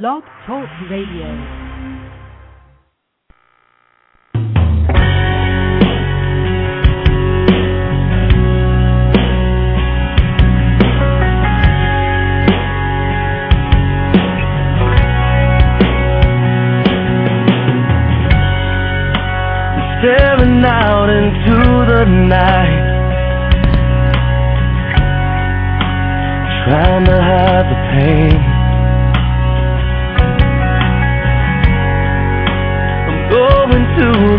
Blog 0.00 0.22
Talk 0.46 0.70
Radio. 0.88 1.28
staring 20.00 20.64
out 20.64 21.10
into 21.10 21.58
the 21.92 22.04
night, 22.06 22.88
trying 26.64 27.04
to 27.04 27.20
hide 27.20 27.66
the 27.68 27.76
pain. 27.92 28.31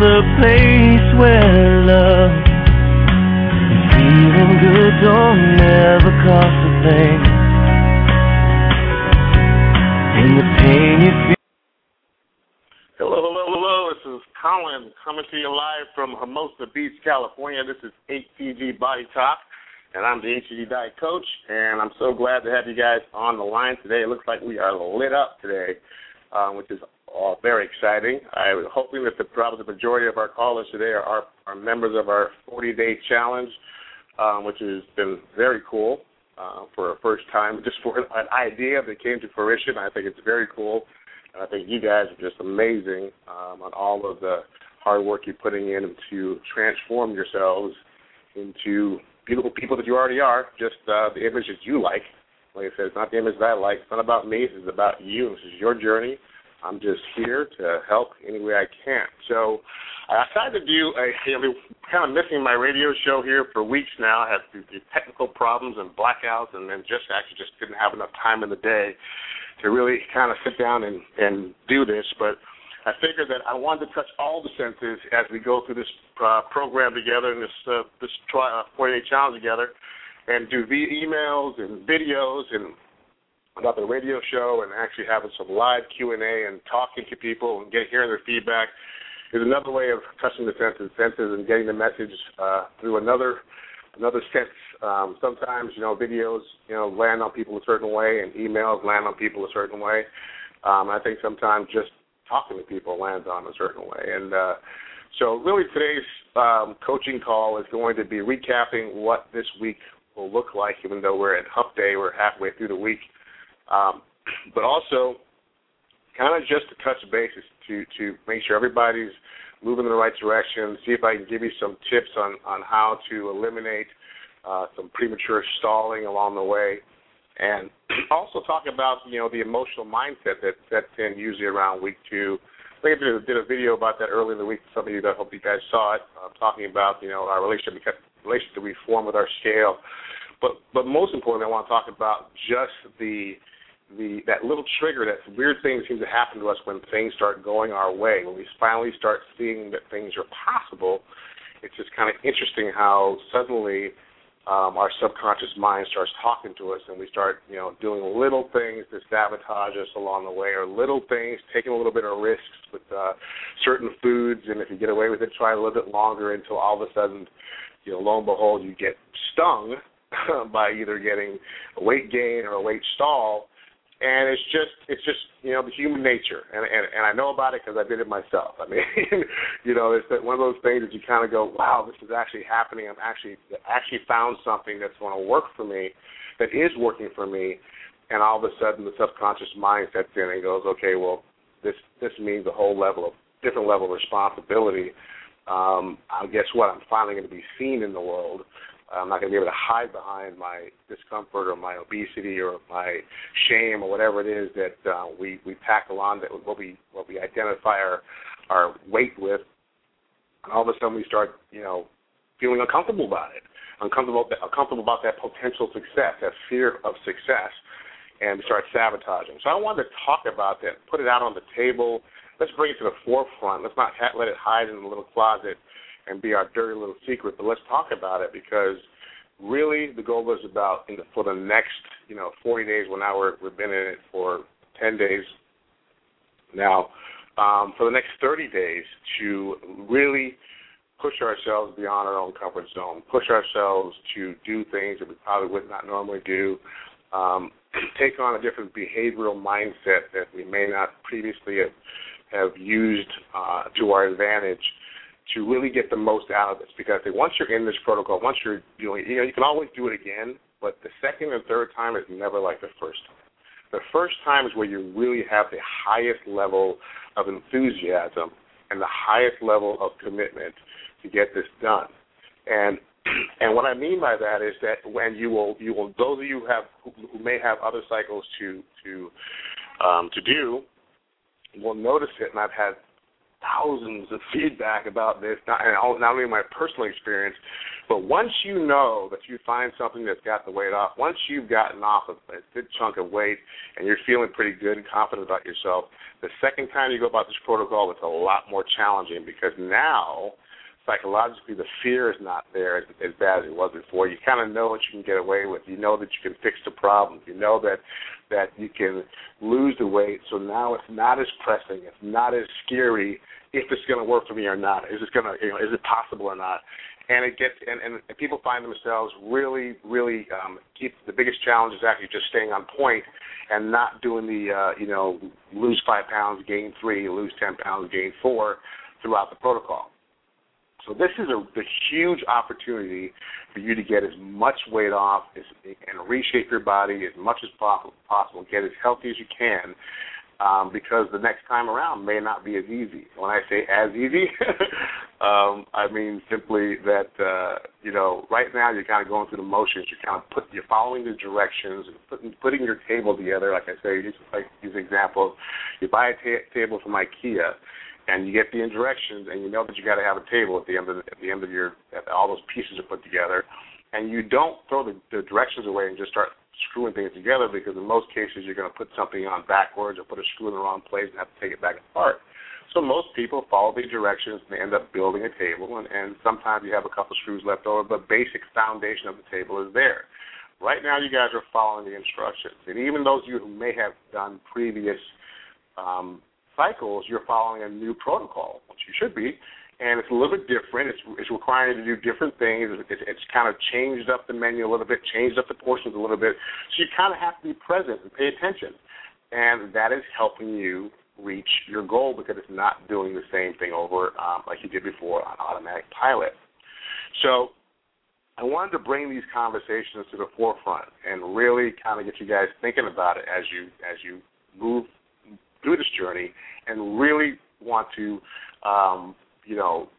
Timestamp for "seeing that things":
149.39-150.11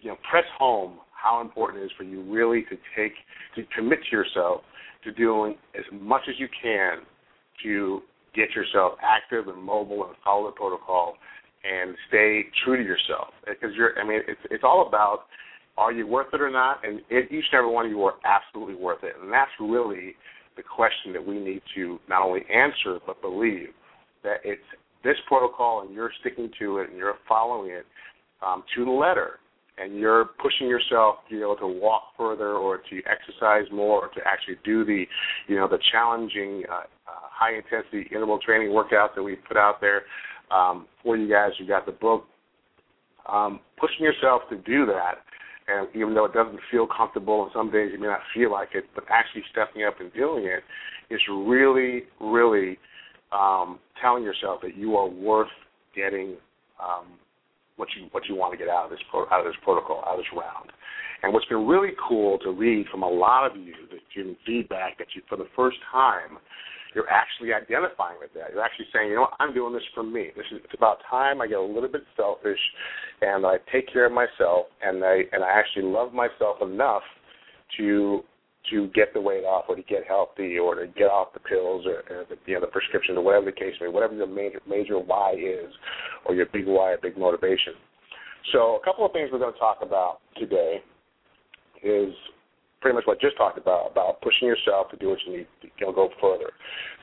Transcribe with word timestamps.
you 0.00 0.10
know, 0.10 0.16
press 0.30 0.44
home 0.58 0.98
how 1.10 1.40
important 1.40 1.82
it 1.82 1.86
is 1.86 1.92
for 1.96 2.04
you 2.04 2.22
really 2.22 2.62
to 2.62 2.76
take 2.96 3.12
to 3.56 3.62
commit 3.74 3.98
to 4.08 4.16
yourself 4.16 4.60
to 5.04 5.12
doing 5.12 5.56
as 5.76 5.84
much 5.92 6.22
as 6.28 6.34
you 6.38 6.48
can 6.62 6.98
to 7.62 8.00
get 8.34 8.50
yourself 8.50 8.92
active 9.02 9.48
and 9.48 9.62
mobile 9.62 10.04
and 10.06 10.14
follow 10.22 10.46
the 10.46 10.52
protocol 10.52 11.14
and 11.64 11.96
stay 12.08 12.44
true 12.64 12.76
to 12.76 12.82
yourself. 12.82 13.28
Because 13.46 13.70
you're 13.74 13.98
I 13.98 14.06
mean 14.06 14.20
it's 14.28 14.40
it's 14.50 14.64
all 14.64 14.86
about 14.86 15.24
are 15.78 15.92
you 15.92 16.06
worth 16.06 16.32
it 16.32 16.40
or 16.40 16.50
not? 16.50 16.80
And 16.84 17.00
each 17.10 17.44
and 17.52 17.58
every 17.58 17.70
one 17.70 17.86
of 17.86 17.90
you 17.90 18.02
are 18.04 18.14
absolutely 18.24 18.76
worth 18.76 19.02
it. 19.02 19.12
And 19.20 19.30
that's 19.32 19.50
really 19.60 20.14
the 20.56 20.62
question 20.62 21.12
that 21.12 21.24
we 21.24 21.38
need 21.38 21.62
to 21.74 21.98
not 22.08 22.22
only 22.22 22.42
answer 22.52 22.98
but 23.06 23.20
believe 23.20 23.68
that 24.26 24.40
it's 24.44 24.60
this 25.04 25.16
protocol 25.28 25.82
and 25.86 25.94
you're 25.94 26.10
sticking 26.20 26.50
to 26.58 26.78
it 26.78 26.90
and 26.90 26.98
you're 26.98 27.14
following 27.28 27.70
it 27.70 27.86
um, 28.44 28.64
to 28.74 28.84
the 28.84 28.90
letter. 28.90 29.38
And 29.78 29.98
you're 29.98 30.30
pushing 30.42 30.68
yourself 30.68 31.16
you 31.28 31.40
know 31.40 31.54
to 31.56 31.66
walk 31.66 32.04
further 32.16 32.52
or 32.54 32.78
to 32.78 33.02
exercise 33.04 33.70
more 33.70 34.06
or 34.06 34.08
to 34.08 34.20
actually 34.26 34.56
do 34.64 34.86
the 34.86 35.04
you 35.48 35.56
know 35.56 35.68
the 35.68 35.78
challenging 35.92 36.64
uh, 36.70 36.84
uh, 37.06 37.28
high 37.30 37.56
intensity 37.56 38.08
interval 38.10 38.38
training 38.38 38.70
workouts 38.70 39.14
that 39.14 39.22
we 39.22 39.36
put 39.36 39.58
out 39.58 39.82
there 39.82 40.02
um, 40.50 40.86
for 41.02 41.16
you 41.16 41.28
guys. 41.28 41.50
You 41.58 41.68
got 41.68 41.84
the 41.84 41.92
book. 41.92 42.24
Um, 43.30 43.60
pushing 43.78 44.04
yourself 44.04 44.42
to 44.50 44.56
do 44.56 44.86
that 44.86 45.16
and 45.68 45.88
even 45.96 46.14
though 46.14 46.26
it 46.26 46.32
doesn't 46.32 46.60
feel 46.70 46.86
comfortable 46.86 47.42
and 47.42 47.50
some 47.52 47.72
days 47.72 47.90
you 47.92 48.00
may 48.00 48.06
not 48.06 48.20
feel 48.32 48.52
like 48.52 48.68
it 48.72 48.84
but 48.94 49.04
actually 49.10 49.42
stepping 49.50 49.82
up 49.82 50.00
and 50.00 50.12
doing 50.14 50.44
it 50.44 50.62
is 51.12 51.20
really 51.28 52.04
really 52.20 52.78
um, 53.32 53.78
telling 54.00 54.22
yourself 54.22 54.60
that 54.62 54.76
you 54.76 54.96
are 54.96 55.08
worth 55.08 55.52
getting 55.94 56.36
um, 56.82 57.06
what 57.76 57.88
you 57.96 58.08
what 58.12 58.24
you 58.28 58.34
want 58.34 58.52
to 58.52 58.58
get 58.58 58.68
out 58.68 58.84
of 58.84 58.90
this 58.90 59.00
pro, 59.10 59.22
out 59.30 59.40
of 59.40 59.46
this 59.46 59.56
protocol, 59.62 60.02
out 60.06 60.14
of 60.14 60.18
this 60.18 60.32
round. 60.32 60.70
And 61.22 61.32
what's 61.32 61.46
been 61.46 61.66
really 61.66 61.92
cool 62.08 62.38
to 62.40 62.50
read 62.50 62.86
from 62.90 63.02
a 63.02 63.08
lot 63.08 63.50
of 63.50 63.56
you 63.56 63.74
that 63.90 64.00
giving 64.14 64.36
feedback 64.46 64.98
that 64.98 65.08
you 65.14 65.22
for 65.28 65.36
the 65.36 65.48
first 65.56 65.78
time 65.90 66.38
you're 66.96 67.10
actually 67.10 67.52
identifying 67.52 68.16
with 68.18 68.32
that. 68.32 68.52
You're 68.54 68.64
actually 68.64 68.86
saying, 68.90 69.10
you 69.10 69.16
know, 69.16 69.28
what, 69.28 69.34
I'm 69.38 69.52
doing 69.52 69.74
this 69.74 69.82
for 69.94 70.02
me. 70.02 70.30
This 70.34 70.46
is 70.50 70.60
it's 70.64 70.72
about 70.74 70.96
time 71.08 71.42
I 71.42 71.46
get 71.46 71.58
a 71.58 71.62
little 71.62 71.90
bit 71.90 72.02
selfish 72.16 72.58
and 73.20 73.44
I 73.44 73.56
take 73.70 73.92
care 73.92 74.06
of 74.06 74.12
myself 74.12 74.66
and 74.82 75.04
I 75.04 75.24
and 75.30 75.44
I 75.44 75.50
actually 75.50 75.84
love 75.84 76.14
myself 76.14 76.56
enough 76.62 77.02
to 77.76 78.20
to 78.70 78.88
get 78.88 79.12
the 79.14 79.20
weight 79.20 79.44
off 79.44 79.64
or 79.68 79.76
to 79.76 79.82
get 79.82 80.06
healthy 80.06 80.58
or 80.58 80.74
to 80.74 80.86
get 80.88 81.06
off 81.06 81.32
the 81.32 81.40
pills 81.40 81.86
or, 81.86 82.02
or 82.10 82.24
the, 82.28 82.36
you 82.46 82.54
know 82.54 82.60
the 82.60 82.66
prescription 82.66 83.16
or 83.16 83.22
whatever 83.22 83.46
the 83.46 83.52
case 83.52 83.74
may 83.80 83.86
be, 83.86 83.92
whatever 83.92 84.14
your 84.14 84.26
major 84.26 84.60
major 84.68 84.98
why 84.98 85.32
is 85.32 85.72
or 86.24 86.34
your 86.34 86.46
big 86.52 86.66
why 86.66 86.92
or 86.92 86.98
big 86.98 87.16
motivation. 87.16 87.74
So 88.52 88.78
a 88.80 88.84
couple 88.84 89.04
of 89.04 89.12
things 89.12 89.30
we're 89.32 89.38
going 89.38 89.52
to 89.52 89.58
talk 89.58 89.78
about 89.82 90.18
today 90.36 90.82
is 91.82 92.12
pretty 92.80 92.94
much 92.94 93.06
what 93.06 93.18
I 93.18 93.20
just 93.20 93.36
talked 93.36 93.58
about 93.58 93.90
about 93.90 94.20
pushing 94.20 94.46
yourself 94.46 94.90
to 94.90 94.96
do 94.96 95.08
what 95.08 95.18
you 95.26 95.38
need 95.38 95.46
to 95.62 95.68
you 95.78 95.86
know, 95.86 95.92
go 95.92 96.08
further. 96.20 96.50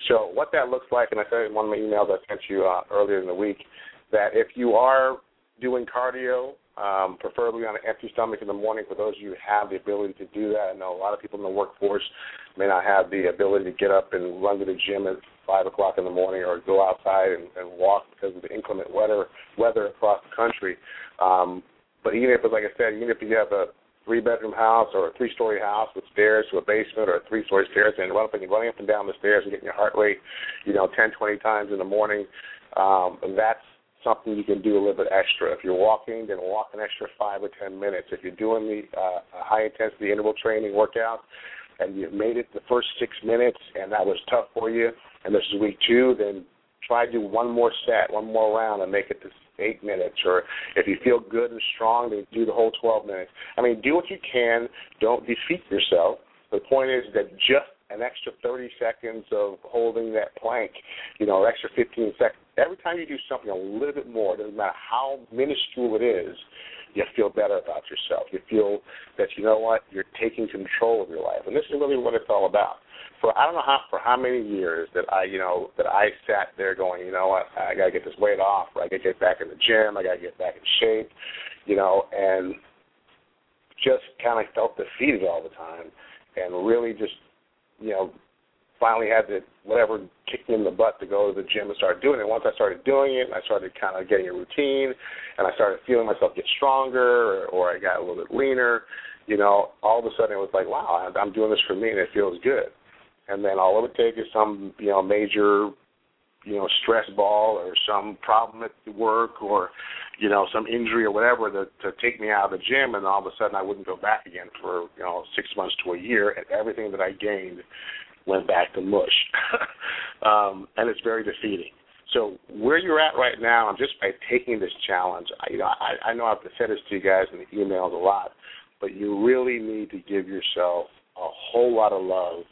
So 0.07 0.29
what 0.33 0.49
that 0.53 0.69
looks 0.69 0.87
like, 0.91 1.09
and 1.11 1.19
I 1.19 1.23
said 1.29 1.47
in 1.47 1.53
one 1.53 1.65
of 1.65 1.71
my 1.71 1.77
emails 1.77 2.07
I 2.09 2.17
sent 2.27 2.41
you 2.49 2.65
uh, 2.65 2.81
earlier 2.91 3.19
in 3.19 3.27
the 3.27 3.35
week 3.35 3.57
that 4.11 4.29
if 4.33 4.55
you 4.55 4.73
are 4.73 5.17
doing 5.61 5.85
cardio 5.85 6.53
um, 6.77 7.17
preferably 7.19 7.65
on 7.65 7.75
an 7.75 7.81
empty 7.87 8.09
stomach 8.13 8.39
in 8.41 8.47
the 8.47 8.53
morning 8.53 8.85
for 8.87 8.95
those 8.95 9.15
of 9.15 9.21
you 9.21 9.29
who 9.29 9.35
have 9.45 9.69
the 9.69 9.75
ability 9.75 10.13
to 10.13 10.25
do 10.33 10.49
that. 10.49 10.73
I 10.73 10.77
know 10.77 10.95
a 10.95 10.97
lot 10.97 11.13
of 11.13 11.21
people 11.21 11.37
in 11.39 11.43
the 11.43 11.49
workforce 11.49 12.03
may 12.57 12.67
not 12.67 12.83
have 12.83 13.11
the 13.11 13.29
ability 13.29 13.65
to 13.65 13.71
get 13.71 13.91
up 13.91 14.13
and 14.13 14.41
run 14.41 14.59
to 14.59 14.65
the 14.65 14.77
gym 14.87 15.05
at 15.07 15.17
five 15.45 15.67
o'clock 15.67 15.95
in 15.97 16.03
the 16.03 16.09
morning 16.09 16.43
or 16.43 16.59
go 16.65 16.87
outside 16.87 17.31
and, 17.33 17.43
and 17.57 17.77
walk 17.77 18.03
because 18.13 18.35
of 18.35 18.41
the 18.41 18.53
inclement 18.53 18.93
weather 18.93 19.27
weather 19.57 19.87
across 19.87 20.21
the 20.29 20.35
country. 20.35 20.77
Um, 21.21 21.61
but 22.03 22.15
even 22.15 22.31
if, 22.31 22.41
like 22.51 22.63
I 22.63 22.75
said, 22.77 22.95
even 22.95 23.09
if 23.09 23.17
you 23.21 23.35
have 23.37 23.51
a 23.51 23.67
three 24.05 24.19
bedroom 24.19 24.51
house 24.51 24.89
or 24.93 25.09
a 25.09 25.13
three 25.17 25.31
story 25.33 25.59
house 25.59 25.89
with 25.95 26.03
stairs 26.11 26.45
to 26.51 26.57
a 26.57 26.61
basement 26.61 27.07
or 27.07 27.17
a 27.17 27.29
three 27.29 27.45
story 27.45 27.65
stairs 27.71 27.93
and 27.97 28.11
run 28.11 28.25
up 28.25 28.33
and 28.33 28.49
running 28.49 28.69
up 28.69 28.79
and 28.79 28.87
down 28.87 29.07
the 29.07 29.13
stairs 29.19 29.43
and 29.43 29.51
getting 29.51 29.65
your 29.65 29.75
heart 29.75 29.93
rate, 29.95 30.17
you 30.65 30.73
know, 30.73 30.89
ten, 30.95 31.11
twenty 31.17 31.37
times 31.37 31.71
in 31.71 31.77
the 31.77 31.85
morning, 31.85 32.25
um, 32.77 33.17
that's 33.37 33.63
something 34.03 34.35
you 34.35 34.43
can 34.43 34.61
do 34.61 34.73
a 34.73 34.79
little 34.79 34.95
bit 34.95 35.07
extra. 35.11 35.51
If 35.51 35.59
you're 35.63 35.77
walking, 35.77 36.27
then 36.27 36.37
walk 36.39 36.69
an 36.73 36.79
extra 36.79 37.07
five 37.17 37.43
or 37.43 37.49
ten 37.61 37.79
minutes. 37.79 38.07
If 38.11 38.23
you're 38.23 38.35
doing 38.35 38.67
the 38.67 38.99
uh, 38.99 39.19
high 39.31 39.65
intensity 39.65 40.11
interval 40.11 40.33
training 40.41 40.75
workout, 40.75 41.21
and 41.79 41.97
you've 41.97 42.13
made 42.13 42.37
it 42.37 42.47
the 42.53 42.61
first 42.69 42.87
six 42.99 43.11
minutes 43.25 43.57
and 43.79 43.91
that 43.91 44.05
was 44.05 44.17
tough 44.29 44.45
for 44.53 44.69
you, 44.69 44.89
and 45.25 45.33
this 45.33 45.41
is 45.53 45.59
week 45.59 45.77
two, 45.87 46.15
then 46.17 46.45
try 46.87 47.05
to 47.05 47.11
do 47.11 47.21
one 47.21 47.49
more 47.49 47.71
set, 47.85 48.13
one 48.13 48.25
more 48.25 48.57
round, 48.57 48.81
and 48.81 48.91
make 48.91 49.09
it 49.09 49.21
to 49.21 49.29
eight 49.59 49.83
minutes. 49.83 50.15
Or 50.25 50.43
if 50.75 50.87
you 50.87 50.97
feel 51.03 51.19
good 51.19 51.51
and 51.51 51.61
strong, 51.75 52.09
then 52.09 52.25
do 52.33 52.45
the 52.45 52.51
whole 52.51 52.71
12 52.81 53.05
minutes. 53.05 53.31
I 53.57 53.61
mean, 53.61 53.81
do 53.81 53.95
what 53.95 54.09
you 54.09 54.17
can. 54.31 54.67
Don't 54.99 55.21
defeat 55.21 55.63
yourself. 55.69 56.19
The 56.51 56.59
point 56.59 56.89
is 56.89 57.03
that 57.13 57.31
just 57.37 57.71
an 57.89 58.01
extra 58.01 58.31
30 58.41 58.69
seconds 58.79 59.25
of 59.31 59.55
holding 59.63 60.13
that 60.13 60.35
plank, 60.41 60.71
you 61.19 61.25
know, 61.25 61.43
an 61.43 61.49
extra 61.51 61.69
15 61.75 62.13
seconds. 62.17 62.42
Every 62.57 62.77
time 62.77 62.97
you 62.97 63.07
do 63.07 63.17
something 63.27 63.49
a 63.49 63.55
little 63.55 63.93
bit 63.93 64.09
more, 64.09 64.37
doesn't 64.37 64.55
matter 64.55 64.73
how 64.89 65.19
minuscule 65.31 65.95
it 65.95 66.03
is, 66.03 66.37
you 66.93 67.03
feel 67.15 67.29
better 67.29 67.57
about 67.57 67.83
yourself. 67.89 68.27
You 68.31 68.39
feel 68.49 68.79
that 69.17 69.29
you 69.35 69.43
know 69.43 69.57
what 69.57 69.81
you're 69.91 70.05
taking 70.21 70.47
control 70.47 71.01
of 71.01 71.09
your 71.09 71.23
life, 71.23 71.41
and 71.47 71.55
this 71.55 71.63
is 71.69 71.75
really 71.79 71.97
what 71.97 72.13
it's 72.13 72.29
all 72.29 72.45
about. 72.45 72.77
For 73.21 73.37
I 73.37 73.45
don't 73.45 73.55
know 73.55 73.63
how 73.65 73.79
for 73.89 73.99
how 73.99 74.17
many 74.17 74.41
years 74.41 74.89
that 74.93 75.05
I 75.11 75.23
you 75.23 75.39
know 75.39 75.71
that 75.77 75.87
I 75.87 76.09
sat 76.27 76.49
there 76.57 76.75
going, 76.75 77.05
you 77.05 77.11
know 77.11 77.27
what, 77.27 77.47
I 77.57 77.73
got 77.73 77.85
to 77.85 77.91
get 77.91 78.05
this 78.05 78.13
weight 78.19 78.39
off, 78.39 78.67
or 78.75 78.83
I 78.83 78.87
got 78.87 78.97
to 78.97 79.03
get 79.03 79.19
back 79.19 79.37
in 79.41 79.47
the 79.47 79.55
gym, 79.55 79.97
I 79.97 80.03
got 80.03 80.15
to 80.15 80.21
get 80.21 80.37
back 80.37 80.55
in 80.55 80.61
shape, 80.79 81.09
you 81.65 81.75
know, 81.75 82.03
and 82.11 82.53
just 83.83 84.03
kind 84.23 84.39
of 84.39 84.53
felt 84.53 84.77
defeated 84.77 85.23
all 85.23 85.41
the 85.41 85.55
time, 85.55 85.91
and 86.37 86.67
really 86.67 86.93
just 86.93 87.13
you 87.79 87.89
know 87.89 88.11
finally 88.83 89.07
had 89.07 89.31
to 89.31 89.39
whatever 89.63 89.99
kick 90.29 90.43
me 90.49 90.55
in 90.55 90.63
the 90.65 90.71
butt 90.71 90.99
to 90.99 91.05
go 91.05 91.31
to 91.31 91.33
the 91.33 91.47
gym 91.47 91.67
and 91.71 91.77
start 91.77 92.01
doing 92.01 92.19
it. 92.19 92.27
Once 92.27 92.43
I 92.45 92.53
started 92.55 92.83
doing 92.83 93.15
it, 93.15 93.27
I 93.33 93.39
started 93.45 93.71
kind 93.79 93.95
of 93.95 94.09
getting 94.09 94.27
a 94.27 94.33
routine, 94.33 94.91
and 95.37 95.47
I 95.47 95.55
started 95.55 95.79
feeling 95.87 96.05
myself 96.05 96.35
get 96.35 96.43
stronger, 96.57 96.99
or, 96.99 97.45
or 97.47 97.71
I 97.71 97.79
got 97.79 97.99
a 97.99 98.03
little 98.03 98.21
bit 98.21 98.35
leaner. 98.35 98.81
You 99.25 99.37
know, 99.37 99.69
all 99.81 99.99
of 99.99 100.05
a 100.05 100.09
sudden 100.19 100.35
it 100.35 100.39
was 100.39 100.51
like, 100.53 100.67
wow, 100.67 101.09
I'm 101.15 101.31
doing 101.31 101.49
this 101.49 101.63
for 101.65 101.75
me, 101.75 101.91
and 101.91 101.99
it 101.99 102.09
feels 102.13 102.37
good. 102.43 102.75
And 103.29 103.39
then 103.45 103.57
all 103.57 103.77
it 103.77 103.83
would 103.83 103.95
take 103.95 104.17
is 104.17 104.27
some, 104.33 104.73
you 104.77 104.89
know, 104.89 105.01
major, 105.01 105.69
you 106.43 106.57
know, 106.57 106.67
stress 106.81 107.05
ball 107.15 107.55
or 107.55 107.71
some 107.87 108.17
problem 108.21 108.63
at 108.63 108.95
work 108.95 109.41
or, 109.41 109.69
you 110.19 110.27
know, 110.27 110.45
some 110.53 110.67
injury 110.67 111.05
or 111.05 111.11
whatever 111.11 111.49
to, 111.49 111.65
to 111.81 111.95
take 112.01 112.19
me 112.19 112.31
out 112.31 112.51
of 112.51 112.59
the 112.59 112.65
gym, 112.67 112.95
and 112.95 113.05
all 113.05 113.19
of 113.19 113.27
a 113.27 113.31
sudden 113.39 113.55
I 113.55 113.61
wouldn't 113.61 113.87
go 113.87 113.95
back 113.95 114.25
again 114.25 114.47
for, 114.61 114.89
you 114.97 115.03
know, 115.03 115.23
six 115.37 115.47
months 115.55 115.73
to 115.85 115.93
a 115.93 115.97
year, 115.97 116.31
and 116.31 116.45
everything 116.51 116.91
that 116.91 116.99
I 116.99 117.11
gained 117.11 117.59
went 118.25 118.47
back 118.47 118.73
to 118.73 118.81
mush. 118.81 119.09
um, 120.25 120.67
and 120.77 120.89
it's 120.89 121.01
very 121.03 121.23
defeating. 121.23 121.71
So 122.13 122.37
where 122.49 122.77
you're 122.77 122.99
at 122.99 123.15
right 123.15 123.41
now, 123.41 123.67
I'm 123.67 123.77
just 123.77 123.93
by 123.99 124.11
taking 124.29 124.59
this 124.59 124.71
challenge. 124.85 125.27
I, 125.41 125.51
you 125.51 125.57
know, 125.57 125.65
I, 125.65 126.09
I 126.09 126.13
know 126.13 126.25
I've 126.25 126.37
said 126.57 126.69
this 126.69 126.79
to 126.89 126.95
you 126.95 127.01
guys 127.01 127.25
in 127.33 127.39
the 127.39 127.57
emails 127.57 127.91
a 127.91 127.95
lot, 127.95 128.31
but 128.79 128.93
you 128.93 129.25
really 129.25 129.59
need 129.59 129.89
to 129.91 129.97
give 129.97 130.27
yourself 130.27 130.87
a 131.17 131.27
whole 131.51 131.75
lot 131.75 131.91
of 131.91 132.03
love 132.03 132.43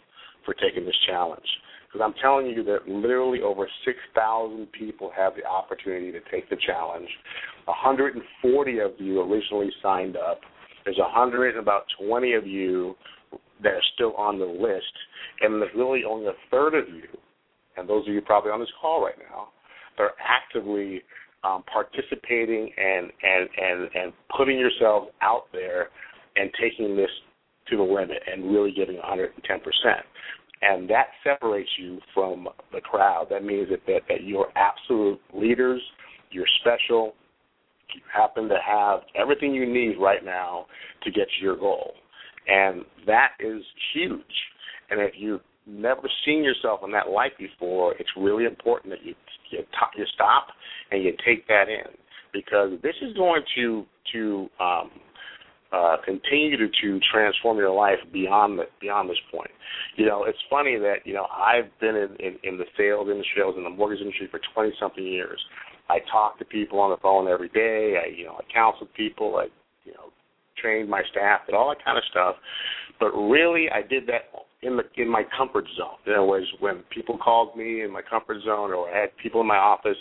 for 0.45 0.53
taking 0.55 0.85
this 0.85 0.95
challenge. 1.07 1.45
Because 1.87 2.05
I'm 2.05 2.19
telling 2.21 2.47
you 2.47 2.63
that 2.63 2.87
literally 2.87 3.41
over 3.41 3.67
6,000 3.85 4.71
people 4.71 5.11
have 5.15 5.33
the 5.35 5.45
opportunity 5.45 6.11
to 6.11 6.19
take 6.31 6.49
the 6.49 6.55
challenge. 6.65 7.09
140 7.65 8.79
of 8.79 8.91
you 8.97 9.21
originally 9.21 9.69
signed 9.83 10.15
up. 10.15 10.39
There's 10.85 10.97
100 10.97 11.49
and 11.49 11.59
about 11.59 11.83
20 11.99 12.33
of 12.33 12.47
you 12.47 12.95
that 13.63 13.73
are 13.73 13.83
still 13.93 14.13
on 14.15 14.39
the 14.39 14.45
list, 14.45 14.93
and 15.41 15.61
there's 15.61 15.73
really 15.75 16.03
only 16.03 16.27
a 16.27 16.33
third 16.49 16.75
of 16.75 16.87
you, 16.89 17.03
and 17.77 17.87
those 17.87 18.07
of 18.07 18.13
you 18.13 18.21
probably 18.21 18.51
on 18.51 18.59
this 18.59 18.69
call 18.81 19.03
right 19.03 19.17
now, 19.29 19.49
that 19.97 20.03
are 20.03 20.13
actively 20.19 21.01
um, 21.43 21.63
participating 21.71 22.71
and, 22.77 23.11
and 23.23 23.49
and 23.57 23.89
and 23.95 24.13
putting 24.37 24.59
yourselves 24.59 25.09
out 25.21 25.45
there 25.51 25.89
and 26.35 26.51
taking 26.61 26.95
this 26.95 27.09
to 27.69 27.77
the 27.77 27.83
limit 27.83 28.17
and 28.31 28.51
really 28.51 28.71
giving 28.71 28.97
110 28.97 29.59
percent. 29.59 30.05
And 30.61 30.87
that 30.91 31.07
separates 31.23 31.69
you 31.79 31.99
from 32.13 32.47
the 32.71 32.81
crowd. 32.81 33.27
That 33.31 33.43
means 33.43 33.69
that, 33.71 33.79
that, 33.87 34.01
that 34.07 34.23
you're 34.23 34.49
absolute 34.55 35.19
leaders, 35.33 35.81
you're 36.29 36.45
special, 36.61 37.15
you 37.95 38.01
happen 38.13 38.47
to 38.47 38.57
have 38.63 39.01
everything 39.15 39.53
you 39.53 39.65
need 39.65 39.95
right 39.99 40.23
now 40.23 40.67
to 41.03 41.11
get 41.11 41.27
to 41.37 41.43
your 41.43 41.57
goal. 41.57 41.93
And 42.47 42.83
that 43.05 43.31
is 43.39 43.63
huge. 43.93 44.21
And 44.89 44.99
if 44.99 45.13
you've 45.17 45.41
never 45.65 46.09
seen 46.25 46.43
yourself 46.43 46.81
in 46.83 46.91
that 46.91 47.09
light 47.09 47.37
before, 47.37 47.93
it's 47.99 48.09
really 48.17 48.45
important 48.45 48.91
that 48.93 49.05
you 49.05 49.15
you, 49.51 49.59
t- 49.59 49.99
you 49.99 50.05
stop 50.13 50.47
and 50.91 51.03
you 51.03 51.11
take 51.25 51.45
that 51.47 51.67
in 51.67 51.91
because 52.33 52.71
this 52.81 52.95
is 53.01 53.13
going 53.15 53.41
to 53.55 53.85
to 54.13 54.49
um, 54.59 54.91
uh, 55.71 55.95
continue 56.03 56.57
to, 56.57 56.67
to 56.81 56.99
transform 57.11 57.57
your 57.57 57.71
life 57.71 57.99
beyond 58.11 58.59
the, 58.59 58.63
beyond 58.81 59.09
this 59.09 59.17
point. 59.31 59.51
You 59.95 60.05
know, 60.05 60.25
it's 60.25 60.37
funny 60.49 60.77
that 60.77 61.05
you 61.05 61.13
know 61.13 61.27
I've 61.31 61.71
been 61.79 61.95
in, 61.95 62.15
in, 62.19 62.35
in 62.43 62.57
the 62.57 62.65
sales 62.77 63.07
industry, 63.09 63.41
I 63.41 63.45
was 63.45 63.55
in 63.57 63.63
the 63.63 63.69
mortgage 63.69 64.01
industry 64.01 64.27
for 64.29 64.39
twenty 64.53 64.73
something 64.79 65.05
years. 65.05 65.39
I 65.89 65.99
talk 66.11 66.39
to 66.39 66.45
people 66.45 66.79
on 66.79 66.91
the 66.91 66.97
phone 66.97 67.27
every 67.27 67.49
day. 67.49 67.99
I 68.03 68.15
you 68.15 68.25
know 68.25 68.39
I 68.39 68.53
counsel 68.53 68.87
people. 68.95 69.37
I 69.37 69.47
you 69.85 69.93
know 69.93 70.11
trained 70.61 70.89
my 70.89 71.01
staff, 71.11 71.41
and 71.47 71.55
all 71.55 71.69
that 71.69 71.83
kind 71.83 71.97
of 71.97 72.03
stuff. 72.11 72.35
But 72.99 73.11
really, 73.13 73.67
I 73.69 73.81
did 73.81 74.07
that 74.07 74.29
in 74.61 74.77
the 74.77 74.83
in 75.01 75.09
my 75.09 75.23
comfort 75.35 75.65
zone. 75.77 75.97
Other 76.07 76.25
words, 76.25 76.45
when 76.59 76.83
people 76.89 77.17
called 77.17 77.55
me 77.55 77.81
in 77.81 77.91
my 77.91 78.01
comfort 78.01 78.37
zone, 78.43 78.71
or 78.71 78.89
I 78.89 79.01
had 79.01 79.17
people 79.21 79.41
in 79.41 79.47
my 79.47 79.57
office, 79.57 79.97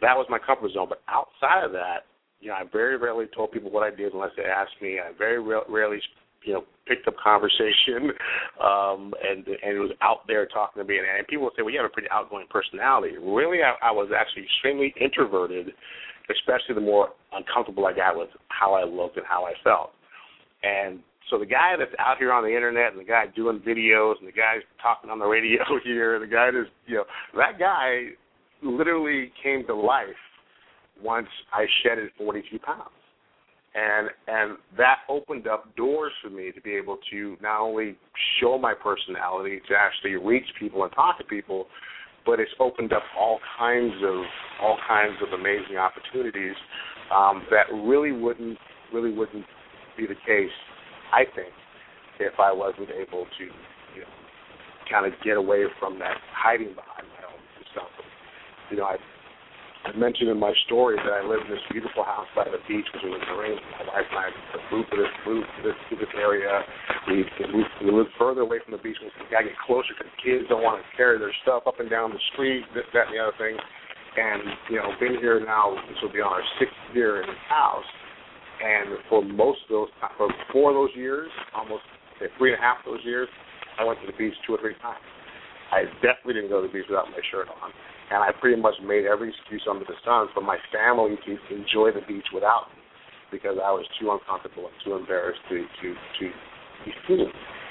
that 0.00 0.16
was 0.16 0.26
my 0.28 0.38
comfort 0.38 0.72
zone. 0.72 0.88
But 0.88 1.02
outside 1.08 1.64
of 1.64 1.72
that, 1.72 2.06
you 2.40 2.48
know, 2.48 2.54
I 2.54 2.64
very 2.70 2.96
rarely 2.96 3.26
told 3.34 3.52
people 3.52 3.70
what 3.70 3.82
I 3.82 3.94
did 3.94 4.12
unless 4.12 4.30
they 4.36 4.44
asked 4.44 4.80
me. 4.82 4.98
I 4.98 5.16
very 5.16 5.40
rarely, 5.40 6.00
you 6.44 6.54
know, 6.54 6.64
picked 6.86 7.06
up 7.08 7.14
conversation, 7.22 8.10
um, 8.62 9.14
and 9.22 9.46
and 9.46 9.78
was 9.80 9.92
out 10.02 10.26
there 10.26 10.46
talking 10.46 10.82
to 10.82 10.88
me. 10.88 10.98
And, 10.98 11.06
and 11.06 11.26
people 11.28 11.44
would 11.44 11.54
say, 11.56 11.62
"Well, 11.62 11.72
you 11.72 11.78
have 11.80 11.90
a 11.90 11.94
pretty 11.94 12.10
outgoing 12.10 12.46
personality." 12.50 13.16
Really, 13.18 13.58
I, 13.62 13.74
I 13.88 13.92
was 13.92 14.10
actually 14.16 14.44
extremely 14.44 14.94
introverted 15.00 15.72
especially 16.30 16.74
the 16.74 16.80
more 16.80 17.10
uncomfortable 17.32 17.86
I 17.86 17.92
got 17.92 18.16
with 18.16 18.30
how 18.48 18.74
I 18.74 18.84
looked 18.84 19.16
and 19.16 19.26
how 19.26 19.44
I 19.44 19.52
felt. 19.62 19.92
And 20.62 21.00
so 21.30 21.38
the 21.38 21.46
guy 21.46 21.74
that's 21.78 21.92
out 21.98 22.18
here 22.18 22.32
on 22.32 22.44
the 22.44 22.54
internet 22.54 22.92
and 22.92 23.00
the 23.00 23.04
guy 23.04 23.24
doing 23.34 23.60
videos 23.60 24.14
and 24.18 24.28
the 24.28 24.32
guy 24.32 24.58
talking 24.82 25.10
on 25.10 25.18
the 25.18 25.26
radio 25.26 25.62
here, 25.84 26.18
the 26.18 26.26
guy 26.26 26.50
that's 26.52 26.70
you 26.86 26.96
know 26.96 27.04
that 27.36 27.58
guy 27.58 28.08
literally 28.62 29.32
came 29.42 29.66
to 29.66 29.74
life 29.74 30.06
once 31.02 31.28
I 31.52 31.66
shedded 31.82 32.10
42 32.16 32.58
pounds. 32.60 32.90
And 33.74 34.08
and 34.26 34.56
that 34.78 35.00
opened 35.08 35.46
up 35.46 35.74
doors 35.76 36.12
for 36.22 36.30
me 36.30 36.50
to 36.52 36.60
be 36.62 36.74
able 36.74 36.98
to 37.10 37.36
not 37.42 37.60
only 37.60 37.96
show 38.40 38.56
my 38.56 38.72
personality, 38.72 39.60
to 39.68 39.74
actually 39.76 40.14
reach 40.14 40.46
people 40.58 40.84
and 40.84 40.92
talk 40.92 41.18
to 41.18 41.24
people, 41.24 41.66
but 42.26 42.40
it's 42.40 42.50
opened 42.60 42.92
up 42.92 43.02
all 43.18 43.38
kinds 43.58 43.94
of 44.04 44.24
all 44.60 44.78
kinds 44.86 45.16
of 45.22 45.38
amazing 45.38 45.76
opportunities 45.76 46.54
um, 47.14 47.44
that 47.50 47.66
really 47.72 48.12
wouldn't 48.12 48.58
really 48.92 49.12
wouldn't 49.12 49.46
be 49.96 50.06
the 50.06 50.14
case, 50.26 50.52
I 51.12 51.24
think, 51.34 51.52
if 52.20 52.38
I 52.38 52.52
wasn't 52.52 52.90
able 52.90 53.24
to, 53.24 53.44
you 53.44 54.02
know, 54.02 54.14
kind 54.90 55.06
of 55.06 55.12
get 55.24 55.36
away 55.36 55.64
from 55.80 55.98
that 55.98 56.16
hiding 56.32 56.74
behind 56.74 57.08
my 57.16 57.26
own 57.26 57.40
stuff. 57.72 57.88
You 58.70 58.78
know, 58.78 58.84
I 58.84 58.96
I 59.86 59.94
mentioned 59.94 60.26
in 60.34 60.40
my 60.42 60.50
story 60.66 60.98
that 60.98 61.14
I 61.14 61.22
live 61.22 61.46
in 61.46 61.50
this 61.54 61.62
beautiful 61.70 62.02
house 62.02 62.26
by 62.34 62.42
the 62.42 62.58
beach, 62.66 62.90
which 62.90 63.06
was 63.06 63.22
arranged. 63.38 63.62
My 63.78 63.86
wife 63.86 64.10
and 64.10 64.18
I 64.18 64.28
moved 64.74 64.90
to 64.90 64.98
this 64.98 65.14
moved 65.22 65.46
to 65.46 65.60
this, 65.62 65.78
to 65.78 65.94
this 65.94 66.10
area. 66.18 66.50
We 67.06 67.22
moved, 67.54 67.70
we 67.86 67.90
lived 67.94 68.10
further 68.18 68.42
away 68.42 68.58
from 68.66 68.74
the 68.74 68.82
beach. 68.82 68.98
We 68.98 69.14
got 69.30 69.46
to 69.46 69.54
get 69.54 69.58
closer 69.62 69.94
because 69.94 70.10
kids 70.18 70.50
don't 70.50 70.66
want 70.66 70.82
to 70.82 70.86
carry 70.98 71.22
their 71.22 71.30
stuff 71.46 71.70
up 71.70 71.78
and 71.78 71.86
down 71.86 72.10
the 72.10 72.18
street, 72.34 72.66
this, 72.74 72.82
that, 72.98 73.06
and 73.06 73.14
the 73.14 73.22
other 73.22 73.38
thing. 73.38 73.54
And 74.18 74.42
you 74.74 74.82
know, 74.82 74.90
been 74.98 75.22
here 75.22 75.38
now. 75.38 75.78
This 75.86 76.02
will 76.02 76.10
be 76.10 76.18
on 76.18 76.34
our 76.34 76.46
sixth 76.58 76.74
year 76.90 77.22
in 77.22 77.30
this 77.30 77.46
house. 77.46 77.86
And 78.58 78.98
for 79.06 79.22
most 79.22 79.62
of 79.70 79.86
those, 79.86 79.90
for 80.18 80.26
four 80.50 80.74
of 80.74 80.82
those 80.82 80.94
years, 80.98 81.30
almost 81.54 81.86
say 82.18 82.26
three 82.42 82.50
and 82.50 82.58
a 82.58 82.62
half 82.64 82.82
of 82.82 82.90
those 82.90 83.06
years, 83.06 83.30
I 83.78 83.86
went 83.86 84.02
to 84.02 84.10
the 84.10 84.18
beach 84.18 84.34
two 84.42 84.58
or 84.58 84.58
three 84.58 84.74
times. 84.82 85.04
I 85.70 85.86
definitely 86.02 86.42
didn't 86.42 86.50
go 86.50 86.58
to 86.58 86.66
the 86.66 86.74
beach 86.74 86.90
without 86.90 87.06
my 87.06 87.22
shirt 87.30 87.46
on 87.46 87.70
and 88.10 88.22
I 88.22 88.30
pretty 88.38 88.60
much 88.60 88.74
made 88.84 89.04
every 89.04 89.34
excuse 89.34 89.66
under 89.68 89.84
the 89.84 89.98
sun 90.04 90.28
for 90.34 90.40
my 90.40 90.58
family 90.70 91.18
to 91.26 91.32
enjoy 91.50 91.90
the 91.90 92.06
beach 92.06 92.26
without 92.32 92.70
me 92.70 92.82
because 93.30 93.58
I 93.58 93.74
was 93.74 93.86
too 93.98 94.10
uncomfortable 94.14 94.70
and 94.70 94.76
too 94.84 94.94
embarrassed 94.94 95.42
to 95.50 95.66
to 95.66 95.88
to 95.90 96.24
be 96.86 96.92
seen. 97.08 97.26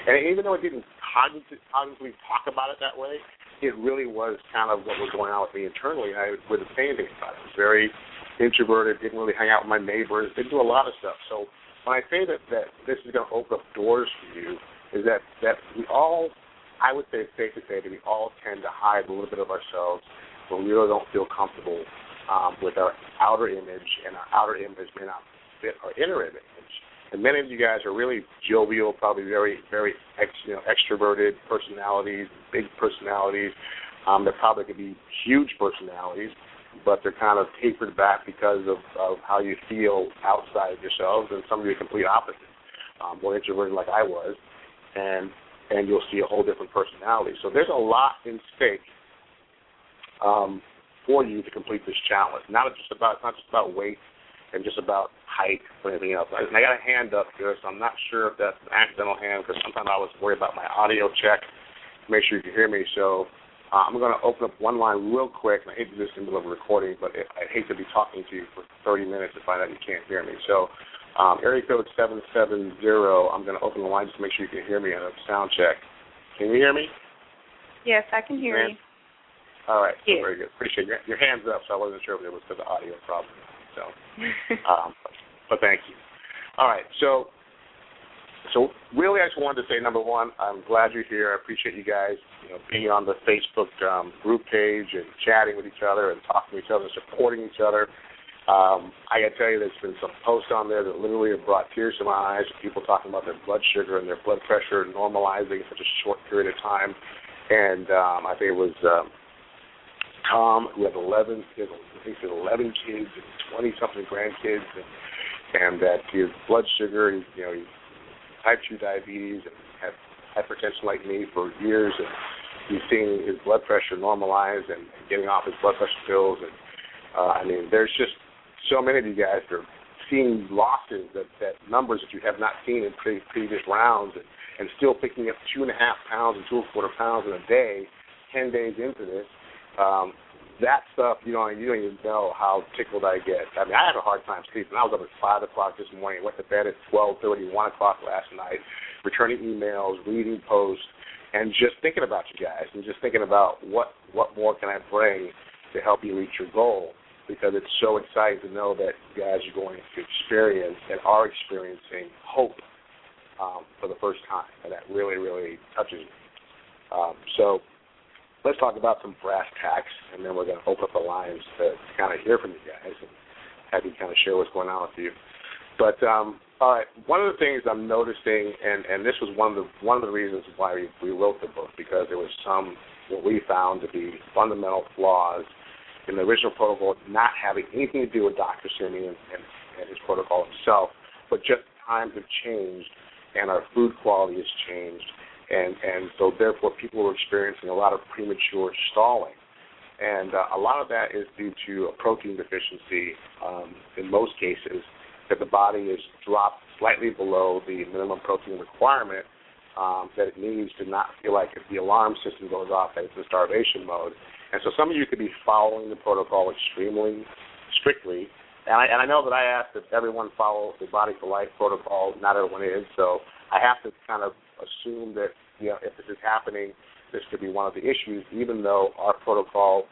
And 0.06 0.28
even 0.28 0.44
though 0.44 0.54
I 0.54 0.60
didn't 0.60 0.84
cognitively 1.00 2.12
talk 2.28 2.44
about 2.46 2.70
it 2.70 2.78
that 2.78 2.94
way, 2.94 3.16
it 3.62 3.74
really 3.80 4.06
was 4.06 4.38
kind 4.52 4.70
of 4.70 4.84
what 4.84 5.00
was 5.00 5.10
going 5.10 5.32
on 5.32 5.48
with 5.48 5.54
me 5.56 5.64
internally. 5.64 6.12
I 6.12 6.36
say 6.76 6.92
anything 6.92 7.08
about 7.16 7.34
it. 7.34 7.40
I 7.40 7.46
was 7.48 7.56
very 7.56 7.88
introverted, 8.38 9.00
didn't 9.00 9.18
really 9.18 9.34
hang 9.34 9.48
out 9.48 9.64
with 9.64 9.72
my 9.72 9.80
neighbors, 9.80 10.30
didn't 10.36 10.52
do 10.52 10.60
a 10.60 10.62
lot 10.62 10.86
of 10.86 10.92
stuff. 11.00 11.16
So 11.32 11.48
when 11.88 11.96
I 11.96 12.02
say 12.12 12.28
that 12.28 12.44
that 12.52 12.68
this 12.86 13.00
is 13.08 13.10
going 13.16 13.24
to 13.24 13.34
open 13.34 13.58
up 13.58 13.64
doors 13.74 14.08
for 14.20 14.28
you, 14.38 14.60
is 14.92 15.02
that 15.08 15.24
that 15.40 15.56
we 15.74 15.88
all, 15.88 16.28
I 16.84 16.92
would 16.92 17.08
say 17.10 17.24
it's 17.24 17.34
safe 17.40 17.56
to 17.56 17.64
say 17.64 17.80
that 17.80 17.90
we 17.90 17.98
all 18.04 18.30
tend 18.44 18.60
to 18.62 18.70
hide 18.70 19.08
a 19.08 19.10
little 19.10 19.30
bit 19.30 19.40
of 19.40 19.48
ourselves 19.48 20.04
when 20.48 20.64
we 20.64 20.72
really 20.72 20.88
don't 20.88 21.06
feel 21.12 21.26
comfortable 21.26 21.82
um, 22.30 22.56
with 22.62 22.76
our 22.76 22.92
outer 23.20 23.48
image, 23.48 23.90
and 24.06 24.16
our 24.16 24.26
outer 24.34 24.56
image 24.56 24.88
may 24.98 25.06
not 25.06 25.22
fit 25.60 25.74
our 25.84 25.92
inner 26.02 26.22
image. 26.22 26.42
And 27.12 27.22
many 27.22 27.38
of 27.38 27.46
you 27.46 27.58
guys 27.58 27.80
are 27.84 27.94
really 27.94 28.24
jovial, 28.50 28.92
probably 28.92 29.24
very, 29.24 29.58
very 29.70 29.94
ex, 30.20 30.30
you 30.46 30.54
know, 30.54 30.60
extroverted 30.66 31.32
personalities, 31.48 32.26
big 32.52 32.64
personalities. 32.78 33.52
Um, 34.06 34.24
they're 34.24 34.34
probably 34.38 34.64
to 34.64 34.74
be 34.74 34.96
huge 35.24 35.50
personalities, 35.58 36.30
but 36.84 37.00
they're 37.02 37.14
kind 37.18 37.38
of 37.38 37.46
tapered 37.62 37.96
back 37.96 38.26
because 38.26 38.62
of, 38.66 38.78
of 38.98 39.18
how 39.26 39.38
you 39.38 39.56
feel 39.68 40.08
outside 40.24 40.72
of 40.74 40.82
yourselves, 40.82 41.28
and 41.30 41.42
some 41.48 41.60
of 41.60 41.66
you 41.66 41.72
are 41.72 41.78
complete 41.78 42.06
opposites. 42.06 42.42
Um, 43.00 43.20
more 43.22 43.36
introverted 43.36 43.74
like 43.74 43.88
I 43.88 44.02
was, 44.02 44.34
and 44.94 45.30
and 45.68 45.88
you'll 45.88 46.02
see 46.12 46.20
a 46.20 46.26
whole 46.26 46.44
different 46.44 46.70
personality. 46.72 47.32
So 47.42 47.50
there's 47.50 47.68
a 47.72 47.76
lot 47.76 48.12
in 48.24 48.38
stake 48.54 48.80
um, 50.24 50.62
for 51.06 51.24
you 51.24 51.42
to 51.42 51.50
complete 51.50 51.82
this 51.86 51.96
challenge. 52.08 52.44
Not 52.48 52.74
just 52.76 52.90
about 52.90 53.22
not 53.22 53.34
just 53.34 53.48
about 53.48 53.74
weight 53.74 53.98
and 54.52 54.64
just 54.64 54.78
about 54.78 55.10
height 55.26 55.60
or 55.84 55.90
anything 55.90 56.12
else. 56.12 56.28
And 56.30 56.56
I 56.56 56.60
got 56.60 56.78
a 56.78 56.82
hand 56.82 57.14
up 57.14 57.26
here, 57.38 57.54
so 57.62 57.68
I'm 57.68 57.78
not 57.78 57.92
sure 58.10 58.28
if 58.28 58.38
that's 58.38 58.58
an 58.62 58.72
accidental 58.72 59.16
hand 59.16 59.44
because 59.46 59.60
sometimes 59.62 59.88
I 59.90 59.98
was 59.98 60.10
worried 60.22 60.38
about 60.38 60.54
my 60.54 60.66
audio 60.66 61.08
check. 61.20 61.42
Make 62.08 62.22
sure 62.24 62.38
you 62.38 62.44
can 62.44 62.54
hear 62.54 62.68
me. 62.70 62.84
So 62.94 63.26
uh, 63.74 63.84
I'm 63.86 63.98
going 63.98 64.14
to 64.14 64.22
open 64.22 64.46
up 64.46 64.54
one 64.60 64.78
line 64.78 65.10
real 65.10 65.28
quick. 65.28 65.66
And 65.66 65.74
I 65.74 65.74
hate 65.74 65.90
to 65.90 65.98
do 65.98 66.06
this 66.06 66.14
in 66.16 66.24
the 66.24 66.30
middle 66.30 66.40
of 66.40 66.46
a 66.46 66.54
recording, 66.54 66.96
but 67.00 67.14
it, 67.14 67.26
I 67.34 67.50
hate 67.50 67.66
to 67.68 67.74
be 67.74 67.84
talking 67.92 68.22
to 68.22 68.32
you 68.34 68.44
for 68.54 68.62
30 68.86 69.10
minutes 69.10 69.34
to 69.34 69.42
find 69.44 69.60
out 69.60 69.70
you 69.70 69.82
can't 69.82 70.06
hear 70.06 70.22
me. 70.22 70.32
So 70.46 70.70
um, 71.18 71.42
area 71.42 71.62
code 71.66 71.86
770, 71.98 72.80
I'm 72.80 73.44
going 73.44 73.58
to 73.58 73.64
open 73.64 73.82
the 73.82 73.90
line 73.90 74.06
just 74.06 74.16
to 74.16 74.22
make 74.22 74.32
sure 74.38 74.46
you 74.46 74.52
can 74.54 74.64
hear 74.66 74.78
me 74.78 74.94
on 74.94 75.02
a 75.02 75.12
sound 75.26 75.50
check. 75.56 75.76
Can 76.38 76.48
you 76.48 76.54
hear 76.54 76.72
me? 76.72 76.86
Yes, 77.84 78.04
I 78.12 78.20
can 78.20 78.38
hear 78.38 78.68
you. 78.68 78.76
All 79.68 79.82
right, 79.82 79.98
yes. 80.06 80.18
very 80.22 80.36
good. 80.36 80.48
Appreciate 80.54 80.86
your, 80.86 80.98
your 81.06 81.18
hands 81.18 81.42
up, 81.48 81.62
so 81.66 81.74
I 81.74 81.76
wasn't 81.76 82.02
sure 82.04 82.14
if 82.14 82.22
it 82.22 82.32
was 82.32 82.42
because 82.46 82.62
of 82.62 82.68
audio 82.70 82.94
problem. 83.04 83.32
So, 83.74 83.82
um, 84.70 84.94
but, 85.02 85.12
but 85.50 85.58
thank 85.60 85.80
you. 85.88 85.94
All 86.56 86.68
right, 86.68 86.86
so 87.00 87.28
so 88.54 88.68
really, 88.94 89.20
I 89.20 89.26
just 89.26 89.40
wanted 89.40 89.62
to 89.62 89.68
say 89.68 89.80
number 89.80 90.00
one, 90.00 90.30
I'm 90.38 90.62
glad 90.66 90.92
you're 90.92 91.04
here. 91.08 91.32
I 91.32 91.42
appreciate 91.42 91.74
you 91.74 91.84
guys, 91.84 92.16
you 92.44 92.50
know, 92.54 92.58
being 92.70 92.90
on 92.90 93.06
the 93.06 93.14
Facebook 93.26 93.70
um, 93.82 94.12
group 94.22 94.42
page 94.50 94.86
and 94.92 95.04
chatting 95.24 95.56
with 95.56 95.66
each 95.66 95.82
other 95.82 96.12
and 96.12 96.20
talking 96.26 96.58
to 96.58 96.64
each 96.64 96.70
other, 96.70 96.86
supporting 96.94 97.44
each 97.44 97.60
other. 97.60 97.88
Um, 98.46 98.94
I 99.10 99.18
got 99.18 99.34
to 99.34 99.38
tell 99.38 99.50
you, 99.50 99.58
there's 99.58 99.74
been 99.82 99.98
some 100.00 100.14
posts 100.24 100.54
on 100.54 100.68
there 100.68 100.84
that 100.84 100.98
literally 101.02 101.34
have 101.34 101.44
brought 101.44 101.66
tears 101.74 101.94
to 101.98 102.04
my 102.04 102.38
eyes. 102.38 102.46
People 102.62 102.82
talking 102.82 103.10
about 103.10 103.24
their 103.24 103.38
blood 103.44 103.60
sugar 103.74 103.98
and 103.98 104.06
their 104.06 104.22
blood 104.24 104.38
pressure 104.46 104.86
normalizing 104.86 105.58
in 105.58 105.66
such 105.68 105.82
a 105.82 105.90
short 106.04 106.18
period 106.30 106.54
of 106.54 106.62
time. 106.62 106.94
And 107.50 107.90
um, 107.90 108.26
I 108.26 108.34
think 108.38 108.54
it 108.54 108.58
was 108.58 108.74
um, 108.86 109.10
Tom 110.30 110.68
who 110.74 110.84
had 110.84 110.94
11, 110.94 111.44
he 111.54 111.62
I 111.62 111.66
think 112.04 112.16
he 112.20 112.28
had 112.28 112.36
11 112.36 112.72
kids 112.86 113.10
and 113.10 113.26
20 113.54 113.72
something 113.80 114.04
grandkids, 114.10 114.66
and, 114.74 114.86
and 115.54 115.82
that 115.82 115.98
his 116.12 116.26
blood 116.48 116.64
sugar, 116.78 117.10
you 117.10 117.42
know, 117.42 117.52
he 117.52 117.64
type 118.44 118.58
2 118.68 118.78
diabetes 118.78 119.42
and 119.44 119.56
had 119.80 119.92
hypertension 120.36 120.84
like 120.84 121.04
me 121.06 121.26
for 121.32 121.52
years, 121.60 121.92
and 121.98 122.08
he's 122.68 122.84
seeing 122.90 123.26
his 123.26 123.36
blood 123.44 123.62
pressure 123.64 123.96
normalize 123.96 124.64
and 124.68 124.86
getting 125.08 125.26
off 125.26 125.44
his 125.44 125.54
blood 125.62 125.74
pressure 125.78 126.04
pills. 126.06 126.38
And 126.40 126.52
uh, 127.16 127.32
I 127.40 127.44
mean, 127.44 127.68
there's 127.70 127.90
just 127.96 128.12
so 128.70 128.82
many 128.82 128.98
of 128.98 129.06
you 129.06 129.14
guys 129.14 129.42
are 129.50 129.64
seeing 130.10 130.46
losses 130.50 131.06
that, 131.14 131.26
that 131.40 131.54
numbers 131.70 132.00
that 132.02 132.12
you 132.14 132.20
have 132.24 132.38
not 132.38 132.52
seen 132.66 132.84
in 132.84 132.92
pre- 133.02 133.22
previous 133.32 133.60
rounds, 133.66 134.12
and, 134.14 134.24
and 134.58 134.68
still 134.76 134.94
picking 134.94 135.28
up 135.28 135.36
two 135.54 135.62
and 135.62 135.70
a 135.70 135.74
half 135.74 135.96
pounds 136.10 136.36
and 136.36 136.44
two 136.48 136.56
and 136.56 136.64
a 136.66 136.72
quarter 136.72 136.92
pounds 136.96 137.26
in 137.26 137.32
a 137.32 137.46
day, 137.46 137.84
ten 138.32 138.52
days 138.52 138.74
into 138.78 139.04
this. 139.04 139.26
Um, 139.78 140.12
that 140.60 140.88
stuff, 140.94 141.18
you 141.24 141.32
know, 141.32 141.48
you 141.48 141.68
don't 141.68 141.76
even 141.76 141.98
know 142.04 142.32
how 142.32 142.64
tickled 142.76 143.04
I 143.04 143.18
get. 143.18 143.44
I 143.60 143.64
mean, 143.64 143.74
I 143.74 143.92
had 143.92 143.96
a 143.96 144.00
hard 144.00 144.24
time 144.24 144.42
sleeping. 144.52 144.72
I 144.72 144.84
was 144.84 144.92
up 144.96 145.04
at 145.04 145.12
five 145.20 145.42
o'clock 145.42 145.76
this 145.76 145.88
morning, 145.92 146.24
went 146.24 146.36
to 146.38 146.44
bed 146.44 146.66
at 146.66 146.74
twelve 146.90 147.16
thirty, 147.20 147.48
one 147.52 147.68
o'clock 147.68 147.98
last 148.06 148.28
night, 148.34 148.60
returning 149.04 149.38
emails, 149.44 150.00
reading 150.06 150.40
posts, 150.48 150.84
and 151.34 151.52
just 151.52 151.76
thinking 151.82 152.04
about 152.04 152.24
you 152.32 152.44
guys, 152.44 152.64
and 152.72 152.84
just 152.84 153.00
thinking 153.02 153.22
about 153.22 153.60
what 153.66 153.92
what 154.12 154.34
more 154.36 154.56
can 154.56 154.70
I 154.70 154.78
bring 154.90 155.28
to 155.74 155.80
help 155.80 156.00
you 156.02 156.16
reach 156.16 156.32
your 156.40 156.48
goal 156.52 156.92
because 157.28 157.52
it's 157.54 157.66
so 157.80 157.98
exciting 157.98 158.40
to 158.40 158.54
know 158.54 158.74
that 158.74 158.94
you 159.14 159.22
guys 159.22 159.40
are 159.44 159.60
going 159.60 159.76
to 159.76 160.00
experience 160.00 160.76
and 160.90 161.00
are 161.04 161.26
experiencing 161.26 162.08
hope 162.24 162.54
um, 163.40 163.64
for 163.80 163.88
the 163.88 163.96
first 164.00 164.20
time, 164.30 164.48
and 164.64 164.72
that 164.72 164.88
really, 164.88 165.16
really 165.16 165.58
touches 165.76 166.00
me. 166.00 166.16
Um, 166.94 167.14
so 167.36 167.60
let's 168.46 168.58
talk 168.62 168.78
about 168.78 169.02
some 169.02 169.16
brass 169.18 169.44
tacks, 169.58 169.90
and 170.14 170.24
then 170.24 170.38
we're 170.38 170.46
going 170.46 170.62
to 170.62 170.70
open 170.70 170.86
up 170.86 170.94
the 170.94 171.02
lines 171.02 171.42
to 171.58 171.74
kind 171.98 172.14
of 172.14 172.22
hear 172.22 172.38
from 172.38 172.54
you 172.54 172.62
guys 172.62 172.94
and 172.94 173.10
have 173.74 173.82
you 173.82 173.90
kind 173.98 174.10
of 174.10 174.16
share 174.22 174.38
what's 174.38 174.54
going 174.54 174.70
on 174.70 174.86
with 174.86 174.94
you. 174.96 175.10
But 175.82 175.98
um, 176.06 176.38
all 176.62 176.78
right, 176.78 176.86
one 177.10 177.20
of 177.20 177.34
the 177.34 177.38
things 177.42 177.66
I'm 177.68 177.90
noticing, 177.90 178.54
and 178.54 178.86
and 178.86 179.04
this 179.04 179.18
was 179.20 179.34
one 179.36 179.50
of 179.50 179.56
the 179.58 179.66
one 179.82 179.98
of 179.98 180.06
the 180.06 180.14
reasons 180.14 180.46
why 180.56 180.78
we, 180.78 180.86
we 181.02 181.10
wrote 181.10 181.42
the 181.42 181.50
book 181.50 181.74
because 181.76 182.06
there 182.08 182.22
was 182.22 182.30
some 182.46 182.78
what 183.10 183.26
we 183.26 183.42
found 183.50 183.82
to 183.82 183.88
be 183.90 184.14
fundamental 184.32 184.84
flaws 184.94 185.44
in 186.08 186.14
the 186.14 186.22
original 186.22 186.52
protocol 186.54 186.94
not 187.10 187.30
having 187.34 187.66
anything 187.74 188.06
to 188.06 188.10
do 188.10 188.24
with 188.24 188.36
Dr. 188.36 188.70
Simeon 188.78 189.14
and, 189.14 189.42
and 189.80 189.88
his 189.90 189.98
protocol 190.06 190.46
himself, 190.46 190.90
but 191.28 191.40
just 191.40 191.66
times 191.86 192.12
have 192.14 192.24
changed 192.44 192.88
and 193.34 193.50
our 193.50 193.62
food 193.74 193.92
quality 194.02 194.36
has 194.36 194.50
changed. 194.68 195.04
And, 195.48 195.74
and 195.76 196.10
so 196.18 196.32
therefore 196.38 196.72
people 196.80 197.06
are 197.06 197.14
experiencing 197.14 197.68
a 197.68 197.74
lot 197.74 197.92
of 197.92 198.00
premature 198.14 198.72
stalling. 198.92 199.34
And 200.00 200.34
uh, 200.34 200.56
a 200.56 200.58
lot 200.58 200.82
of 200.82 200.88
that 200.88 201.14
is 201.14 201.24
due 201.38 201.52
to 201.66 201.86
a 201.86 201.92
protein 201.92 202.36
deficiency 202.36 203.12
um, 203.44 203.74
in 203.96 204.10
most 204.10 204.32
cases, 204.38 204.82
that 205.28 205.38
the 205.38 205.46
body 205.46 205.88
is 205.88 206.00
dropped 206.26 206.62
slightly 206.78 207.10
below 207.10 207.60
the 207.66 207.84
minimum 207.86 208.20
protein 208.20 208.58
requirement 208.58 209.24
um, 209.76 210.10
that 210.16 210.28
it 210.28 210.38
needs 210.38 210.70
to 210.78 210.88
not 210.88 211.06
feel 211.22 211.32
like 211.32 211.50
if 211.56 211.62
the 211.70 211.76
alarm 211.76 212.14
system 212.24 212.48
goes 212.48 212.68
off 212.70 212.90
that 212.94 213.04
it's 213.04 213.14
in 213.16 213.24
starvation 213.26 213.86
mode. 213.86 214.12
And 214.52 214.60
so 214.64 214.70
some 214.76 214.90
of 214.90 214.96
you 214.96 215.06
could 215.06 215.18
be 215.18 215.30
following 215.44 215.90
the 215.90 215.96
protocol 215.96 216.52
extremely 216.52 217.24
strictly. 217.80 218.28
And 218.66 218.74
I, 218.74 218.86
and 218.86 219.00
I 219.00 219.06
know 219.06 219.22
that 219.24 219.32
I 219.32 219.44
asked 219.44 219.74
that 219.74 219.84
everyone 219.94 220.30
follow 220.36 220.74
the 220.80 220.86
Body 220.86 221.12
for 221.20 221.28
Life 221.28 221.48
protocol. 221.56 222.14
Not 222.20 222.36
everyone 222.36 222.62
is, 222.62 222.84
so 222.96 223.20
I 223.52 223.58
have 223.60 223.82
to 223.84 223.96
kind 224.06 224.22
of 224.22 224.32
assume 224.60 225.14
that 225.14 225.28
you 225.60 225.68
know 225.68 225.76
if 225.82 225.96
this 225.96 226.06
is 226.10 226.18
happening, 226.22 226.72
this 227.12 227.22
could 227.30 227.40
be 227.40 227.48
one 227.48 227.66
of 227.66 227.74
the 227.74 227.80
issues. 227.80 228.24
Even 228.32 228.62
though 228.62 228.90
our 228.98 229.14
protocol 229.14 229.84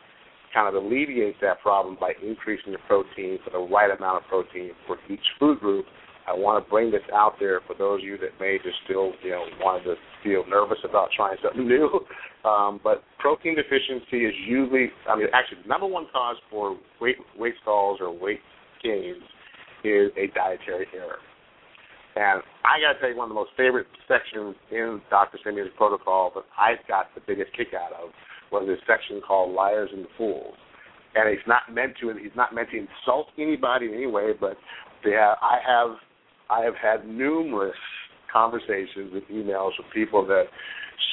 kind 0.53 0.69
of 0.69 0.83
alleviates 0.83 1.39
that 1.43 1.61
problem 1.61 1.97
by 2.01 2.13
increasing 2.23 2.73
the 2.73 2.79
protein 2.87 3.39
for 3.45 3.51
the 3.51 3.59
right 3.59 3.91
amount 3.91 4.23
of 4.23 4.29
protein 4.29 4.71
for 4.87 4.97
each 5.11 5.27
food 5.39 5.59
group, 5.59 5.85
I 6.27 6.33
want 6.33 6.65
to 6.65 6.71
bring 6.71 6.91
this 6.91 7.03
out 7.13 7.35
there 7.39 7.61
for 7.67 7.75
those 7.77 8.01
of 8.01 8.07
you 8.07 8.17
that 8.19 8.41
may 8.41 8.57
just 8.63 8.77
still, 8.85 9.13
you 9.23 9.31
know, 9.31 9.45
wanted 9.61 9.85
to 9.85 9.95
feel 10.23 10.45
nervous 10.49 10.79
about 10.89 11.11
trying 11.15 11.37
something 11.43 11.69
new. 11.69 12.01
Um, 12.49 12.81
but 12.83 13.03
protein 13.19 13.57
deficiency 13.57 14.25
is 14.25 14.35
usually, 14.47 14.91
I 15.09 15.17
mean, 15.17 15.27
actually, 15.35 15.63
the 15.63 15.69
number 15.69 15.87
one 15.87 16.07
cause 16.13 16.37
for 16.51 16.79
weight 17.01 17.17
weight 17.37 17.55
stalls 17.63 17.99
or 18.01 18.11
weight 18.11 18.41
gains 18.83 19.23
is 19.83 20.11
a 20.17 20.33
dietary 20.35 20.87
error. 20.95 21.19
And 22.17 22.43
I 22.65 22.79
got 22.81 22.95
to 22.95 23.01
tell 23.01 23.11
you, 23.11 23.17
one 23.17 23.27
of 23.27 23.31
the 23.31 23.35
most 23.35 23.51
favorite 23.57 23.87
sections 24.07 24.55
in 24.71 25.03
Dr. 25.11 25.39
Simeon's 25.45 25.71
protocol 25.77 26.31
that 26.35 26.45
I 26.57 26.75
got 26.87 27.07
the 27.15 27.21
biggest 27.27 27.51
kick 27.57 27.75
out 27.75 27.93
of 27.93 28.11
was 28.53 28.67
this 28.67 28.79
section 28.87 29.21
called 29.27 29.53
"Liars 29.53 29.91
and 29.93 30.07
Fools." 30.17 30.55
And 31.17 31.29
he's 31.29 31.47
not 31.47 31.73
meant 31.73 31.95
to. 32.01 32.15
He's 32.15 32.37
not 32.37 32.55
meant 32.55 32.71
to 32.71 32.79
insult 32.79 33.29
anybody 33.39 33.87
in 33.87 33.95
any 33.95 34.07
way, 34.07 34.31
but 34.39 34.57
have, 35.05 35.37
I 35.43 35.59
have 35.67 35.97
I 36.51 36.61
have 36.63 36.75
had 36.75 37.09
numerous 37.09 37.77
conversations 38.33 39.13
with 39.13 39.25
emails 39.31 39.71
with 39.79 39.87
people 39.93 40.27
that 40.27 40.45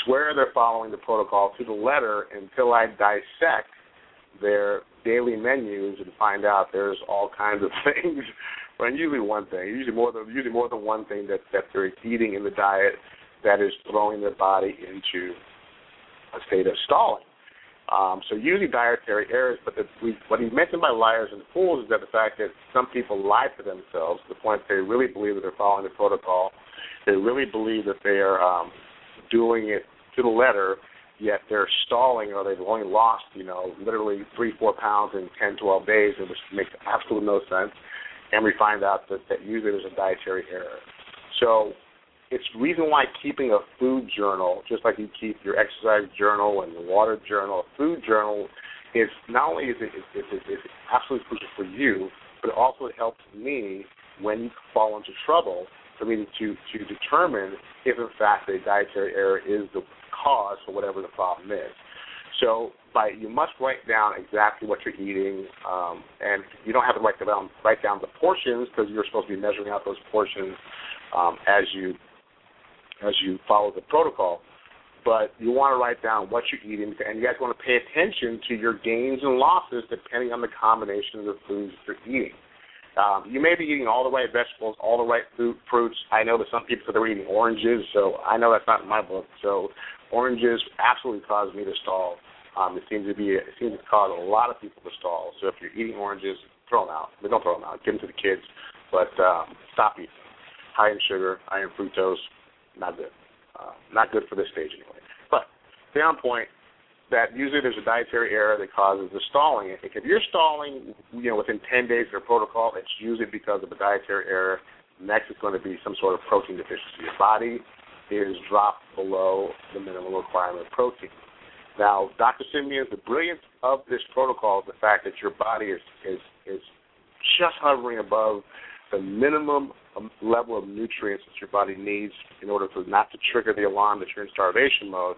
swear 0.04 0.34
they're 0.36 0.54
following 0.54 0.92
the 0.92 0.98
protocol 0.98 1.54
to 1.58 1.64
the 1.64 1.72
letter 1.72 2.26
until 2.36 2.74
I 2.74 2.88
dissect 2.88 3.70
their 4.39 4.82
daily 5.04 5.36
menus 5.36 5.98
and 6.00 6.12
find 6.17 6.46
out 6.46 6.67
there's 6.72 6.98
all 7.10 7.30
kinds 7.36 7.63
of 7.63 7.70
things, 7.84 8.24
and 8.80 8.98
usually 8.98 9.20
one 9.20 9.46
thing, 9.48 9.67
usually 9.67 9.96
more 9.96 10.12
than 10.12 10.28
usually 10.28 10.54
more 10.54 10.70
than 10.70 10.84
one 10.84 11.06
thing 11.06 11.28
that 11.28 11.41
that 11.54 11.65
they're 11.74 11.91
eating 12.04 12.34
in 12.36 12.44
the 12.44 12.52
diet 12.52 12.94
that 13.44 13.62
is 13.62 13.72
throwing 13.89 14.22
their 14.22 14.36
body 14.36 14.76
into 14.80 15.34
a 16.34 16.39
state 16.48 16.67
of 16.67 16.74
stalling. 16.86 17.24
Um, 17.91 18.22
so 18.30 18.38
usually 18.38 18.70
dietary 18.70 19.26
errors, 19.34 19.60
but 19.65 19.76
the, 19.76 19.84
we, 20.02 20.15
what 20.30 20.39
he 20.39 20.50
mentioned 20.50 20.82
by 20.82 20.91
liars 20.91 21.30
and 21.34 21.41
fools 21.54 21.84
is 21.84 21.89
that 21.89 22.00
the 22.00 22.08
fact 22.08 22.38
that 22.38 22.48
some 22.74 22.88
people 22.88 23.28
lie 23.28 23.48
to 23.58 23.63
themselves 23.63 24.22
to 24.28 24.30
the 24.30 24.39
point 24.39 24.62
they 24.70 24.76
really 24.76 25.08
believe 25.08 25.36
that 25.36 25.41
they're 25.41 25.52
following 25.58 25.84
the 25.84 25.89
protocol, 25.89 26.52
they 27.06 27.12
really 27.12 27.44
believe 27.44 27.84
that 27.86 28.00
they 28.02 28.22
are 28.24 28.41
um, 28.41 28.72
doing 29.30 29.70
it 29.70 29.84
to 30.15 30.22
the 30.22 30.30
letter, 30.30 30.78
yet 31.22 31.42
they're 31.50 31.70
stalling 31.86 32.34
or 32.34 32.44
they've 32.44 32.66
only 32.66 32.88
lost, 32.88 33.24
you 33.36 33.44
know, 33.44 33.74
literally 33.80 34.24
three, 34.36 34.54
four 34.58 34.74
pounds 34.74 35.12
in 35.14 35.30
10, 35.40 35.58
12 35.58 35.86
days, 35.86 36.14
which 36.20 36.38
makes 36.54 36.72
absolutely 36.86 37.28
no 37.28 37.40
sense. 37.42 37.72
And 38.32 38.44
we 38.44 38.54
find 38.58 38.84
out 38.84 39.08
that, 39.10 39.20
that 39.30 39.46
usually 39.46 39.72
there's 39.72 39.92
a 39.92 39.96
dietary 39.96 40.44
error. 40.52 40.80
So 41.40 41.74
it's 42.32 42.44
reason 42.58 42.90
why 42.90 43.06
keeping 43.22 43.52
a 43.52 43.60
food 43.80 44.10
journal, 44.18 44.64
just 44.68 44.84
like 44.84 44.98
you 44.98 45.10
keep 45.20 45.38
your 45.44 45.58
exercise 45.58 46.10
journal 46.18 46.64
and 46.64 46.74
your 46.74 46.86
water 46.86 47.20
journal, 47.28 47.60
a 47.60 47.78
food 47.78 48.00
journal 48.08 48.48
is 48.96 49.10
not 49.30 49.52
only 49.52 49.66
is 49.66 49.76
it, 49.80 49.92
is 50.18 50.26
it, 50.32 50.36
is 50.36 50.60
it 50.66 50.72
absolutely 50.92 51.28
crucial 51.30 51.48
for 51.56 51.66
you, 51.66 52.10
but 52.42 52.50
it 52.50 52.56
also 52.58 52.90
helps 52.98 53.22
me 53.38 53.86
when 54.22 54.44
you 54.44 54.50
fall 54.74 54.98
into 54.98 55.12
trouble 55.26 55.66
for 56.00 56.06
me 56.06 56.26
to 56.40 56.56
to 56.74 56.86
determine 56.86 57.54
if 57.86 57.98
in 57.98 58.08
fact 58.18 58.50
a 58.50 58.58
dietary 58.66 59.14
error 59.14 59.40
is 59.40 59.70
the 59.74 59.82
cause 60.22 60.58
for 60.66 60.74
whatever 60.74 61.02
the 61.02 61.10
problem 61.10 61.52
is. 61.52 61.72
So 62.40 62.72
by 62.94 63.10
you 63.18 63.30
must 63.30 63.52
write 63.60 63.88
down 63.88 64.14
exactly 64.18 64.68
what 64.68 64.80
you're 64.86 64.96
eating, 64.96 65.48
um, 65.70 66.04
and 66.20 66.44
you 66.66 66.74
don't 66.74 66.84
have 66.84 66.96
to 66.96 67.02
write 67.02 67.20
down 67.20 67.50
write 67.64 67.82
down 67.84 68.00
the 68.02 68.08
portions 68.20 68.68
because 68.70 68.90
you're 68.92 69.06
supposed 69.06 69.28
to 69.28 69.36
be 69.36 69.42
measuring 69.42 69.70
out 69.70 69.86
those 69.86 69.98
portions 70.12 70.56
um, 71.16 71.38
as 71.48 71.64
you 71.74 71.94
as 73.06 73.14
you 73.26 73.38
follow 73.48 73.72
the 73.74 73.82
protocol. 73.82 74.42
But 75.04 75.34
you 75.40 75.52
want 75.52 75.74
to 75.74 75.82
write 75.82 76.04
down 76.04 76.30
what 76.30 76.44
you're 76.52 76.62
eating, 76.62 76.94
and 77.06 77.18
you 77.18 77.26
guys 77.26 77.34
want 77.42 77.58
to 77.58 77.64
pay 77.64 77.78
attention 77.78 78.40
to 78.50 78.56
your 78.56 78.78
gains 78.78 79.20
and 79.24 79.38
losses 79.38 79.84
depending 79.90 80.32
on 80.32 80.42
the 80.42 80.50
combination 80.60 81.20
of 81.20 81.26
the 81.26 81.38
foods 81.48 81.74
you're 81.88 81.98
eating. 82.06 82.34
Um, 82.98 83.24
you 83.28 83.42
may 83.42 83.56
be 83.58 83.64
eating 83.64 83.88
all 83.88 84.04
the 84.04 84.12
right 84.12 84.28
vegetables, 84.32 84.76
all 84.80 84.98
the 84.98 85.10
right 85.10 85.24
fruit, 85.36 85.58
fruits. 85.70 85.96
I 86.12 86.24
know 86.24 86.38
that 86.38 86.48
some 86.52 86.66
people 86.66 86.84
say 86.86 86.94
they're 86.94 87.08
eating 87.08 87.26
oranges, 87.26 87.84
so 87.94 88.18
I 88.18 88.38
know 88.38 88.52
that's 88.52 88.68
not 88.68 88.84
in 88.84 88.90
my 88.90 89.02
book. 89.02 89.26
So 89.42 89.70
oranges 90.12 90.62
absolutely 90.80 91.26
cause 91.28 91.54
me 91.56 91.63
to 91.63 91.74
stall. 91.84 92.17
Um, 92.58 92.78
it 92.78 92.84
seems 92.89 93.08
to 93.08 93.15
be 93.15 93.32
it 93.32 93.43
seems 93.60 93.74
to 93.74 93.84
cause 93.89 94.12
a 94.12 94.21
lot 94.21 94.50
of 94.50 94.60
people 94.60 94.82
to 94.84 94.89
stall. 95.00 95.32
So 95.39 95.47
if 95.47 95.56
you're 95.62 95.71
eating 95.71 95.95
oranges, 95.95 96.38
throw 96.67 96.86
them 96.86 96.93
out. 96.93 97.10
But 97.21 97.32
don't 97.32 97.41
throw 97.41 97.56
them 97.56 97.63
out. 97.63 97.80
Give 97.84 97.95
them 97.95 98.02
to 98.02 98.08
the 98.08 98.19
kids, 98.19 98.41
but 98.91 99.12
um, 99.24 99.56
stop 99.74 99.95
eating. 99.97 100.12
High 100.76 100.91
in 100.91 101.00
sugar, 101.08 101.39
high 101.45 101.63
in 101.63 101.69
fructose, 101.78 102.19
not 102.78 102.97
good. 102.97 103.12
Uh, 103.60 103.71
not 103.93 104.12
good 104.12 104.24
for 104.30 104.36
this 104.36 104.47
stage 104.52 104.71
anyway. 104.74 105.00
But 105.30 105.47
on 106.02 106.17
point 106.17 106.47
that 107.12 107.36
usually 107.36 107.60
there's 107.60 107.78
a 107.80 107.86
dietary 107.86 108.32
error 108.32 108.58
that 108.58 108.74
causes 108.74 109.12
the 109.13 109.19
stalling. 109.30 109.76
If 109.84 110.04
you're 110.04 110.24
stalling, 110.30 110.95
you 111.12 111.30
know, 111.30 111.36
within 111.36 111.60
10 111.69 111.88
days 111.88 112.08
of 112.08 112.12
your 112.13 112.21
protocol, 112.21 112.71
it's 112.76 112.88
usually 113.00 113.28
because 113.30 113.62
of 113.63 113.71
a 113.71 113.76
dietary 113.76 114.26
error. 114.28 114.60
Next 115.00 115.30
is 115.30 115.36
going 115.41 115.54
to 115.54 115.60
be 115.60 115.78
some 115.84 115.95
sort 116.00 116.15
of 116.15 116.21
protein 116.30 116.56
deficiency. 116.56 117.04
Your 117.04 117.17
body 117.19 117.60
is 118.12 118.36
dropped 118.50 118.84
below 118.95 119.50
the 119.74 119.80
minimum 119.80 120.13
requirement 120.13 120.69
protein. 120.71 121.10
Now, 121.80 122.10
Dr. 122.17 122.43
Simeon, 122.52 122.86
the 122.91 122.97
brilliance 122.97 123.39
of 123.63 123.80
this 123.89 124.02
protocol 124.13 124.60
is 124.60 124.65
the 124.67 124.80
fact 124.82 125.06
that 125.06 125.13
your 125.21 125.32
body 125.32 125.67
is 125.67 125.82
is 126.08 126.19
is 126.45 126.62
just 127.39 127.56
hovering 127.62 128.00
above 128.00 128.41
the 128.91 129.00
minimum 129.00 129.71
um, 129.95 130.12
level 130.21 130.58
of 130.58 130.67
nutrients 130.67 131.24
that 131.26 131.39
your 131.39 131.50
body 131.50 131.76
needs 131.76 132.13
in 132.41 132.50
order 132.50 132.67
for 132.74 132.84
not 132.86 133.10
to 133.12 133.17
trigger 133.32 133.54
the 133.54 133.63
alarm 133.63 134.00
that 134.00 134.10
you're 134.15 134.26
in 134.26 134.32
starvation 134.32 134.89
mode, 134.89 135.17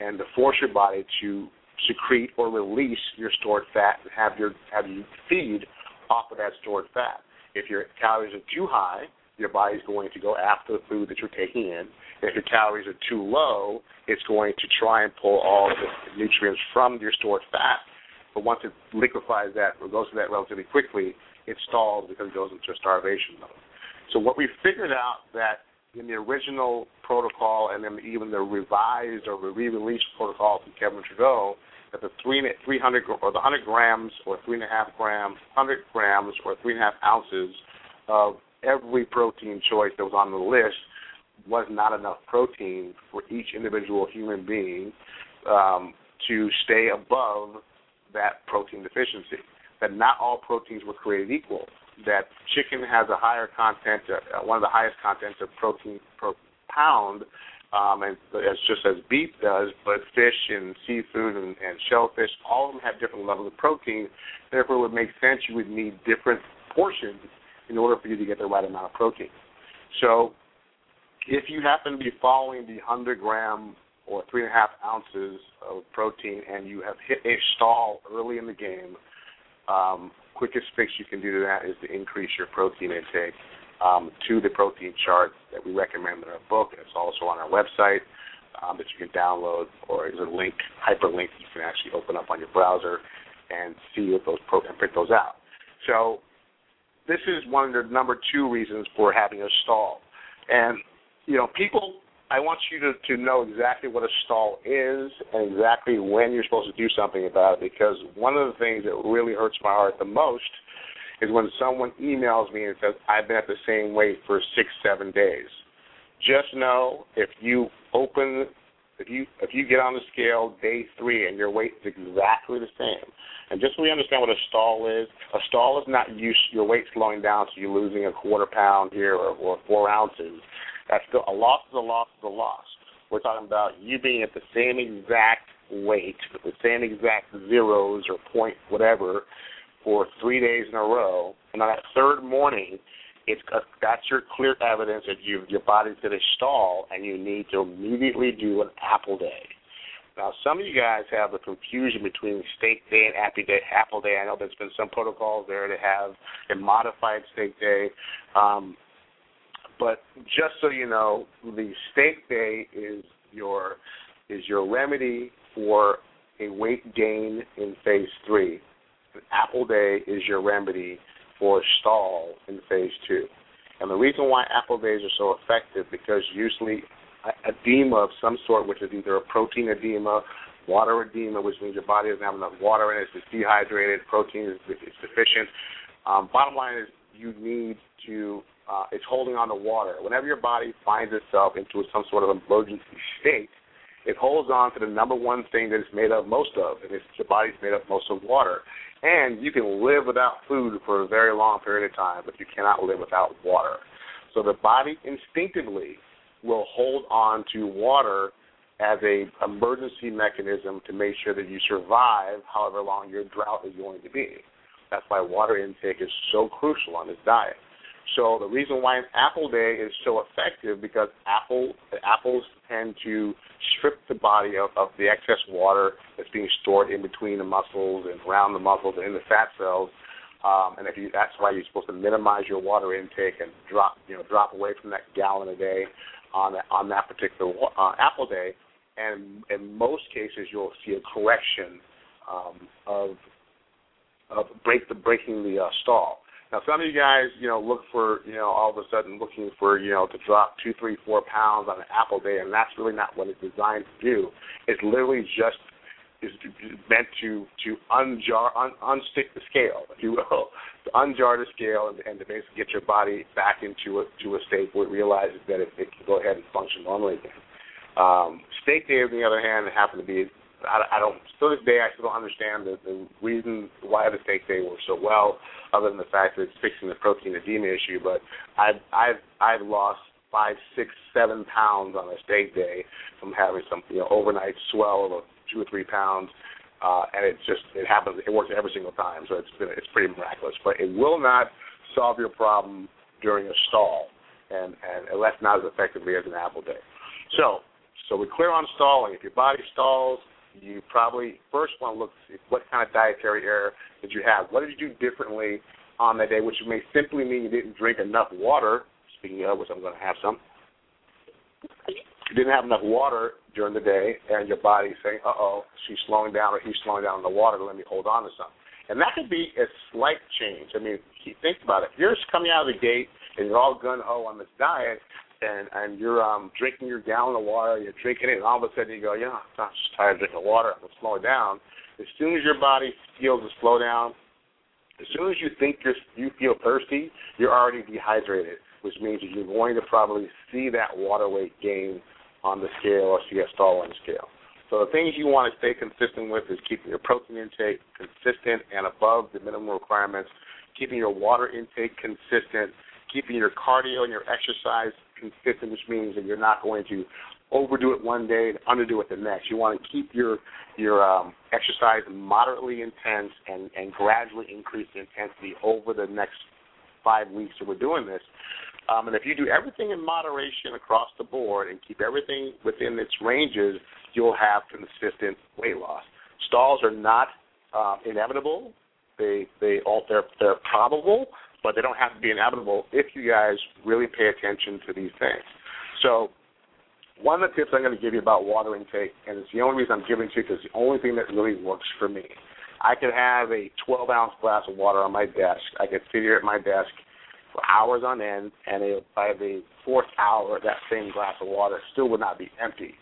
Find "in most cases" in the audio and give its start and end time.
239.50-240.48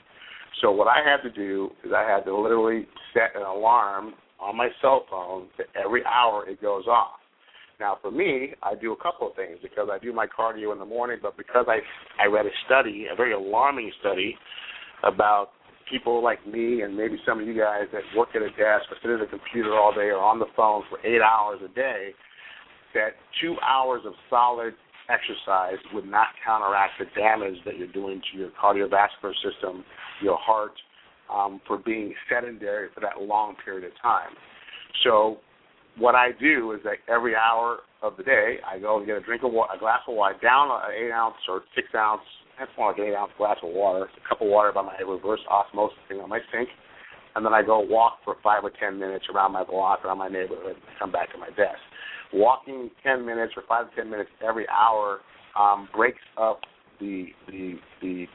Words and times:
So 0.62 0.70
what 0.70 0.86
I 0.86 0.98
had 1.04 1.28
to 1.28 1.30
do 1.30 1.70
is 1.84 1.90
I 1.94 2.08
had 2.08 2.24
to 2.26 2.36
literally 2.36 2.86
set 3.12 3.34
an 3.34 3.42
alarm 3.42 4.14
on 4.40 4.56
my 4.56 4.68
cell 4.80 5.04
phone 5.10 5.48
that 5.58 5.66
every 5.82 6.04
hour 6.04 6.48
it 6.48 6.62
goes 6.62 6.86
off. 6.86 7.18
Now, 7.80 7.98
for 8.00 8.10
me, 8.10 8.54
I 8.62 8.74
do 8.74 8.92
a 8.92 8.96
couple 8.96 9.28
of 9.28 9.34
things 9.34 9.58
because 9.62 9.88
I 9.90 9.98
do 9.98 10.12
my 10.12 10.26
cardio 10.26 10.72
in 10.72 10.78
the 10.78 10.84
morning, 10.84 11.18
but 11.20 11.37
because 11.37 11.66
I 11.68 11.78
I 12.22 12.26
read 12.26 12.46
a 12.46 12.54
study, 12.66 13.06
a 13.12 13.16
very 13.16 13.32
alarming 13.32 13.90
study, 14.00 14.37
about 15.02 15.50
people 15.90 16.22
like 16.22 16.44
me 16.46 16.82
and 16.82 16.96
maybe 16.96 17.18
some 17.26 17.40
of 17.40 17.46
you 17.46 17.56
guys 17.56 17.82
that 17.92 18.02
work 18.16 18.30
at 18.34 18.42
a 18.42 18.48
desk 18.50 18.88
or 18.90 18.96
sit 19.02 19.10
at 19.10 19.20
a 19.20 19.26
computer 19.26 19.74
all 19.74 19.92
day 19.92 20.08
or 20.08 20.18
on 20.18 20.38
the 20.38 20.46
phone 20.56 20.82
for 20.88 20.98
eight 21.06 21.20
hours 21.20 21.60
a 21.64 21.68
day, 21.74 22.10
that 22.94 23.10
two 23.40 23.56
hours 23.60 24.02
of 24.06 24.12
solid 24.30 24.74
exercise 25.10 25.76
would 25.92 26.06
not 26.06 26.28
counteract 26.44 26.92
the 26.98 27.04
damage 27.20 27.56
that 27.66 27.76
you're 27.76 27.92
doing 27.92 28.22
to 28.32 28.38
your 28.38 28.50
cardiovascular 28.50 29.34
system, 29.44 29.84
your 30.22 30.38
heart, 30.38 30.72
um, 31.32 31.60
for 31.66 31.76
being 31.76 32.14
sedentary 32.30 32.88
for 32.94 33.00
that 33.00 33.20
long 33.20 33.54
period 33.64 33.84
of 33.84 33.92
time. 34.00 34.30
So 35.02 35.38
what 35.98 36.14
I 36.14 36.30
do 36.40 36.72
is 36.72 36.80
that 36.85 36.98
every 37.12 37.35
hour 37.37 37.78
of 38.02 38.16
the 38.16 38.22
day, 38.22 38.57
I 38.66 38.78
go 38.78 38.98
and 38.98 39.07
get 39.07 39.16
a 39.16 39.20
drink 39.20 39.42
of 39.44 39.52
water, 39.52 39.74
a 39.76 39.78
glass 39.78 40.00
of 40.09 40.14
water, 40.14 40.37
down 40.42 40.68
an 40.70 40.92
eight 40.94 41.12
ounce 41.12 41.37
or 41.48 41.62
six 41.74 41.88
ounce, 41.94 42.22
that's 42.59 42.70
more 42.76 42.90
like 42.90 42.98
an 42.98 43.07
eight 43.07 43.14
ounce 43.14 43.33
glass 43.38 43.57
of 43.62 43.70
water, 43.70 44.04
a 44.04 44.28
cup 44.28 44.40
of 44.40 44.48
water 44.48 44.72
by 44.72 44.83
my 44.83 44.98
reverse 44.98 45.40
osmosis 45.50 45.98
thing 46.09 46.20
on 46.20 46.28
my 46.28 46.40
sink, 46.52 46.68
and 47.35 47.44
then 47.44 47.54
I 47.54 47.62
go 47.62 47.80
walk 47.80 48.18
for 48.24 48.37
five 48.42 48.64
or 48.64 48.70
ten 48.78 48.98
minutes 48.98 49.26
around 49.33 49.52
my 49.52 49.64
block, 49.64 50.04
around 50.04 50.18
my 50.18 50.28
neighborhood, 50.28 50.76
and 50.76 50.98
come 50.98 51.12
back 51.12 51.33
to 51.33 51.38
my 51.38 51.48
desk. 51.50 51.78
Walking 52.33 52.90
ten 53.02 53.24
minutes 53.24 53.54
or 53.57 53.62
five 53.68 53.90
to 53.90 53.96
ten 53.96 54.11
minutes 54.11 54.30
every 54.46 54.66
hour 54.68 55.20
um, 55.59 55.88
breaks 55.94 56.22
up 56.40 56.61
the 57.00 57.26
the 57.48 57.74
the 58.02 58.26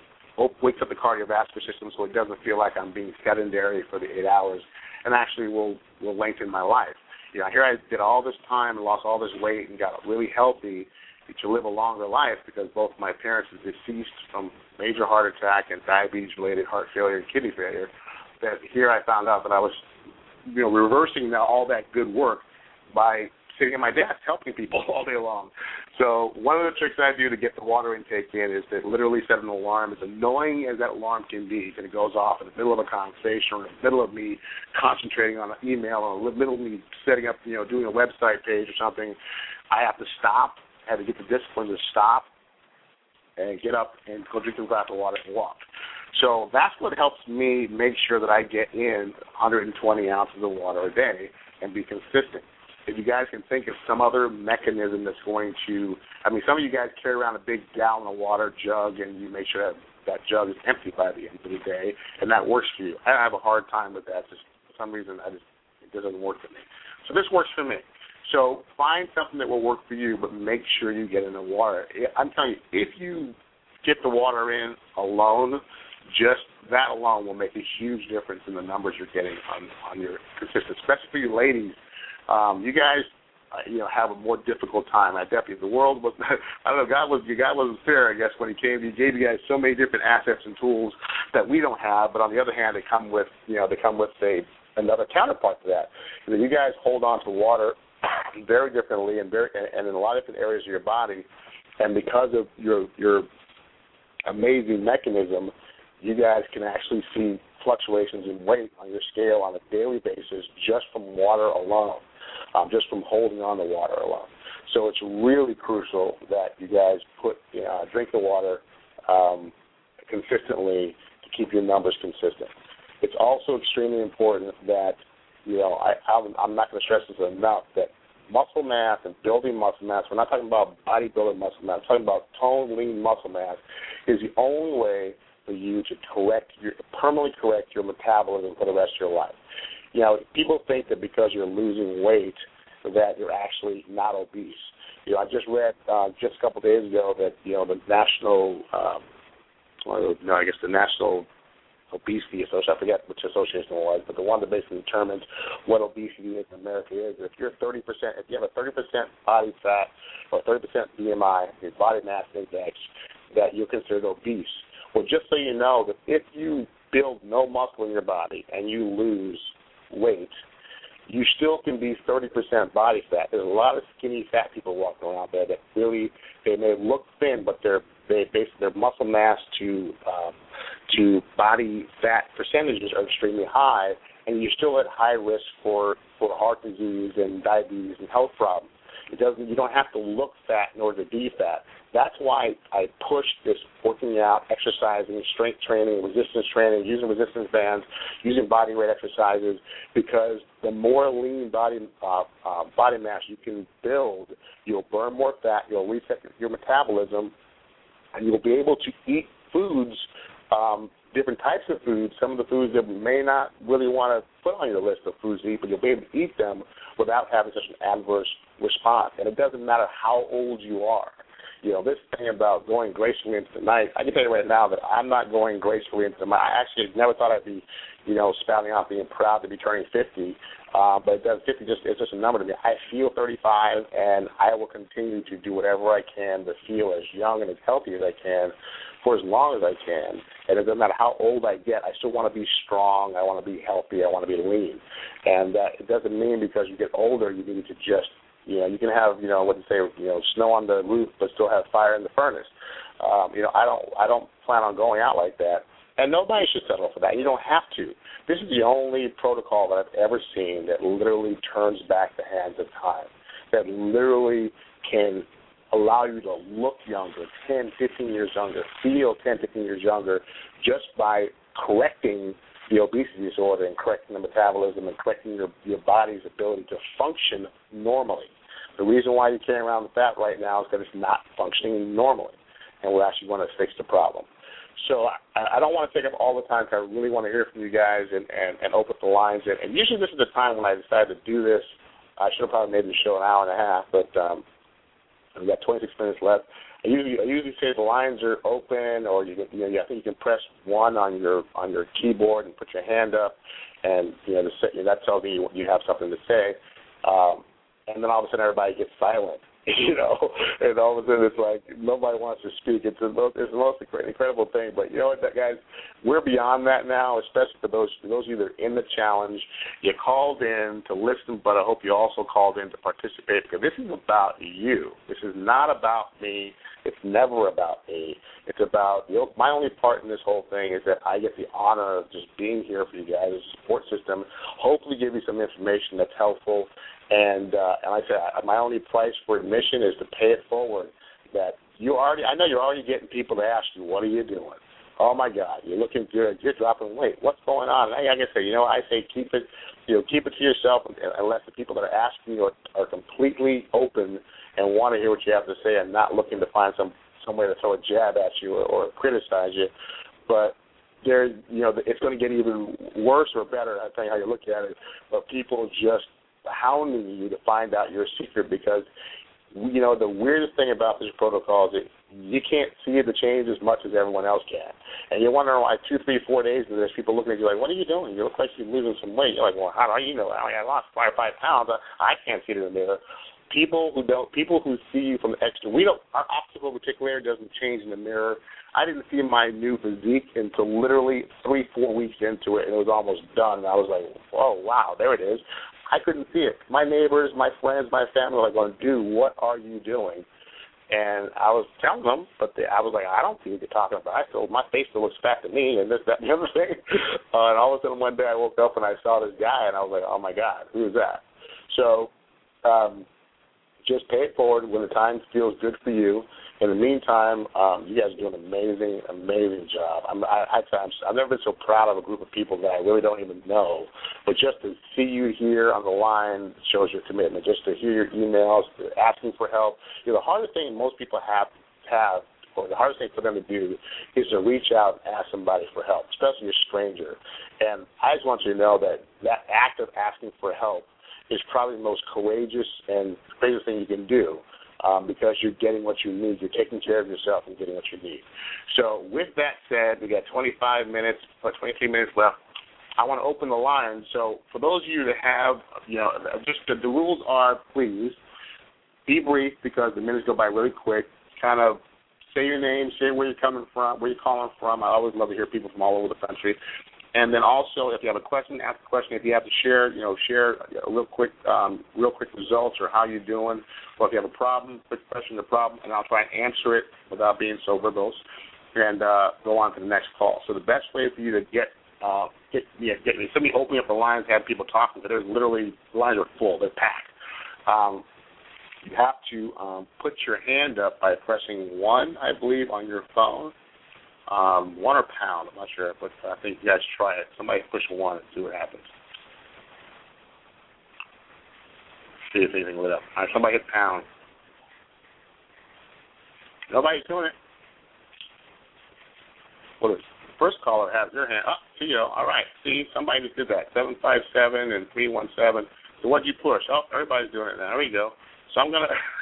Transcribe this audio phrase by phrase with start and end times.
[0.64, 4.06] wakes up the cardiovascular system so it doesn't feel like I'm being sedentary for the
[4.06, 4.62] eight hours,
[5.04, 6.96] and actually will will lengthen my life
[7.34, 10.06] you know, here I did all this time and lost all this weight and got
[10.08, 10.88] really healthy
[11.42, 15.66] to live a longer life because both my parents are deceased from major heart attack
[15.70, 17.88] and diabetes related heart failure and kidney failure.
[18.42, 19.72] That here I found out that I was,
[20.46, 22.40] you know, reversing all that good work
[22.96, 23.28] by
[23.60, 25.52] sitting at my desk helping people all day long.
[26.00, 28.88] So one of the tricks I do to get the water intake in is to
[28.88, 32.42] literally set an alarm, as annoying as that alarm can be, and it goes off
[32.42, 34.38] in the middle of a conversation or in the middle of me
[34.80, 37.86] concentrating on an email or in the middle of me setting up, you know, doing
[37.86, 39.14] a website page or something.
[39.70, 40.56] I have to stop.
[40.88, 42.24] I have to get the discipline to stop
[43.38, 45.58] and get up and go drink a glass of water and walk.
[46.22, 50.88] So that's what helps me make sure that I get in 120 ounces of water
[50.88, 51.30] a day
[51.62, 52.44] and be consistent.
[52.88, 56.58] If you guys can think of some other mechanism that's going to, I mean, some
[56.58, 59.74] of you guys carry around a big gallon of water jug and you make sure
[59.74, 62.84] that that jug is empty by the end of the day, and that works for
[62.84, 62.96] you.
[63.06, 64.28] I have a hard time with that.
[64.30, 65.44] Just for some reason, I just
[65.84, 66.60] it doesn't work for me.
[67.08, 67.78] So this works for me.
[68.32, 71.42] So find something that will work for you, but make sure you get in the
[71.42, 71.86] water.
[72.18, 73.34] I'm telling you, if you
[73.86, 75.60] get the water in alone,
[76.18, 80.02] just that alone will make a huge difference in the numbers you're getting on on
[80.02, 81.72] your consistent, especially for you ladies.
[82.30, 83.02] Um, you guys,
[83.52, 85.16] uh, you know, have a more difficult time.
[85.16, 86.14] I definitely the world was.
[86.66, 86.90] I don't know.
[86.90, 88.84] God was God wasn't fair, I guess, when He came.
[88.84, 90.94] He gave you guys so many different assets and tools
[91.34, 92.14] that we don't have.
[92.14, 94.42] But on the other hand, they come with you know they come with a
[94.78, 95.90] another counterpart to that.
[96.28, 97.74] You guys hold on to water
[98.48, 101.26] very differently and very and in a lot of different areas of your body,
[101.80, 103.24] and because of your your
[104.28, 105.50] amazing mechanism,
[106.02, 110.46] you guys can actually see fluctuations in weight on your scale on a daily basis
[110.68, 112.00] just from water alone,
[112.56, 114.28] um, just from holding on to water alone.
[114.74, 118.60] So it's really crucial that you guys put you know, drink the water
[119.08, 119.52] um,
[120.10, 122.50] consistently to keep your numbers consistent.
[123.02, 124.94] It's also extremely important that
[125.46, 127.88] you know I, I'm, I'm not going to stress this enough that
[128.32, 130.04] muscle mass and building muscle mass.
[130.10, 131.80] We're not talking about bodybuilding muscle mass.
[131.82, 133.56] We're talking about tone, lean muscle mass
[134.08, 135.14] is the only way
[135.50, 139.34] for you to correct your permanently correct your metabolism for the rest of your life.
[139.94, 142.36] You know, people think that because you're losing weight
[142.84, 144.54] that you're actually not obese.
[145.06, 147.66] You know, I just read uh, just a couple of days ago that you know
[147.66, 149.02] the national, um,
[149.88, 151.26] well, no, I guess the national
[151.92, 152.74] obesity association.
[152.78, 155.24] I forget which association it was, but the one that basically determines
[155.66, 157.16] what obesity is in America is.
[157.18, 157.82] If you're 30%,
[158.22, 158.70] if you have a 30%
[159.26, 159.88] body fat
[160.32, 160.62] or 30%
[161.00, 162.78] BMI, your body mass index,
[163.36, 164.46] that you're considered obese.
[164.94, 168.70] Well, just so you know that if you build no muscle in your body and
[168.70, 169.40] you lose
[169.92, 170.30] weight,
[171.08, 173.30] you still can be 30% body fat.
[173.32, 176.12] There's a lot of skinny fat people walking around there that really
[176.46, 180.34] they may look thin, but their they base their muscle mass to um,
[180.98, 183.94] to body fat percentages are extremely high,
[184.28, 188.72] and you're still at high risk for for heart disease and diabetes and health problems.
[189.12, 189.48] It doesn't.
[189.48, 191.64] You don't have to look fat in order to be fat.
[191.94, 197.84] That's why I push this working out, exercising, strength training, resistance training, using resistance bands,
[198.24, 199.60] using body weight exercises,
[199.96, 204.28] because the more lean body uh, uh, body mass you can build,
[204.66, 207.32] you'll burn more fat, you'll reset your metabolism,
[208.14, 209.96] and you'll be able to eat foods
[210.52, 214.30] um, different types of foods, some of the foods that may not really want to
[214.44, 216.64] put on your list of foods to eat, but you'll be able to eat them
[216.98, 218.28] without having such an adverse
[218.62, 219.14] response.
[219.18, 221.12] And it doesn't matter how old you are.
[221.62, 224.48] You know, this thing about going gracefully into the night, I can tell you right
[224.48, 226.40] now that I'm not going gracefully into night.
[226.40, 227.62] I actually never thought I'd be,
[228.06, 230.38] you know, spouting out being proud to be turning 50.
[230.74, 232.54] Uh, but it does 50 just it's just a number to me.
[232.64, 237.04] I feel 35, and I will continue to do whatever I can to feel as
[237.12, 238.52] young and as healthy as I can
[239.04, 240.22] for as long as I can.
[240.48, 243.16] And it doesn't matter how old I get, I still want to be strong.
[243.16, 244.04] I want to be healthy.
[244.04, 244.80] I want to be lean.
[245.26, 248.10] And uh, it doesn't mean because you get older you need to just,
[248.50, 250.82] you know, you can have, you know, what to say, you know, snow on the
[250.84, 252.48] roof but still have fire in the furnace.
[253.00, 255.70] Um, you know, I don't, I don't plan on going out like that.
[255.98, 257.18] And nobody should settle for that.
[257.18, 257.92] You don't have to.
[258.28, 262.56] This is the only protocol that I've ever seen that literally turns back the hands
[262.58, 263.08] of time.
[263.52, 264.52] That literally
[264.90, 265.24] can
[265.74, 270.22] allow you to look younger, 10, 15 years younger, feel 10, 15 years younger,
[270.64, 271.28] just by
[271.66, 272.34] correcting
[272.72, 277.48] the obesity disorder and correcting the metabolism and correcting your, your body's ability to function
[277.74, 278.26] normally.
[278.80, 281.94] The reason why you're carrying around the fat right now is because it's not functioning
[281.94, 282.32] normally,
[282.82, 284.24] and we're actually want to fix the problem.
[284.88, 287.28] So I, I don't want to take up all the time because I really want
[287.28, 289.44] to hear from you guys and, and, and open the lines.
[289.46, 291.60] And, and usually this is the time when I decide to do this.
[292.18, 294.44] I should have probably made the show an hour and a half, but um,
[295.36, 296.48] we got 26 minutes left.
[296.84, 299.88] I usually I usually say the lines are open, or you can, you know I
[299.88, 303.36] think you can press one on your on your keyboard and put your hand up,
[303.84, 306.56] and you know the, that tells me you have something to say.
[307.04, 307.44] Um,
[307.94, 310.18] and then all of a sudden everybody gets silent, you know,
[310.62, 312.84] and all of a sudden it's like nobody wants to speak.
[312.86, 314.72] It's the most, it's the most incredible thing.
[314.76, 315.56] But you know what, guys,
[316.06, 317.20] we're beyond that now.
[317.20, 319.40] Especially for those for those of you that are in the challenge,
[319.82, 323.62] you called in to listen, but I hope you also called in to participate because
[323.62, 324.92] this is about you.
[325.08, 326.54] This is not about me.
[326.86, 328.16] It's never about me.
[328.48, 331.36] It's about you know, my only part in this whole thing is that I get
[331.36, 334.24] the honor of just being here for you guys a support system.
[334.58, 336.66] Hopefully, give you some information that's helpful
[337.10, 340.88] and uh, and I said, my only price for admission is to pay it forward.
[341.34, 344.24] That you already, I know you're already getting people to ask you, what are you
[344.24, 344.58] doing?
[345.00, 346.40] Oh my God, you're looking good.
[346.42, 347.16] You're dropping weight.
[347.22, 347.94] What's going on?
[347.94, 349.44] I, like I say, you know, I say keep it,
[349.88, 350.84] you know, keep it to yourself
[351.18, 354.20] unless the people that are asking you are, are completely open
[354.58, 356.92] and want to hear what you have to say and not looking to find some
[357.26, 359.68] some way to throw a jab at you or, or criticize you.
[360.28, 360.56] But
[361.06, 363.80] there, you know, it's going to get even worse or better.
[363.80, 364.76] I you how you look at it.
[365.12, 366.06] But people just
[366.46, 368.84] hounding you to find out your secret because
[369.56, 373.62] you know the weirdest thing about this protocol is you can't see the change as
[373.62, 374.74] much as everyone else can.
[375.12, 377.60] And you're wondering why two, three, four days into this, people looking at you like,
[377.60, 378.16] "What are you doing?
[378.16, 380.30] You look like you're losing some weight." You're like, "Well, how do you know?
[380.30, 381.70] I lost five, five pounds.
[382.00, 383.00] I can't see it in the mirror."
[383.52, 386.02] People who don't, people who see you from the extra, we don't.
[386.14, 388.38] Our optical reticular doesn't change in the mirror.
[388.76, 392.78] I didn't see my new physique until literally three, four weeks into it, and it
[392.78, 393.60] was almost done.
[393.60, 395.40] And I was like, "Oh wow, there it is."
[395.92, 396.58] I couldn't see it.
[396.70, 400.24] My neighbors, my friends, my family were like, "Going, dude, what are you doing?"
[400.90, 404.00] And I was telling them, but I was like, I don't see what you're talking
[404.02, 404.16] about.
[404.16, 406.50] I still, my face still looks fat to me, and this, that, and the other
[406.54, 406.74] thing.
[407.32, 409.38] Uh, and all of a sudden, one day I woke up and I saw this
[409.40, 411.22] guy, and I was like, oh my god, who is that?
[411.76, 412.10] So,
[412.66, 413.06] um,
[413.88, 416.24] just pay it forward when the time feels good for you.
[416.62, 420.04] In the meantime, um, you guys are doing an amazing, amazing job.
[420.10, 422.68] I'm, I, I, I'm, I've never been so proud of a group of people that
[422.68, 423.86] I really don't even know.
[424.26, 427.46] But just to see you here on the line shows your commitment.
[427.46, 428.64] Just to hear your emails,
[429.00, 429.78] asking for help.
[430.04, 431.48] You know, the hardest thing most people have
[431.90, 432.22] have
[432.58, 433.78] or the hardest thing for them to do
[434.18, 437.16] is to reach out and ask somebody for help, especially a stranger.
[437.62, 440.84] And I just want you to know that that act of asking for help
[441.30, 444.40] is probably the most courageous and courageous thing you can do
[444.84, 446.40] um, because you're getting what you need.
[446.42, 448.22] You're taking care of yourself and getting what you need.
[448.76, 452.38] So, with that said, we got 25 minutes or 23 minutes left.
[452.98, 454.06] I want to open the line.
[454.14, 455.58] So, for those of you that have,
[455.88, 456.12] you know,
[456.46, 458.12] just the, the rules are please
[459.08, 461.06] be brief because the minutes go by really quick.
[461.42, 461.78] Kind of
[462.36, 464.84] say your name, say where you're coming from, where you're calling from.
[464.84, 466.56] I always love to hear people from all over the country.
[467.14, 469.14] And then also, if you have a question, ask a question.
[469.14, 470.56] If you have to share, you know, share
[470.88, 473.62] real quick, um, real quick results or how you're doing.
[474.00, 476.78] Or if you have a problem, quick question, the problem, and I'll try and answer
[476.78, 478.12] it without being so verbose,
[478.76, 480.42] and uh, go on to the next call.
[480.46, 481.70] So the best way for you to get
[482.04, 485.74] uh, get yeah, get somebody opening up the lines, have people talking, but there's literally
[485.96, 487.10] lines are full, they're packed.
[487.68, 488.04] Um,
[488.86, 493.04] you have to um, put your hand up by pressing one, I believe, on your
[493.14, 493.52] phone
[494.30, 495.50] um, one or pound.
[495.52, 497.26] I'm not sure, but I think you guys try it.
[497.38, 498.84] Somebody push one and see what happens.
[502.34, 503.02] See if anything lit up.
[503.18, 504.04] All right, somebody hit pound.
[506.72, 507.34] Nobody's doing it.
[509.80, 510.04] What is
[510.38, 511.58] first caller has their hand up?
[511.58, 512.06] Oh, Theo.
[512.16, 512.46] All right.
[512.64, 513.74] See, somebody just did that.
[513.74, 515.66] Seven five seven and three one seven.
[516.02, 516.62] So what'd you push?
[516.72, 517.70] Oh, everybody's doing it now.
[517.70, 518.12] There we go.
[518.54, 518.88] So I'm gonna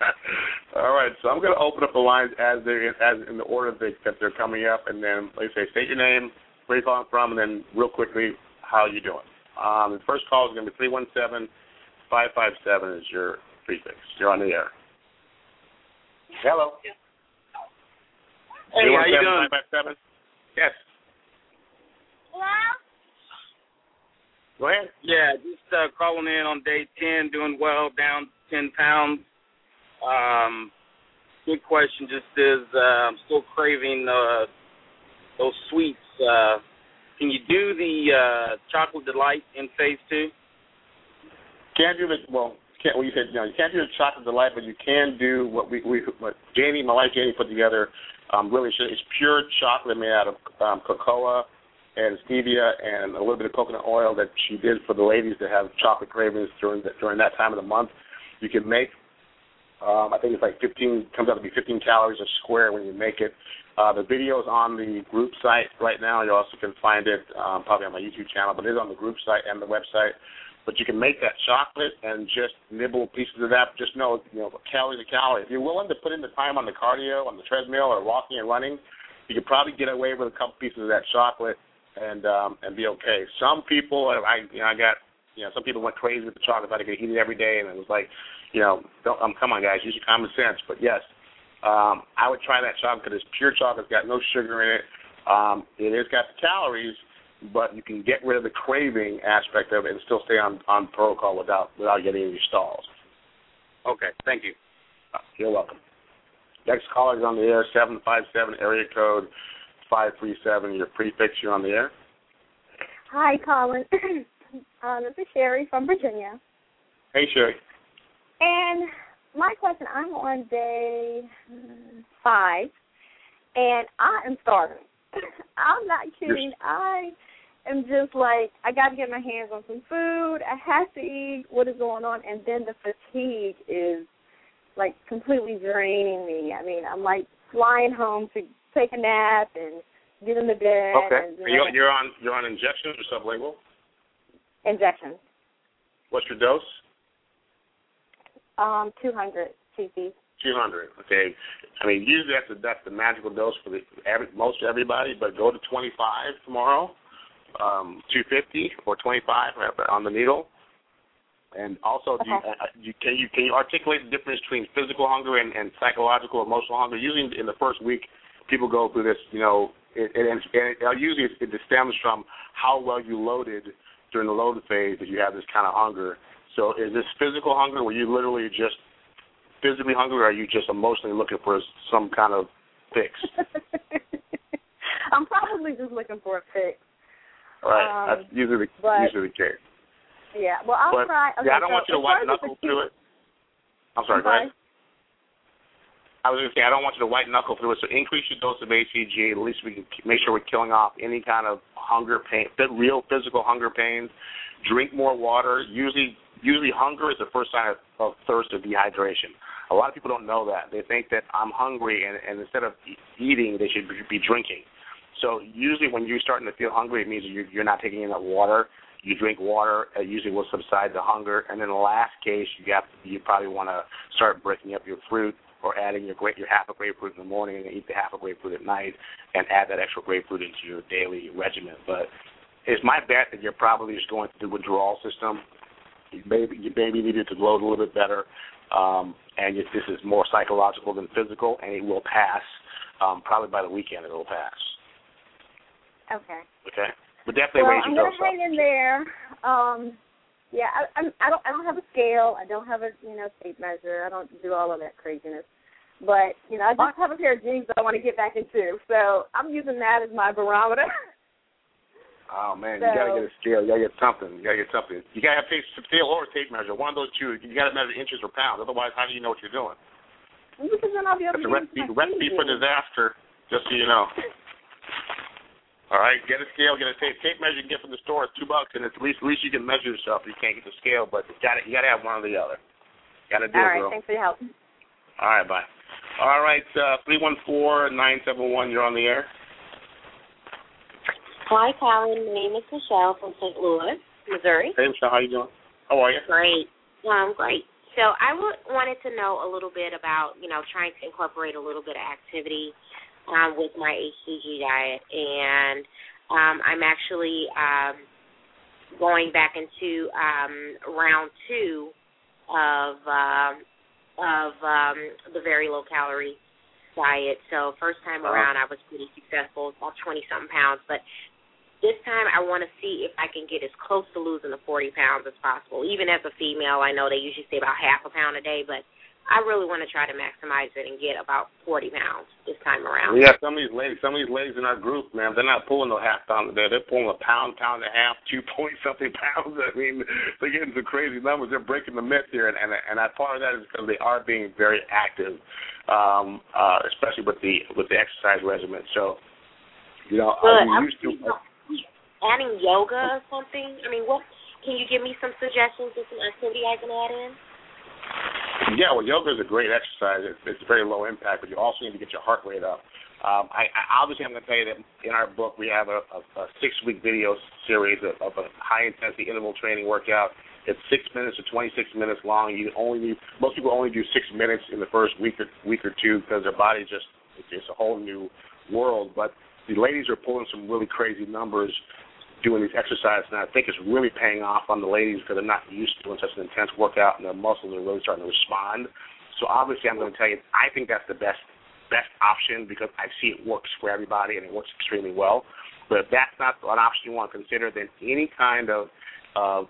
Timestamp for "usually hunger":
206.46-207.10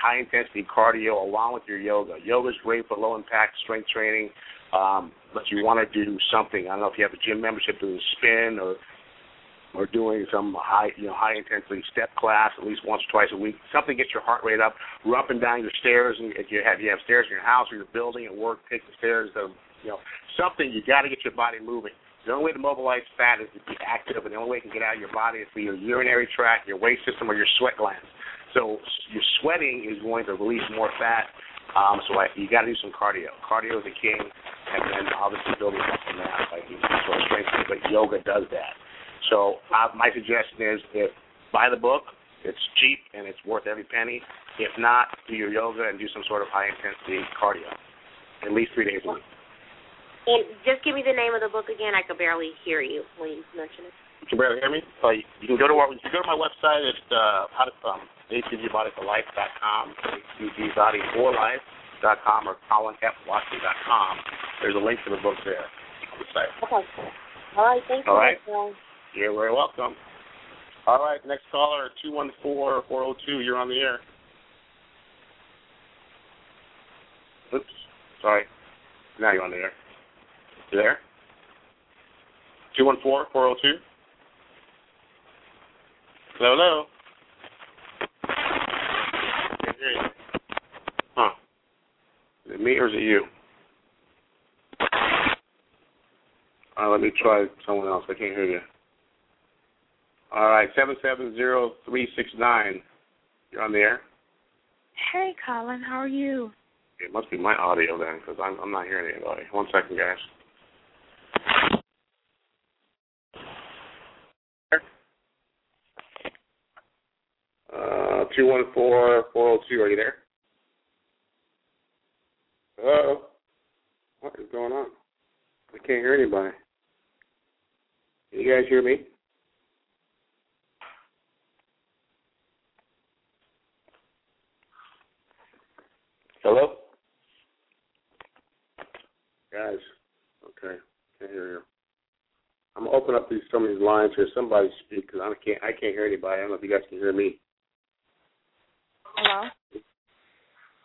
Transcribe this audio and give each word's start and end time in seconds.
high 0.00 0.20
intensity 0.20 0.64
cardio 0.64 1.20
along 1.20 1.54
with 1.54 1.64
your 1.68 1.78
yoga. 1.78 2.16
Yoga 2.24 2.48
is 2.48 2.54
great 2.64 2.88
for 2.88 2.96
low 2.96 3.16
impact 3.16 3.56
strength 3.64 3.88
training, 3.88 4.30
um, 4.72 5.12
but 5.34 5.44
you 5.50 5.64
want 5.64 5.76
to 5.80 5.88
do 5.92 6.16
something. 6.32 6.66
I 6.66 6.70
don't 6.70 6.80
know 6.80 6.86
if 6.88 6.96
you 6.96 7.04
have 7.04 7.12
a 7.12 7.20
gym 7.20 7.40
membership, 7.40 7.80
doing 7.80 8.00
spin 8.16 8.58
or 8.60 8.76
or 9.78 9.86
doing 9.86 10.26
some 10.34 10.56
high 10.58 10.90
you 10.98 11.06
know 11.06 11.14
high 11.14 11.38
intensity 11.38 11.86
step 11.94 12.10
class 12.18 12.50
at 12.58 12.66
least 12.66 12.82
once 12.82 13.00
or 13.06 13.10
twice 13.14 13.30
a 13.30 13.38
week. 13.38 13.54
Something 13.70 13.96
to 13.96 14.02
get 14.02 14.10
your 14.12 14.26
heart 14.26 14.42
rate 14.42 14.58
up. 14.58 14.74
Run 15.06 15.22
up 15.22 15.30
and 15.30 15.40
down 15.40 15.62
your 15.62 15.70
stairs, 15.78 16.18
and 16.18 16.34
if 16.34 16.50
you 16.50 16.60
have 16.66 16.82
you 16.82 16.90
have 16.90 16.98
stairs 17.06 17.30
in 17.30 17.38
your 17.38 17.46
house 17.46 17.70
or 17.70 17.78
your 17.78 17.90
building 17.94 18.26
at 18.26 18.34
work, 18.34 18.58
take 18.66 18.82
the 18.90 18.94
stairs. 18.98 19.30
To, 19.38 19.54
you 19.86 19.94
know 19.94 20.02
something 20.34 20.66
you 20.74 20.82
got 20.82 21.02
to 21.02 21.08
get 21.08 21.22
your 21.22 21.34
body 21.38 21.62
moving. 21.62 21.94
The 22.26 22.34
only 22.34 22.50
way 22.50 22.52
to 22.52 22.58
mobilize 22.58 23.06
fat 23.16 23.38
is 23.38 23.46
to 23.54 23.62
be 23.70 23.78
active, 23.78 24.26
and 24.26 24.34
the 24.34 24.36
only 24.36 24.50
way 24.50 24.58
it 24.58 24.66
can 24.66 24.74
get 24.74 24.82
out 24.82 24.98
of 24.98 25.00
your 25.00 25.14
body 25.14 25.46
is 25.46 25.48
through 25.54 25.70
your 25.70 25.78
urinary 25.78 26.26
tract, 26.34 26.66
your 26.66 26.76
waste 26.76 27.06
system, 27.06 27.30
or 27.30 27.34
your 27.38 27.48
sweat 27.58 27.78
glands. 27.78 28.04
So 28.52 28.82
your 29.14 29.22
sweating 29.40 29.86
is 29.86 30.02
going 30.02 30.26
to 30.26 30.34
release 30.34 30.66
more 30.74 30.90
fat. 30.98 31.30
Um, 31.78 32.02
so 32.08 32.18
I, 32.18 32.26
you 32.34 32.50
got 32.50 32.66
to 32.66 32.74
do 32.74 32.78
some 32.82 32.90
cardio. 32.90 33.30
Cardio 33.44 33.78
is 33.78 33.86
the 33.86 33.96
king, 33.96 34.18
and 34.18 34.82
then 34.90 35.04
obviously 35.14 35.54
building 35.62 35.80
from 35.80 36.16
that, 36.18 36.50
like 36.50 36.66
you 36.66 36.76
sort 36.80 37.16
of 37.16 37.24
strength. 37.28 37.48
But 37.68 37.78
yoga 37.92 38.18
does 38.24 38.48
that. 38.50 38.72
So 39.30 39.56
uh, 39.74 39.88
my 39.96 40.10
suggestion 40.14 40.60
is, 40.60 40.80
if 40.94 41.10
buy 41.52 41.68
the 41.70 41.76
book, 41.76 42.02
it's 42.44 42.58
cheap 42.78 43.00
and 43.14 43.26
it's 43.26 43.38
worth 43.46 43.66
every 43.66 43.84
penny. 43.84 44.20
If 44.58 44.70
not, 44.78 45.08
do 45.26 45.34
your 45.34 45.50
yoga 45.50 45.88
and 45.88 45.98
do 45.98 46.06
some 46.12 46.22
sort 46.28 46.42
of 46.42 46.48
high 46.50 46.68
intensity 46.70 47.24
cardio, 47.34 47.66
at 48.46 48.52
least 48.52 48.70
three 48.74 48.84
days 48.86 49.00
a 49.06 49.12
week. 49.14 49.22
And 50.28 50.44
just 50.62 50.84
give 50.84 50.94
me 50.94 51.02
the 51.02 51.12
name 51.14 51.34
of 51.34 51.40
the 51.40 51.48
book 51.48 51.68
again. 51.72 51.94
I 51.96 52.02
could 52.04 52.18
barely 52.18 52.52
hear 52.64 52.82
you 52.82 53.02
when 53.16 53.30
you 53.30 53.42
mentioned 53.56 53.86
it. 53.88 53.94
You 54.20 54.26
can 54.28 54.38
barely 54.38 54.60
hear 54.60 54.70
me. 54.70 54.82
So 55.00 55.08
you, 55.10 55.22
you 55.40 55.48
can 55.48 55.56
go 55.56 55.68
to 55.70 55.74
our, 55.80 55.88
you 55.88 55.96
can 56.02 56.12
go 56.12 56.20
to 56.20 56.28
my 56.28 56.36
website. 56.36 56.84
It's 56.84 56.98
uh, 57.08 57.46
how 57.54 57.64
to 57.64 57.72
um, 57.86 58.02
hcgbodyforlife.com, 58.28 59.94
hcgbodyforlife.com, 60.36 62.40
or 62.44 62.60
colinfwatson.com. 62.68 64.12
There's 64.60 64.76
a 64.76 64.84
link 64.84 65.00
to 65.06 65.10
the 65.16 65.22
book 65.22 65.38
there 65.46 65.64
on 65.64 66.18
the 66.18 66.26
site. 66.34 66.50
Okay. 66.60 66.84
All 67.56 67.64
right. 67.64 67.80
Thank 67.88 68.04
you. 68.04 68.12
All 68.12 68.18
right. 68.18 68.36
You're 69.14 69.34
very 69.34 69.52
welcome. 69.52 69.94
All 70.86 70.98
right, 71.00 71.20
next 71.26 71.42
caller, 71.50 71.90
214-402. 72.04 73.44
You're 73.44 73.56
on 73.56 73.68
the 73.68 73.78
air. 73.78 73.98
Oops, 77.54 77.64
sorry. 78.22 78.44
Now 79.20 79.32
you're 79.32 79.42
on 79.42 79.50
the 79.50 79.56
air. 79.56 79.72
You 80.70 80.78
there? 80.78 80.98
214-402? 82.78 83.72
Hello, 86.38 86.56
hello. 86.56 86.84
Huh. 91.16 91.30
Is 92.46 92.52
it 92.54 92.60
me 92.60 92.76
or 92.76 92.88
is 92.88 92.94
it 92.94 93.02
you? 93.02 93.24
Uh, 96.80 96.88
let 96.88 97.00
me 97.00 97.10
try 97.20 97.46
someone 97.66 97.88
else. 97.88 98.04
I 98.08 98.14
can't 98.14 98.34
hear 98.34 98.44
you. 98.44 98.60
All 100.30 100.48
right, 100.48 100.68
seven 100.76 100.96
seven 101.02 101.34
zero 101.34 101.72
three 101.84 102.08
six 102.14 102.28
nine. 102.38 102.82
You're 103.50 103.62
on 103.62 103.72
the 103.72 103.78
air. 103.78 104.00
Hey, 105.12 105.34
Colin, 105.46 105.80
how 105.80 105.96
are 105.96 106.08
you? 106.08 106.50
It 107.00 107.12
must 107.12 107.30
be 107.30 107.38
my 107.38 107.54
audio 107.54 107.98
then, 107.98 108.18
because 108.18 108.40
I'm 108.42 108.58
I'm 108.60 108.70
not 108.70 108.86
hearing 108.86 109.14
anybody. 109.14 109.42
One 109.52 109.66
second, 109.72 109.96
guys. 109.96 110.16
Uh, 117.72 118.24
two 118.36 118.46
one 118.46 118.64
four 118.74 119.24
four 119.32 119.58
zero 119.58 119.60
two. 119.68 119.82
Are 119.82 119.88
you 119.88 119.96
there? 119.96 120.16
Hello. 122.78 123.22
What 124.20 124.34
is 124.38 124.46
going 124.52 124.72
on? 124.72 124.86
I 125.72 125.78
can't 125.78 126.00
hear 126.00 126.14
anybody. 126.14 126.54
Can 128.30 128.40
you 128.40 128.54
guys 128.54 128.68
hear 128.68 128.82
me? 128.82 129.06
Hello? 136.48 136.76
Guys, 139.52 139.76
okay, 140.42 140.78
can't 141.18 141.30
hear 141.30 141.50
you. 141.50 141.60
I'm 142.74 142.84
gonna 142.84 142.96
open 142.96 143.14
up 143.14 143.28
these 143.28 143.42
some 143.52 143.64
of 143.64 143.68
these 143.68 143.82
lines 143.82 144.12
here. 144.16 144.28
Somebody 144.34 144.70
speak 144.86 145.08
because 145.08 145.20
I 145.20 145.34
can't 145.44 145.62
I 145.62 145.72
can't 145.72 145.92
hear 145.92 146.06
anybody. 146.06 146.36
I 146.36 146.40
don't 146.40 146.48
know 146.48 146.54
if 146.54 146.62
you 146.62 146.70
guys 146.70 146.88
can 146.88 146.96
hear 146.96 147.12
me. 147.12 147.38
Hello? 149.14 149.50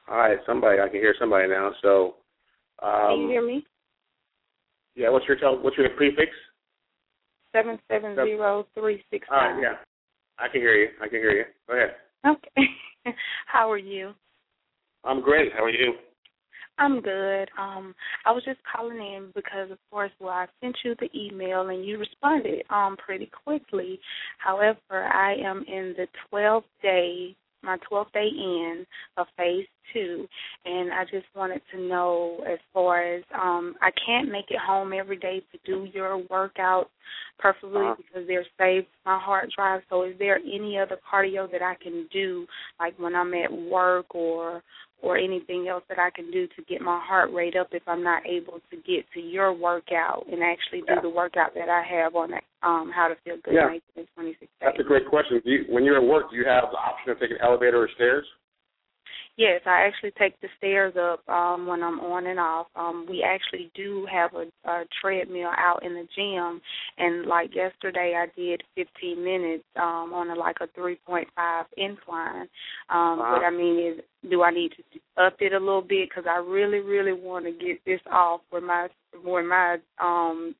All 0.09 0.17
right, 0.17 0.37
somebody 0.45 0.81
I 0.81 0.89
can 0.89 0.99
hear 0.99 1.15
somebody 1.17 1.47
now. 1.47 1.71
So, 1.81 2.15
um, 2.81 3.07
Can 3.07 3.21
you 3.21 3.27
hear 3.29 3.47
me? 3.47 3.65
yeah, 4.95 5.07
what's 5.11 5.25
your 5.29 5.37
tel- 5.37 5.63
what's 5.63 5.77
your 5.77 5.87
prefix? 5.91 6.29
Seven 7.53 7.79
seven 7.89 8.15
zero 8.15 8.67
three 8.75 9.01
six 9.09 9.25
All 9.31 9.37
right, 9.37 9.61
yeah, 9.61 9.75
I 10.39 10.49
can 10.49 10.59
hear 10.59 10.75
you. 10.75 10.89
I 11.01 11.07
can 11.07 11.19
hear 11.19 11.31
you. 11.31 11.45
Go 11.69 11.73
ahead. 11.77 11.95
Okay. 12.27 13.15
How 13.45 13.71
are 13.71 13.77
you? 13.77 14.13
I'm 15.03 15.21
great. 15.21 15.51
How 15.53 15.63
are 15.65 15.69
you? 15.69 15.93
I'm 16.79 17.01
good. 17.01 17.49
Um, 17.59 17.93
I 18.25 18.31
was 18.31 18.43
just 18.43 18.59
calling 18.75 18.97
in 18.97 19.27
because, 19.35 19.69
of 19.69 19.77
course, 19.91 20.11
well, 20.19 20.29
I 20.33 20.47
sent 20.59 20.75
you 20.83 20.95
the 20.99 21.09
email 21.15 21.69
and 21.69 21.85
you 21.85 21.99
responded 21.99 22.63
um 22.69 22.97
pretty 22.97 23.29
quickly. 23.43 23.99
However, 24.39 24.79
I 24.91 25.35
am 25.35 25.63
in 25.67 25.93
the 25.97 26.07
12th 26.31 26.63
day, 26.81 27.35
my 27.61 27.77
12th 27.91 28.11
day 28.13 28.27
in 28.27 28.85
of 29.17 29.27
phase 29.37 29.67
two, 29.93 30.27
and 30.65 30.91
I 30.91 31.03
just 31.03 31.27
wanted 31.35 31.61
to 31.73 31.79
know 31.79 32.43
as 32.51 32.57
far 32.73 33.03
as 33.03 33.23
um 33.39 33.75
I 33.81 33.91
can't 34.03 34.31
make 34.31 34.49
it 34.49 34.59
home 34.59 34.93
every 34.93 35.17
day 35.17 35.43
to 35.51 35.59
do 35.65 35.87
your 35.93 36.17
workout 36.29 36.89
perfectly 37.37 37.81
Uh-huh. 37.81 37.95
because 37.97 38.27
they're 38.27 38.45
saved 38.59 38.87
my 39.05 39.19
hard 39.19 39.51
drive. 39.55 39.81
So, 39.89 40.03
is 40.03 40.17
there 40.17 40.37
any 40.39 40.79
other 40.79 40.97
cardio 41.11 41.51
that 41.51 41.61
I 41.61 41.75
can 41.75 42.07
do, 42.11 42.47
like 42.79 42.97
when 42.97 43.13
I'm 43.15 43.33
at 43.35 43.51
work 43.51 44.15
or 44.15 44.63
or 45.03 45.17
anything 45.17 45.67
else 45.67 45.83
that 45.89 45.99
I 45.99 46.09
can 46.09 46.31
do 46.31 46.47
to 46.47 46.63
get 46.67 46.81
my 46.81 46.99
heart 47.03 47.31
rate 47.33 47.55
up 47.59 47.67
if 47.73 47.83
I'm 47.87 48.01
not 48.01 48.25
able 48.25 48.61
to 48.71 48.75
get 48.87 49.03
to 49.13 49.19
your 49.19 49.51
workout 49.53 50.25
and 50.31 50.41
actually 50.41 50.79
do 50.87 50.95
Yeah. 50.95 51.01
the 51.01 51.09
workout 51.09 51.53
that 51.55 51.67
I 51.69 51.83
have 51.83 52.15
on 52.15 52.31
that, 52.31 52.43
um 52.63 52.89
how 52.89 53.09
to 53.09 53.15
feel 53.15 53.37
good 53.43 53.53
Yeah. 53.53 53.77
In 53.95 54.07
26 54.15 54.49
That's 54.61 54.79
a 54.79 54.83
great 54.83 55.05
question. 55.05 55.41
Do 55.43 55.51
you, 55.51 55.65
when 55.67 55.83
you're 55.83 55.97
at 55.97 56.03
work, 56.03 56.31
do 56.31 56.37
you 56.37 56.45
have 56.45 56.71
the 56.71 56.77
option 56.77 57.11
of 57.11 57.19
taking 57.19 57.37
elevator 57.37 57.83
or 57.83 57.89
stairs? 57.95 58.25
Yes, 59.35 59.61
I 59.65 59.87
actually 59.87 60.11
take 60.11 60.39
the 60.41 60.47
stairs 60.57 60.93
up 60.95 61.27
um 61.27 61.65
when 61.65 61.81
I'm 61.81 61.99
on 61.99 62.27
and 62.27 62.39
off. 62.39 62.67
Um 62.75 63.07
we 63.09 63.23
actually 63.23 63.71
do 63.75 64.05
have 64.11 64.31
a, 64.35 64.45
a 64.69 64.83
treadmill 65.01 65.49
out 65.57 65.83
in 65.83 65.93
the 65.93 66.07
gym 66.15 66.61
and 66.99 67.25
like 67.25 67.55
yesterday 67.55 68.13
I 68.15 68.27
did 68.39 68.61
15 68.75 69.23
minutes 69.23 69.63
um 69.75 70.13
on 70.13 70.29
a 70.29 70.35
like 70.35 70.57
a 70.61 70.67
3.5 70.79 71.25
incline. 71.77 72.47
Um 72.89 73.19
Uh-huh. 73.19 73.39
but 73.39 73.45
I 73.45 73.49
mean 73.49 73.93
is 73.93 74.03
do 74.29 74.43
I 74.43 74.51
need 74.51 74.71
to 74.77 75.23
up 75.25 75.35
it 75.39 75.53
a 75.53 75.59
little 75.59 75.81
bit 75.81 76.13
cuz 76.13 76.25
I 76.29 76.37
really 76.37 76.79
really 76.79 77.13
want 77.13 77.45
to 77.45 77.51
get 77.51 77.83
this 77.85 78.01
off 78.11 78.41
when 78.51 78.65
my 78.65 78.87
when 79.23 79.47
my 79.47 79.77
um 79.99 80.53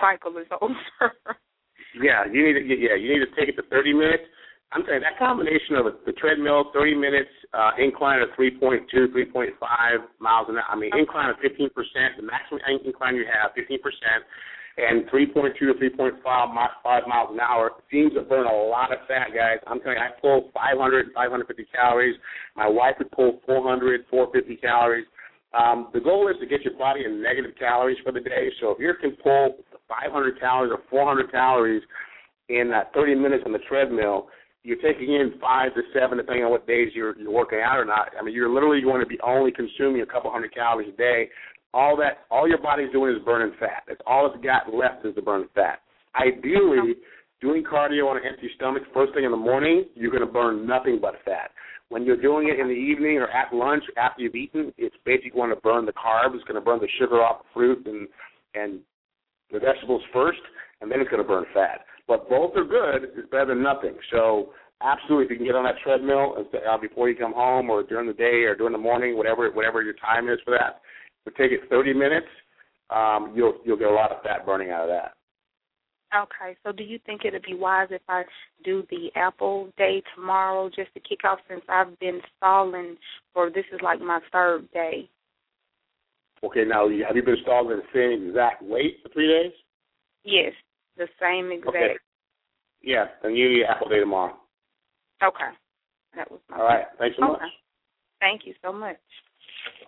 cycle 0.00 0.36
is 0.38 0.46
over. 0.60 0.76
Yeah, 1.94 2.24
you 2.30 2.44
need 2.46 2.52
to. 2.54 2.74
Yeah, 2.76 2.94
you 2.94 3.12
need 3.14 3.24
to 3.24 3.34
take 3.36 3.48
it 3.48 3.56
to 3.56 3.62
30 3.62 3.94
minutes. 3.94 4.24
I'm 4.72 4.84
saying 4.86 5.00
that 5.00 5.16
combination 5.18 5.76
of 5.80 5.86
the 6.04 6.12
treadmill, 6.12 6.70
30 6.74 6.94
minutes, 6.94 7.32
uh, 7.54 7.72
incline 7.78 8.20
of 8.20 8.28
3.2, 8.38 8.84
3.5 8.92 9.56
miles 10.20 10.46
an 10.48 10.56
hour. 10.56 10.64
I 10.68 10.76
mean, 10.76 10.90
incline 10.96 11.30
of 11.30 11.36
15 11.40 11.70
percent. 11.70 12.20
The 12.20 12.22
maximum 12.22 12.60
incline 12.84 13.16
you 13.16 13.24
have, 13.24 13.56
15 13.56 13.80
percent, 13.80 14.28
and 14.76 15.08
3.2 15.08 15.56
to 15.56 15.72
3.5 15.72 16.54
mi- 16.54 16.76
five 16.84 17.02
miles 17.08 17.30
an 17.32 17.40
hour 17.40 17.80
seems 17.90 18.12
to 18.12 18.20
burn 18.20 18.46
a 18.46 18.52
lot 18.52 18.92
of 18.92 18.98
fat, 19.08 19.28
guys. 19.34 19.56
I'm 19.66 19.80
telling 19.80 19.96
you, 19.96 20.04
I 20.04 20.12
pull 20.20 20.50
500, 20.52 21.06
550 21.14 21.64
calories. 21.72 22.16
My 22.54 22.68
wife 22.68 22.96
would 22.98 23.10
pull 23.10 23.40
400, 23.46 24.04
450 24.10 24.60
calories. 24.60 25.06
Um, 25.56 25.88
the 25.94 26.00
goal 26.00 26.28
is 26.28 26.36
to 26.40 26.46
get 26.46 26.60
your 26.60 26.76
body 26.76 27.06
in 27.06 27.22
negative 27.22 27.52
calories 27.58 27.96
for 28.04 28.12
the 28.12 28.20
day. 28.20 28.52
So 28.60 28.72
if 28.72 28.78
you 28.80 28.92
can 29.00 29.16
pull 29.22 29.56
500 29.88 30.38
calories 30.38 30.72
or 30.72 30.80
400 30.90 31.32
calories 31.32 31.82
in 32.50 32.72
uh, 32.74 32.84
30 32.94 33.14
minutes 33.14 33.44
on 33.46 33.52
the 33.52 33.58
treadmill, 33.66 34.28
you're 34.64 34.80
taking 34.82 35.14
in 35.14 35.34
five 35.40 35.74
to 35.74 35.82
seven, 35.94 36.18
depending 36.18 36.44
on 36.44 36.50
what 36.50 36.66
days 36.66 36.90
you're, 36.94 37.16
you're 37.18 37.32
working 37.32 37.60
out 37.64 37.78
or 37.78 37.84
not. 37.84 38.08
I 38.18 38.24
mean, 38.24 38.34
you're 38.34 38.52
literally 38.52 38.82
going 38.82 39.00
to 39.00 39.06
be 39.06 39.18
only 39.24 39.52
consuming 39.52 40.02
a 40.02 40.06
couple 40.06 40.30
hundred 40.30 40.54
calories 40.54 40.92
a 40.92 40.96
day. 40.96 41.28
All 41.74 41.96
that, 41.98 42.26
all 42.30 42.48
your 42.48 42.58
body's 42.58 42.90
doing 42.92 43.14
is 43.14 43.22
burning 43.24 43.54
fat. 43.60 43.84
That's 43.86 44.00
all 44.06 44.30
it's 44.32 44.44
got 44.44 44.72
left 44.72 45.04
is 45.04 45.14
to 45.14 45.22
burn 45.22 45.48
fat. 45.54 45.80
Ideally, 46.16 46.94
doing 47.40 47.62
cardio 47.62 48.08
on 48.08 48.16
an 48.16 48.22
empty 48.28 48.50
stomach 48.56 48.82
first 48.92 49.14
thing 49.14 49.24
in 49.24 49.30
the 49.30 49.36
morning, 49.36 49.84
you're 49.94 50.10
going 50.10 50.26
to 50.26 50.32
burn 50.32 50.66
nothing 50.66 50.98
but 51.00 51.14
fat. 51.24 51.50
When 51.90 52.04
you're 52.04 52.20
doing 52.20 52.48
it 52.48 52.60
in 52.60 52.66
the 52.68 52.74
evening 52.74 53.16
or 53.18 53.28
at 53.28 53.54
lunch 53.54 53.84
after 53.96 54.22
you've 54.22 54.34
eaten, 54.34 54.72
it's 54.76 54.96
basically 55.04 55.30
going 55.30 55.50
to 55.50 55.56
burn 55.56 55.86
the 55.86 55.92
carbs. 55.92 56.34
It's 56.34 56.44
going 56.44 56.56
to 56.56 56.64
burn 56.64 56.80
the 56.80 56.88
sugar 56.98 57.22
off 57.22 57.42
the 57.42 57.48
fruit 57.54 57.86
and 57.86 58.08
and 58.54 58.80
the 59.52 59.60
vegetables 59.60 60.02
first, 60.12 60.40
and 60.80 60.90
then 60.90 61.00
it's 61.00 61.10
going 61.10 61.22
to 61.22 61.28
burn 61.28 61.44
fat. 61.54 61.84
But 62.06 62.28
both 62.28 62.56
are 62.56 62.64
good. 62.64 63.10
It's 63.16 63.30
better 63.30 63.46
than 63.46 63.62
nothing. 63.62 63.94
So 64.10 64.50
absolutely, 64.82 65.26
if 65.26 65.30
you 65.30 65.36
can 65.36 65.46
get 65.46 65.54
on 65.54 65.64
that 65.64 65.80
treadmill 65.82 66.36
uh, 66.38 66.78
before 66.78 67.08
you 67.08 67.16
come 67.16 67.34
home 67.34 67.70
or 67.70 67.82
during 67.82 68.06
the 68.06 68.14
day 68.14 68.44
or 68.44 68.54
during 68.54 68.72
the 68.72 68.78
morning, 68.78 69.16
whatever 69.16 69.50
whatever 69.50 69.82
your 69.82 69.94
time 69.94 70.28
is 70.28 70.38
for 70.44 70.52
that, 70.52 70.80
but 71.24 71.34
take 71.36 71.52
it 71.52 71.60
30 71.68 71.94
minutes. 71.94 72.26
Um, 72.90 73.32
you'll 73.34 73.58
you'll 73.64 73.76
get 73.76 73.88
a 73.88 73.94
lot 73.94 74.12
of 74.12 74.22
fat 74.22 74.46
burning 74.46 74.70
out 74.70 74.82
of 74.82 74.88
that. 74.88 75.14
Okay, 76.16 76.56
so 76.64 76.72
do 76.72 76.82
you 76.82 76.98
think 77.04 77.26
it'd 77.26 77.42
be 77.42 77.54
wise 77.54 77.88
if 77.90 78.00
I 78.08 78.22
do 78.64 78.82
the 78.90 79.10
Apple 79.14 79.70
Day 79.76 80.02
tomorrow 80.14 80.70
just 80.74 80.94
to 80.94 81.00
kick 81.00 81.24
off 81.24 81.38
since 81.50 81.60
I've 81.68 81.98
been 82.00 82.20
stalling 82.38 82.96
for 83.34 83.50
this 83.50 83.66
is 83.72 83.80
like 83.82 84.00
my 84.00 84.20
third 84.32 84.70
day? 84.72 85.10
Okay, 86.42 86.64
now 86.64 86.88
have 86.88 87.16
you 87.16 87.22
been 87.22 87.36
stalling 87.42 87.78
at 87.78 87.84
the 87.84 87.92
same 87.92 88.28
exact 88.28 88.62
weight 88.62 89.00
for 89.02 89.10
three 89.10 89.28
days? 89.28 89.52
Yes, 90.24 90.52
the 90.98 91.08
same 91.20 91.50
exact. 91.52 91.76
Okay. 91.76 91.96
Yeah, 92.82 93.06
then 93.22 93.34
you 93.34 93.48
eat 93.48 93.64
apple 93.64 93.88
day 93.88 94.00
tomorrow. 94.00 94.36
Okay. 95.22 95.50
That 96.14 96.30
was 96.30 96.40
my 96.50 96.58
All 96.58 96.64
right. 96.64 96.84
Thanks 96.98 97.16
so 97.18 97.26
much. 97.26 97.36
Okay. 97.36 97.50
Thank 98.20 98.46
you 98.46 98.54
so 98.62 98.72
much. 98.72 98.96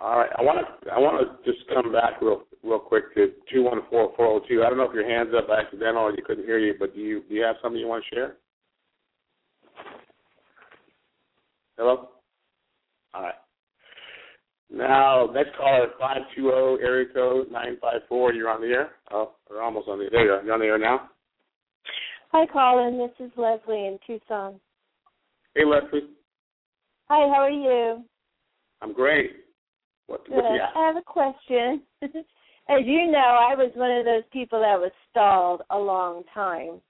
All 0.01 0.19
right. 0.19 0.31
I 0.39 0.43
want 0.43 0.59
to 0.59 0.91
I 0.91 0.99
want 0.99 1.21
to 1.21 1.53
just 1.53 1.67
come 1.69 1.93
back 1.93 2.21
real 2.21 2.43
real 2.63 2.79
quick 2.79 3.15
to 3.15 3.33
two 3.53 3.63
one 3.63 3.81
four 3.91 4.13
four 4.17 4.27
zero 4.27 4.43
two. 4.49 4.65
I 4.65 4.69
don't 4.69 4.79
know 4.79 4.89
if 4.89 4.95
your 4.95 5.09
hands 5.09 5.31
up 5.37 5.49
accidental 5.51 6.03
or 6.03 6.13
you 6.13 6.23
couldn't 6.25 6.45
hear 6.45 6.59
you, 6.59 6.75
but 6.79 6.95
do 6.95 7.01
you 7.01 7.23
do 7.29 7.35
you 7.35 7.43
have 7.43 7.57
something 7.63 7.81
you 7.81 7.89
want 7.89 8.05
to 8.09 8.15
share? 8.15 8.37
Hello. 11.77 12.11
All 13.15 13.23
right. 13.23 13.35
Now, 14.73 15.29
next 15.35 15.57
caller, 15.57 15.89
520 15.99 16.83
area 16.83 17.07
code 17.13 17.51
954. 17.51 18.33
You're 18.35 18.51
on 18.51 18.61
the 18.61 18.69
air. 18.69 18.91
Oh, 19.11 19.33
we're 19.49 19.63
almost 19.63 19.89
on 19.89 19.99
the 19.99 20.05
air. 20.05 20.11
There 20.13 20.25
you 20.25 20.33
are. 20.33 20.43
You're 20.45 20.55
on 20.55 20.61
the 20.61 20.67
air 20.67 20.79
now. 20.79 21.11
Hi, 22.33 22.47
Colin. 22.47 22.97
This 22.99 23.27
is 23.27 23.33
Leslie 23.37 23.87
in 23.87 23.99
Tucson. 24.07 24.61
Hey, 25.55 25.65
Leslie. 25.65 26.11
Hi, 27.09 27.27
how 27.35 27.43
are 27.43 27.51
you? 27.51 28.05
I'm 28.81 28.93
great. 28.93 29.33
What, 30.07 30.25
Good. 30.27 30.37
what 30.37 30.53
you 30.53 30.59
got? 30.59 30.81
I 30.81 30.87
have 30.87 30.97
a 30.97 31.03
question. 31.03 31.83
As 32.69 32.83
you 32.85 33.11
know, 33.11 33.19
I 33.19 33.57
was 33.57 33.73
one 33.75 33.91
of 33.91 34.05
those 34.05 34.23
people 34.33 34.61
that 34.61 34.79
was 34.79 34.93
stalled 35.11 35.63
a 35.71 35.79
long 35.79 36.23
time. 36.33 36.81